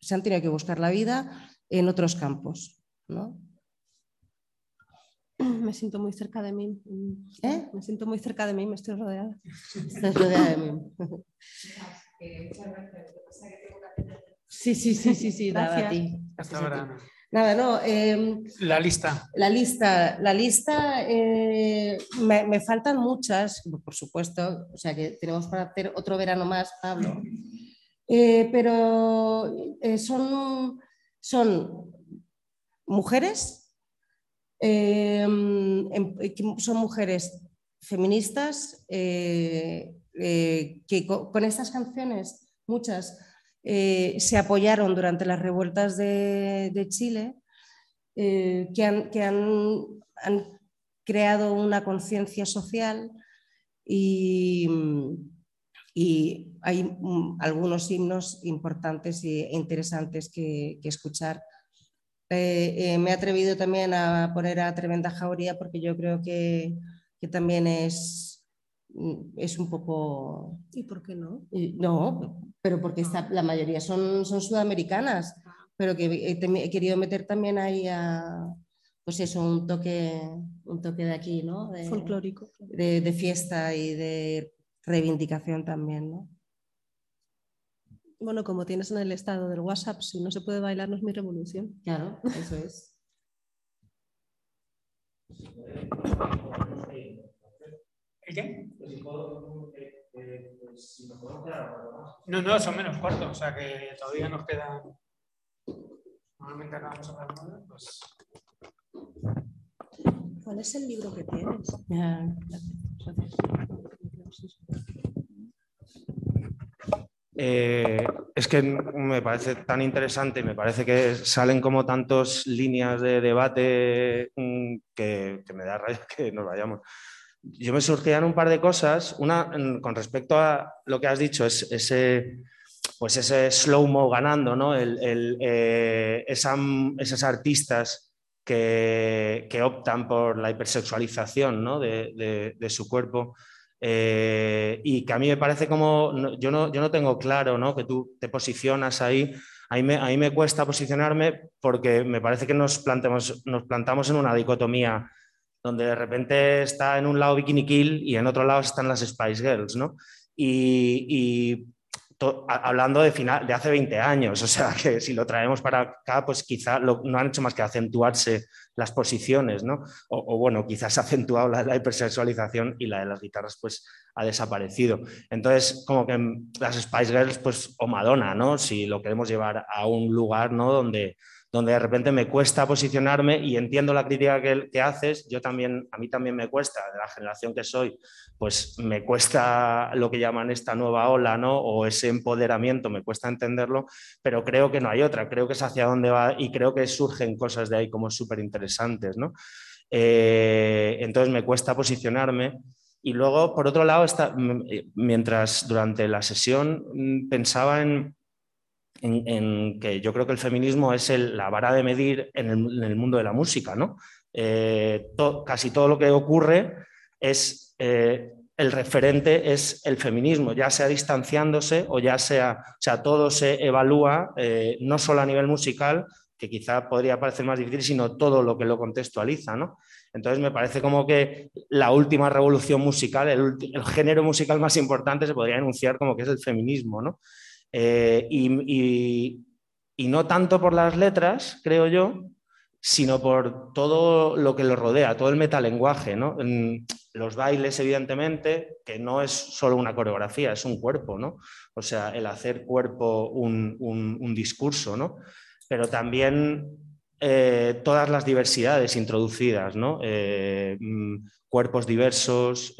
[0.00, 2.80] se han tenido que buscar la vida en otros campos.
[3.08, 3.38] ¿no?
[5.38, 6.80] Me siento muy cerca de mí.
[7.42, 7.68] ¿Eh?
[7.72, 9.36] Me siento muy cerca de mí, me estoy rodeada.
[9.74, 10.80] Estás rodeada de mí.
[14.46, 16.16] Sí, sí, sí, sí, sí, nada, a ti.
[16.36, 16.96] Hasta ahora.
[17.32, 17.80] Nada, no.
[17.84, 19.28] eh, La lista.
[19.34, 25.48] La lista, la lista eh, me, me faltan muchas, por supuesto, o sea que tenemos
[25.48, 27.20] para hacer otro verano más, Pablo.
[28.06, 30.80] Eh, pero eh, son,
[31.20, 31.90] son
[32.86, 33.63] mujeres,
[34.66, 37.44] em- que son mujeres
[37.80, 43.18] feministas eh, eh, que co- con estas canciones, muchas,
[43.62, 47.36] eh, se apoyaron durante las revueltas de, Chile
[48.14, 50.00] que, han, que han,
[51.06, 53.10] creado una conciencia social
[53.84, 54.66] y,
[55.92, 61.42] y hay mm, algunos himnos importantes e interesantes que escuchar.
[62.30, 66.76] Eh, eh, me he atrevido también a poner a Tremenda Jauría porque yo creo que,
[67.20, 68.44] que también es,
[68.88, 71.46] mm, es un poco ¿Y por qué no?
[71.50, 75.34] No, pero porque está, la mayoría son, son sudamericanas,
[75.76, 78.48] pero que he, he querido meter también ahí a,
[79.04, 80.18] pues eso, un toque,
[80.64, 81.70] un toque de aquí, ¿no?
[81.70, 82.48] De, Folclórico.
[82.58, 86.28] de, de fiesta y de reivindicación también, ¿no?
[88.24, 91.02] Bueno, como tienes en el estado del WhatsApp, si no se puede bailar no es
[91.02, 91.78] mi revolución.
[91.84, 92.96] Claro, eso es.
[98.22, 98.70] ¿El qué?
[102.26, 104.80] No, no, son menos cuarto, o sea que todavía nos quedan.
[106.38, 108.00] Normalmente acabamos a las nueve, pues.
[110.42, 111.76] ¿Cuál es el libro que tienes?
[111.88, 113.34] Ya, gracias.
[117.36, 123.20] Eh, es que me parece tan interesante, me parece que salen como tantas líneas de
[123.20, 126.80] debate mm, que, me da rabia que nos vayamos.
[127.42, 129.16] Yo me surgían un par de cosas.
[129.18, 132.38] Una, mm, con respecto a lo que has dicho, es ese,
[132.98, 134.74] pues ese slow-mo ganando, ¿no?
[134.74, 136.56] El- el, eh, esa-
[136.98, 138.12] esos artistas
[138.44, 141.80] que, optan por la hipersexualización ¿no?
[141.80, 143.34] de su cuerpo.
[143.80, 147.58] Eh, y que a mí me parece como, no- yo, no, yo no tengo claro
[147.58, 147.74] ¿no?
[147.76, 149.32] que tú te posicionas ahí.
[149.70, 153.64] A mí, me, a mí me cuesta posicionarme porque me parece que nos, plantemos, nos
[153.64, 155.10] plantamos en una dicotomía
[155.62, 159.00] donde de repente está en un lado Bikini Kill y en otro lado están las
[159.00, 159.96] Spice Girls, ¿no?
[160.36, 161.66] Y, y
[162.48, 166.24] hablando de, final, de hace 20 años, o sea, que si lo traemos para acá,
[166.24, 168.46] pues quizá no han hecho más que acentuarse
[168.76, 169.84] las posiciones, ¿no?
[170.08, 175.00] O, bueno, quizás ha acentuado la, hipersexualización y la de las guitarras, pues ha desaparecido.
[175.30, 176.18] Entonces, como que
[176.60, 178.58] las Spice Girls, pues, o Madonna, ¿no?
[178.58, 180.72] Si lo queremos llevar a un lugar, ¿no?
[180.72, 181.16] Donde,
[181.54, 185.86] donde de repente me cuesta posicionarme y entiendo la crítica que, que haces, yo también,
[185.92, 187.96] a mí también me cuesta, de la generación que soy,
[188.36, 191.56] pues me cuesta lo que llaman esta nueva ola, ¿no?
[191.60, 193.86] O ese empoderamiento, me cuesta entenderlo,
[194.20, 196.88] pero creo que no hay otra, creo que es hacia dónde va y creo que
[196.88, 199.32] surgen cosas de ahí como súper interesantes, ¿no?
[199.92, 202.58] Eh, entonces me cuesta posicionarme.
[203.00, 208.16] Y luego, por otro lado, está, m- eh, mientras durante la sesión mm, pensaba en,
[209.26, 212.58] en, que yo creo que el feminismo es el- la vara de medir en el,
[212.78, 213.96] en el mundo de la música, ¿no?
[214.32, 216.74] Eh, to- casi todo lo que ocurre
[217.20, 223.02] es eh, el referente es el feminismo, ya sea distanciándose o ya sea, o sea,
[223.02, 226.06] todo se evalúa eh, no solo a nivel musical,
[226.38, 229.78] que quizá podría parecer más difícil, sino todo lo que lo contextualiza, ¿no?
[230.12, 235.34] Entonces me parece como que la última revolución musical, el género musical más importante se
[235.34, 237.18] podría enunciar como que es el feminismo, ¿no?
[237.76, 239.40] Eh, y,
[240.08, 242.22] no tanto por las letras, creo yo,
[242.80, 246.36] sino por todo lo que lo rodea, todo el metalenguaje, ¿no?
[247.14, 251.38] Los bailes, evidentemente, que no es solo una coreografía, es un cuerpo, ¿no?
[251.74, 255.16] O sea, el hacer cuerpo un, discurso, ¿no?
[255.68, 256.78] Pero también
[257.18, 259.98] eh, todas las diversidades introducidas, ¿no?
[260.04, 262.76] Eh, mm, cuerpos diversos,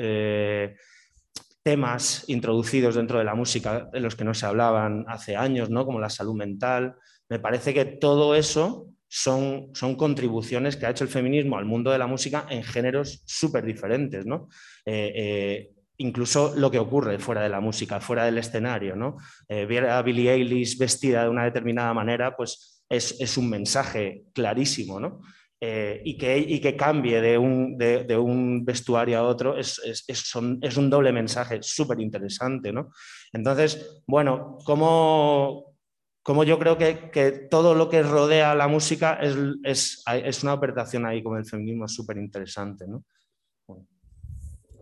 [1.65, 5.87] temas introducidos dentro de la música de los que no se hablaban hace años, ¿no?
[5.87, 6.95] como la salud mental.
[7.29, 11.91] Me parece que todo eso son, son contribuciones que ha hecho el feminismo al mundo
[11.91, 14.27] de la música en géneros súper diferentes.
[14.27, 14.49] ¿no?
[14.85, 18.95] Eh, eh, incluso lo que ocurre fuera de la música, fuera del escenario.
[18.95, 19.17] ¿no?
[19.49, 24.25] Eh, ver a Billie Eilish vestida de una determinada manera, pues es, es un mensaje
[24.35, 25.01] clarísimo.
[25.01, 25.23] ¿no?
[25.67, 30.05] Eh, y, que, y que cambie de un, de, un vestuario a otro es, es,
[30.07, 32.71] es, son, es un doble mensaje súper interesante.
[32.71, 32.91] ¿no?
[33.33, 35.75] Entonces, bueno, como,
[36.23, 41.07] como yo creo que, que, todo lo que rodea la música es, es, una operación
[41.07, 42.87] ahí con el feminismo súper interesante.
[42.87, 43.03] ¿no?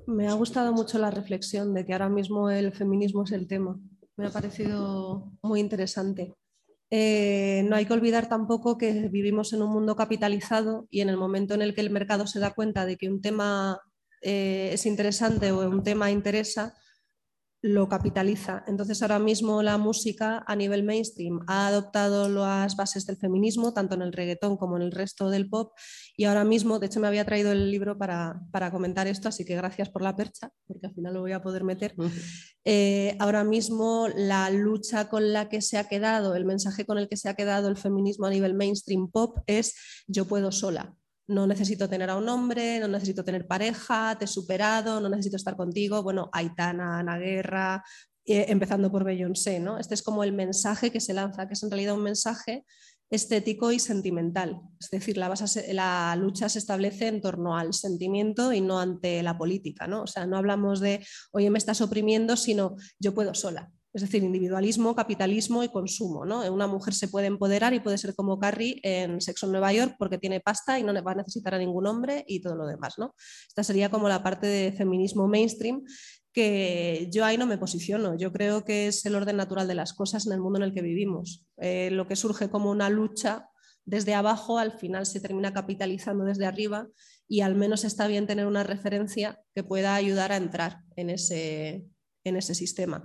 [0.09, 3.79] Me ha gustado mucho la reflexión de que ahora mismo el feminismo es el tema.
[4.17, 6.35] Me ha parecido muy interesante.
[6.95, 11.17] Eh, no hay que olvidar tampoco que vivimos en un mundo capitalizado y en el
[11.17, 13.81] momento en el que el mercado se da cuenta de que un tema
[14.21, 16.75] eh, es interesante o un tema interesa,
[17.63, 18.65] lo capitaliza.
[18.67, 23.95] Entonces ahora mismo la música a nivel mainstream ha adoptado las bases del feminismo, tanto
[23.95, 25.73] en el reggaetón como en el resto del pop,
[26.17, 29.45] y ahora mismo, de hecho me había traído el libro para, para comentar esto, así
[29.45, 31.95] que gracias por la percha, porque al final lo voy a poder meter.
[32.65, 37.09] Eh, ahora mismo la lucha con la que se ha quedado, el mensaje con el
[37.09, 39.75] que se ha quedado el feminismo a nivel mainstream pop es
[40.09, 40.95] yo puedo sola,
[41.29, 45.37] no necesito tener a un hombre, no necesito tener pareja, te he superado, no necesito
[45.37, 46.03] estar contigo.
[46.03, 47.85] Bueno, Aitana, Ana Guerra,
[48.25, 49.79] eh, empezando por Beyoncé, ¿no?
[49.79, 52.65] Este es como el mensaje que se lanza, que es en realidad un mensaje
[53.11, 54.61] estético y sentimental.
[54.81, 59.23] Es decir, la, base, la, lucha se establece en torno al sentimiento y no ante
[59.23, 60.03] la política, ¿no?
[60.03, 63.71] O sea, no hablamos de, oye, me estás oprimiendo, sino yo puedo sola.
[63.95, 66.25] Es decir, individualismo, capitalismo y consumo.
[66.25, 66.51] ¿no?
[66.53, 69.97] Una mujer se puede empoderar y puede ser como Carrie en Sexo en Nueva York
[69.99, 72.95] porque tiene pasta y no va a necesitar a ningún hombre y todo lo demás.
[72.99, 73.15] ¿no?
[73.47, 75.83] Esta sería como la parte de feminismo mainstream
[76.33, 78.17] que yo ahí no me posiciono.
[78.17, 80.75] Yo creo que es el orden natural de las cosas en el mundo en el
[80.75, 81.47] que vivimos.
[81.59, 83.49] Eh, lo que surge como una lucha
[83.85, 86.89] desde abajo al final se termina capitalizando desde arriba
[87.29, 91.85] y al menos está bien tener una referencia que pueda ayudar a entrar en ese,
[92.25, 93.05] en ese sistema.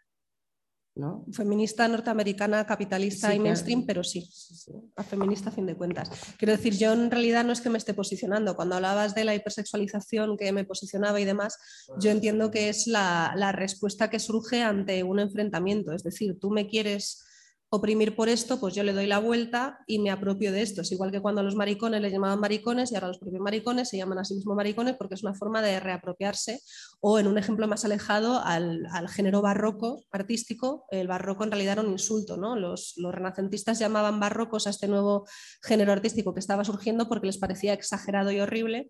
[1.01, 1.25] ¿no?
[1.33, 3.43] Feminista norteamericana, capitalista Sí, y claro.
[3.43, 4.29] mainstream, pero sí,
[4.95, 6.09] a feminista a fin de cuentas.
[6.37, 8.55] Quiero decir, yo en realidad no es que me esté posicionando.
[8.55, 11.57] Cuando hablabas de la hipersexualización que me posicionaba y demás,
[11.99, 15.91] yo entiendo que es la, la respuesta que surge ante un enfrentamiento.
[15.91, 17.25] Es decir, tú me quieres
[17.73, 20.81] oprimir por esto, pues yo le doy la vuelta y me apropio de esto.
[20.81, 23.87] Es igual que cuando a los maricones les llamaban maricones y ahora los propios maricones
[23.87, 26.59] se llaman a sí mismos maricones porque es una forma de reapropiarse
[26.99, 31.81] o en un ejemplo más alejado al, género barroco artístico, el barroco en realidad era
[31.83, 32.57] un insulto, ¿no?
[32.57, 35.25] Los, los renacentistas llamaban barrocos a este nuevo
[35.63, 38.89] género artístico que estaba surgiendo porque les parecía exagerado y horrible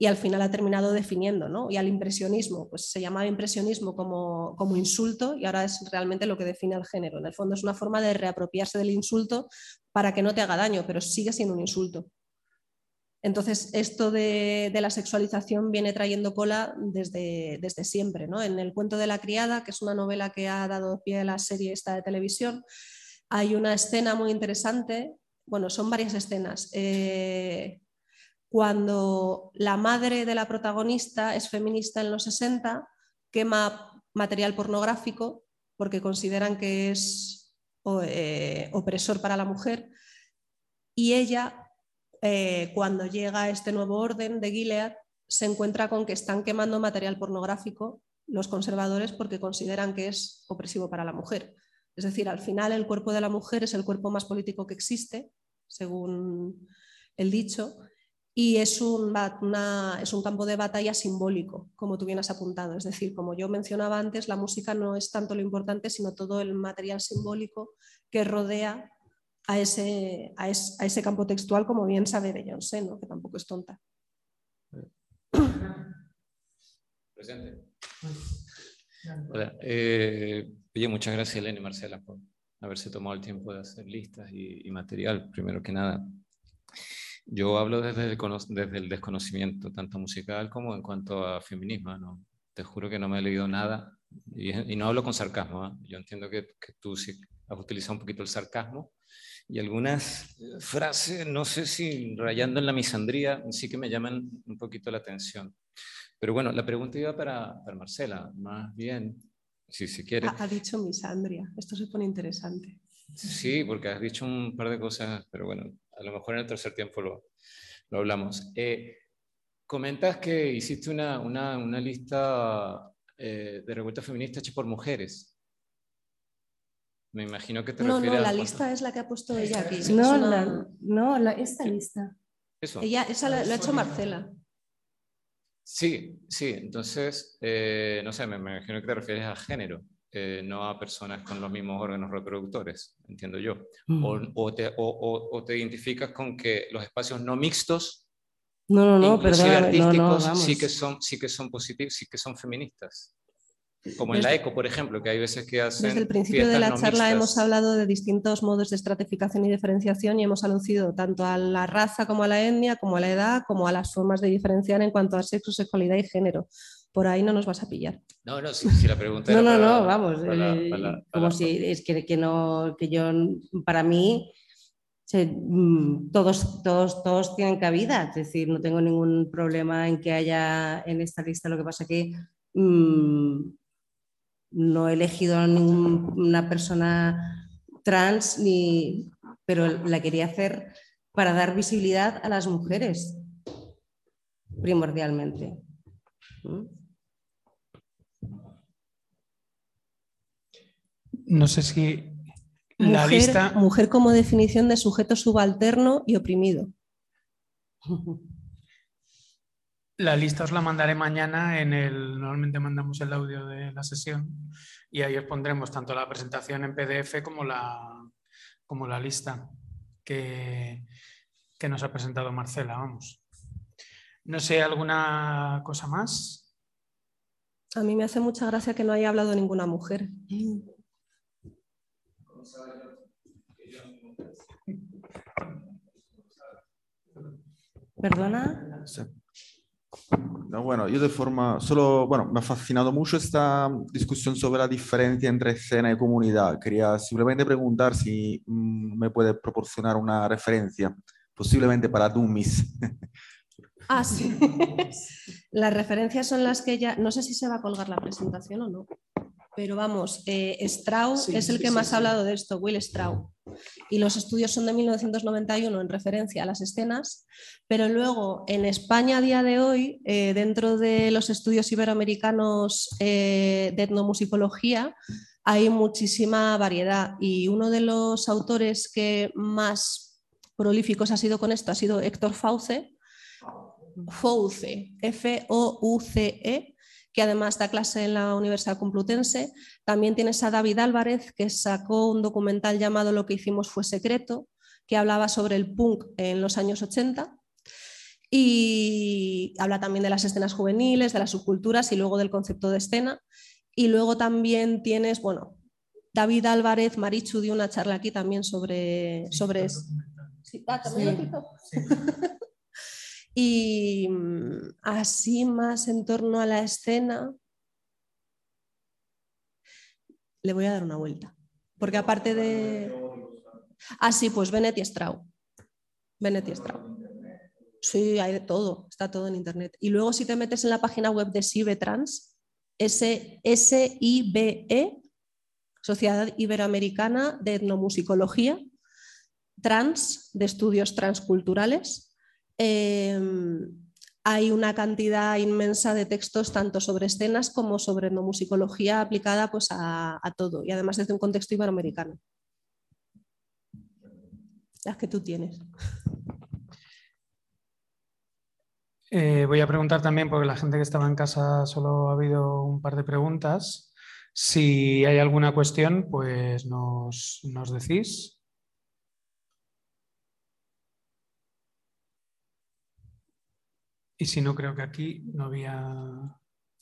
[0.00, 1.68] y al final ha terminado definiendo, ¿no?
[1.70, 6.38] Y al impresionismo, pues se llamaba impresionismo como, como insulto y ahora es realmente lo
[6.38, 7.18] que define al género.
[7.18, 9.48] En el fondo es una forma de reapropiarse del insulto
[9.90, 12.06] para que no te haga daño, pero sigue siendo un insulto.
[13.22, 18.28] Entonces, esto de, de la sexualización viene trayendo cola desde, desde siempre.
[18.28, 18.40] ¿no?
[18.40, 21.24] En el cuento de la criada, que es una novela que ha dado pie a
[21.24, 22.62] la serie esta de televisión,
[23.28, 26.70] hay una escena muy interesante, bueno, son varias escenas.
[26.72, 27.80] Eh,
[28.48, 32.88] cuando la madre de la protagonista es feminista en los 60,
[33.30, 35.44] quema material pornográfico
[35.76, 37.54] porque consideran que es
[38.02, 39.90] eh, opresor para la mujer
[40.94, 41.68] y ella
[42.22, 44.96] eh, cuando llega este nuevo orden de Gilead,
[45.28, 50.90] se encuentra con que están quemando material pornográfico los conservadores porque consideran que es opresivo
[50.90, 51.54] para la mujer.
[51.94, 54.74] Es decir, al final el cuerpo de la mujer es el cuerpo más político que
[54.74, 55.30] existe,
[55.66, 56.68] según
[57.16, 57.78] el dicho,
[58.40, 59.12] y es un,
[60.00, 62.76] es un campo de batalla simbólico, como tú bien has apuntado.
[62.76, 66.40] Es decir, como yo mencionaba antes, la música no es tanto lo importante, sino todo
[66.40, 67.74] el material simbólico
[68.12, 68.92] que rodea
[69.48, 73.00] a ese, a, es, a ese campo textual, como bien sabe Beyoncé, ¿no?
[73.00, 73.80] que tampoco es tonta.
[77.16, 77.72] Presente.
[79.62, 82.20] Eh, oye, muchas gracias, Elena y Marcela, por
[82.60, 86.06] haberse tomado el tiempo de hacer listas y material, primero que nada.
[87.30, 88.18] Yo hablo desde el,
[88.48, 91.96] desde el, desconocimiento, tanto musical como en cuanto a feminismo.
[91.98, 92.24] ¿no?
[92.54, 93.92] Te juro que no me he leído nada
[94.34, 95.66] y, y no hablo con sarcasmo.
[95.66, 95.70] ¿eh?
[95.82, 98.92] Yo entiendo que, que, tú sí has utilizado un poquito el sarcasmo
[99.46, 104.58] y algunas frases, no sé si rayando en la misandría, sí que me llaman un
[104.58, 105.54] poquito la atención.
[106.18, 109.16] Pero bueno, la pregunta iba para, para Marcela, más bien,
[109.68, 110.28] si, si quiere.
[110.28, 112.78] Ha, ha dicho misandria, esto se pone interesante.
[113.14, 116.46] Sí, porque has dicho un par de cosas, pero bueno, a lo mejor en el
[116.46, 117.26] tercer tiempo lo,
[117.90, 118.52] lo hablamos.
[118.54, 118.96] Eh,
[119.66, 125.34] comentas que hiciste una, una, una lista eh, de revueltas feministas hechas por mujeres.
[127.14, 128.32] Me imagino que te no, refieres no, la a...
[128.32, 129.80] lista es la que ha puesto ella aquí.
[129.92, 130.28] No, una...
[130.28, 132.16] la, no la, esta lista.
[132.60, 132.80] Eso.
[132.82, 134.30] Ella, esa la, la ha hecho Marcela.
[135.70, 140.42] Sí, sí, entonces, eh, no sé, me, me, imagino que te refieres a género, eh,
[140.42, 143.56] no a personas con los mismos órganos reproductores, entiendo yo.
[143.86, 144.04] Mm.
[144.04, 148.06] O, o, te, o, o, te, identificas con que los espacios no mixtos,
[148.68, 152.06] no, no, no, perdón, artísticos, no, no, sí, que son, sí que son positivos, sí
[152.06, 153.14] que son feministas.
[153.96, 155.86] Como en la ECO, por ejemplo, que hay veces que hacen.
[155.88, 157.12] Desde el principio de la no charla mixtas.
[157.12, 161.66] hemos hablado de distintos modos de estratificación y diferenciación y hemos aludido tanto a la
[161.66, 164.82] raza como a la etnia, como a la edad, como a las formas de diferenciar
[164.82, 166.48] en cuanto a sexo, sexualidad y género.
[166.92, 168.00] Por ahí no nos vas a pillar.
[168.24, 170.20] No, no, si, si la pregunta No, era no, para, no, vamos.
[170.26, 173.10] para eh, para como si es que, que no, que yo,
[173.64, 174.32] para mí,
[175.04, 178.04] se- mm, todos, todos, todos tienen cabida.
[178.04, 181.48] Es decir, no tengo ningún problema en que haya en esta lista.
[181.48, 182.12] Lo que pasa que
[182.54, 183.40] mm,
[184.50, 187.50] no he elegido a ninguna persona
[187.84, 189.10] trans, ni,
[189.44, 190.72] pero la quería hacer
[191.12, 193.16] para dar visibilidad a las mujeres,
[194.62, 195.58] primordialmente.
[201.26, 202.18] No sé si
[202.78, 203.52] la mujer, lista.
[203.54, 206.68] mujer como definición de sujeto subalterno y oprimido.
[210.00, 212.20] La lista os la mandaré mañana en el.
[212.20, 214.48] Normalmente mandamos el audio de la sesión
[214.92, 218.08] y ahí os pondremos tanto la presentación en PDF como la,
[218.64, 219.50] como la lista
[220.04, 220.86] que,
[221.58, 222.76] que nos ha presentado Marcela.
[222.76, 223.24] Vamos.
[224.26, 226.56] No sé, ¿alguna cosa más?
[227.74, 230.10] A mí me hace mucha gracia que no haya hablado ninguna mujer.
[238.00, 238.84] ¿Perdona?
[240.48, 244.68] No, bueno, yo de forma, solo, bueno, me ha fascinado mucho esta discusión sobre la
[244.68, 246.58] diferencia entre escena y comunidad.
[246.58, 250.96] Quería simplemente preguntar si mm, me puede proporcionar una referencia,
[251.34, 252.64] posiblemente para Dummies.
[253.90, 254.38] Ah, sí.
[255.50, 256.96] Las referencias son las que ya.
[256.96, 258.86] No sé si se va a colgar la presentación o no.
[259.58, 262.58] Pero vamos, eh, Strauss Sí, es el sí, que sí, más ha hablado de esto,
[262.58, 263.26] Will Strauss.
[263.90, 267.26] Y los estudios son de 1991 en referencia a las escenas,
[267.66, 273.72] pero luego en España a día de hoy, eh, dentro de los estudios iberoamericanos eh,
[273.74, 274.94] de etnomusicología,
[275.42, 277.16] hay muchísima variedad.
[277.18, 280.22] Y uno de los autores que más
[280.54, 282.96] prolíficos ha sido con esto ha sido Héctor Fauce,
[284.08, 286.76] Fouce, F-O-U-C-E,
[287.12, 289.52] que además da clase en la Universidad Complutense.
[289.84, 294.48] También tienes a David Álvarez, que sacó un documental llamado Lo que hicimos fue secreto,
[294.86, 297.34] que hablaba sobre el punk en los años 80.
[298.30, 302.78] Y habla también de las escenas juveniles, de las subculturas y luego del concepto de
[302.78, 303.20] escena.
[303.74, 305.56] Y luego también tienes, bueno,
[306.12, 309.86] David Álvarez, Marichu dio una charla aquí también sobre, sobre es-
[310.42, 311.44] Sí, ah, ¿también lo quito?
[313.40, 317.32] Y mm, así más en torno a la escena,
[320.42, 321.36] le voy a dar una vuelta.
[321.78, 322.92] Porque aparte de...
[324.00, 325.20] Ah, sí, pues Bennett y Strauss.
[326.18, 326.82] Bennett y Strauss.
[327.80, 329.76] Sí, hay de todo, está todo en internet.
[329.78, 332.36] Y luego si te metes en la página web de SIBE Trans,
[332.76, 333.42] S-I-B-E,
[335.80, 338.58] Sociedad Iberoamericana de Etnomusicología,
[339.62, 342.07] trans, de estudios transculturales,
[342.58, 343.18] eh,
[344.24, 350.18] hay una cantidad inmensa de textos tanto sobre escenas como sobre etnomusicología aplicada pues, a,
[350.22, 352.18] a todo y además desde un contexto iberoamericano.
[354.84, 355.58] Las que tú tienes.
[359.10, 362.62] Eh, voy a preguntar también, porque la gente que estaba en casa solo ha habido
[362.62, 363.94] un par de preguntas.
[364.34, 368.37] Si hay alguna cuestión, pues nos, nos decís.
[374.18, 375.72] Y si no, creo que aquí no había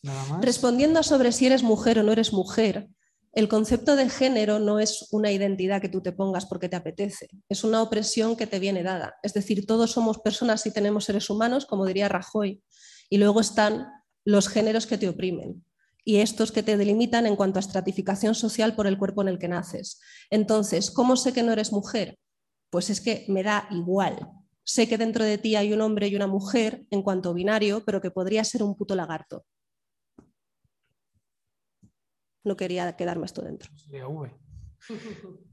[0.03, 0.45] nada más.
[0.45, 2.89] Respondiendo sobre si eres mujer o no eres mujer,
[3.37, 7.29] el concepto de género no es una identidad que tú te pongas porque te apetece,
[7.51, 9.17] es una opresión que te viene dada.
[9.23, 12.63] Es decir, todos somos personas y tenemos seres humanos, como diría Rajoy,
[13.11, 13.89] y luego están
[14.25, 15.63] los géneros que te oprimen
[16.03, 19.39] y estos que te delimitan en cuanto a estratificación social por el cuerpo en el
[19.39, 20.01] que naces.
[20.31, 22.19] Entonces, ¿cómo sé que no eres mujer?
[22.71, 24.31] Pues es que me da igual.
[24.67, 28.01] Sé que dentro de ti hay un hombre y una mujer en cuanto binario, pero
[28.01, 29.47] que podría ser un puto lagarto.
[32.43, 33.71] No quería quedarme esto dentro.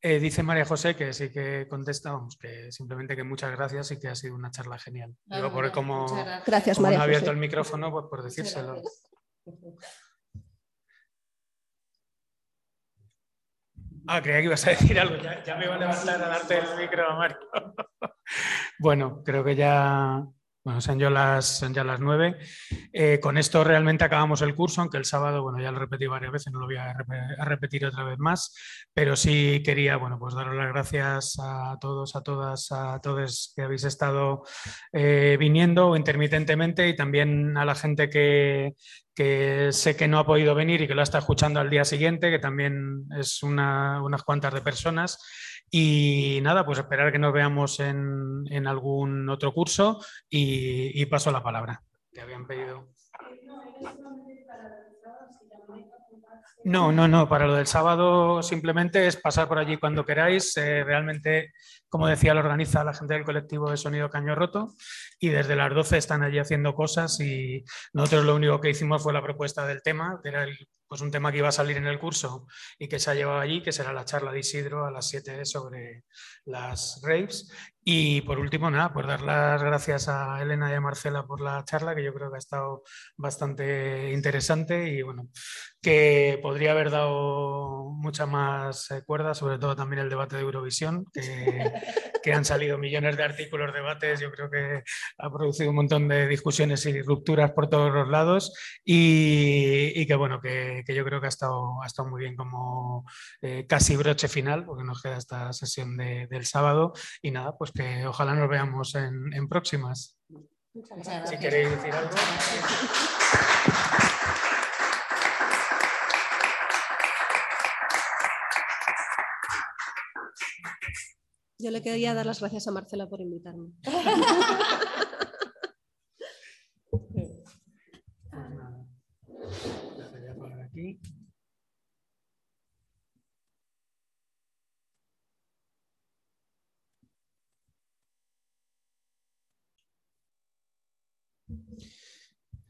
[0.00, 3.98] Eh, dice María José que sí que contesta, vamos, que simplemente que muchas gracias y
[3.98, 5.16] que ha sido una charla genial.
[5.24, 6.46] Digo, porque como, Muchas gracias.
[6.46, 7.34] Gracias, como María no ha abierto José.
[7.34, 8.80] el micrófono, pues por decírselo.
[14.10, 15.16] Ah, creía que ibas a decir algo.
[15.44, 17.36] Ya, me iba a levantar a darte el micro, Mario.
[18.78, 20.24] bueno, creo que ya,
[20.64, 22.38] bueno, son, ya las, son ya las nueve.
[22.90, 26.32] Eh, con esto realmente acabamos el curso, aunque el sábado, bueno, ya lo repetí varias
[26.32, 26.94] veces, no lo voy a
[27.44, 28.54] repetir otra vez más,
[28.94, 33.62] pero sí quería, bueno, pues daros las gracias a todos, a todas, a todos que
[33.62, 34.42] habéis estado
[34.90, 38.74] eh, viniendo intermitentemente y también a la gente que,
[39.18, 42.30] que sé que no ha podido venir y que lo está escuchando al día siguiente,
[42.30, 45.18] que también es una- unas cuantas de personas.
[45.70, 50.00] Y nada, pues esperar que nos veamos en, en algún otro curso
[50.30, 51.82] y, y paso la palabra.
[52.12, 52.88] Te habían pedido.
[56.64, 57.28] No, no, no.
[57.28, 60.56] Para lo del sábado simplemente es pasar por allí cuando queráis.
[60.56, 61.52] Eh, realmente,
[61.88, 64.74] como decía, lo organiza la gente del colectivo de Sonido Caño Roto
[65.18, 69.12] y desde las 12 están allí haciendo cosas y nosotros lo único que hicimos fue
[69.12, 70.46] la propuesta del tema, que era
[70.88, 72.46] pues un tema que iba a salir en el curso
[72.78, 75.44] y que se ha llevado allí, que será la charla de Isidro a las 7
[75.44, 76.04] sobre
[76.46, 77.52] las raves.
[77.84, 81.64] Y por último, nada, pues dar las gracias a Elena y a Marcela por la
[81.64, 82.82] charla, que yo creo que ha estado
[83.16, 85.28] bastante interesante y bueno,
[85.80, 91.06] que podría haber dado mucha más eh, cuerda, sobre todo también el debate de Eurovisión,
[92.22, 94.82] que han salido millones de artículos, debates, yo creo que
[95.18, 98.52] ha producido un montón de discusiones y rupturas por todos los lados
[98.84, 102.36] y, y que bueno, que, que yo creo que ha estado, ha estado muy bien
[102.36, 103.04] como
[103.42, 106.92] eh, casi broche final, porque nos queda esta sesión de- del sábado
[107.22, 110.16] y nada, pues que ojalá nos veamos en, en próximas.
[111.24, 112.10] Si queréis decir algo.
[121.60, 123.72] Yo le quería dar las gracias a Marcela por invitarme.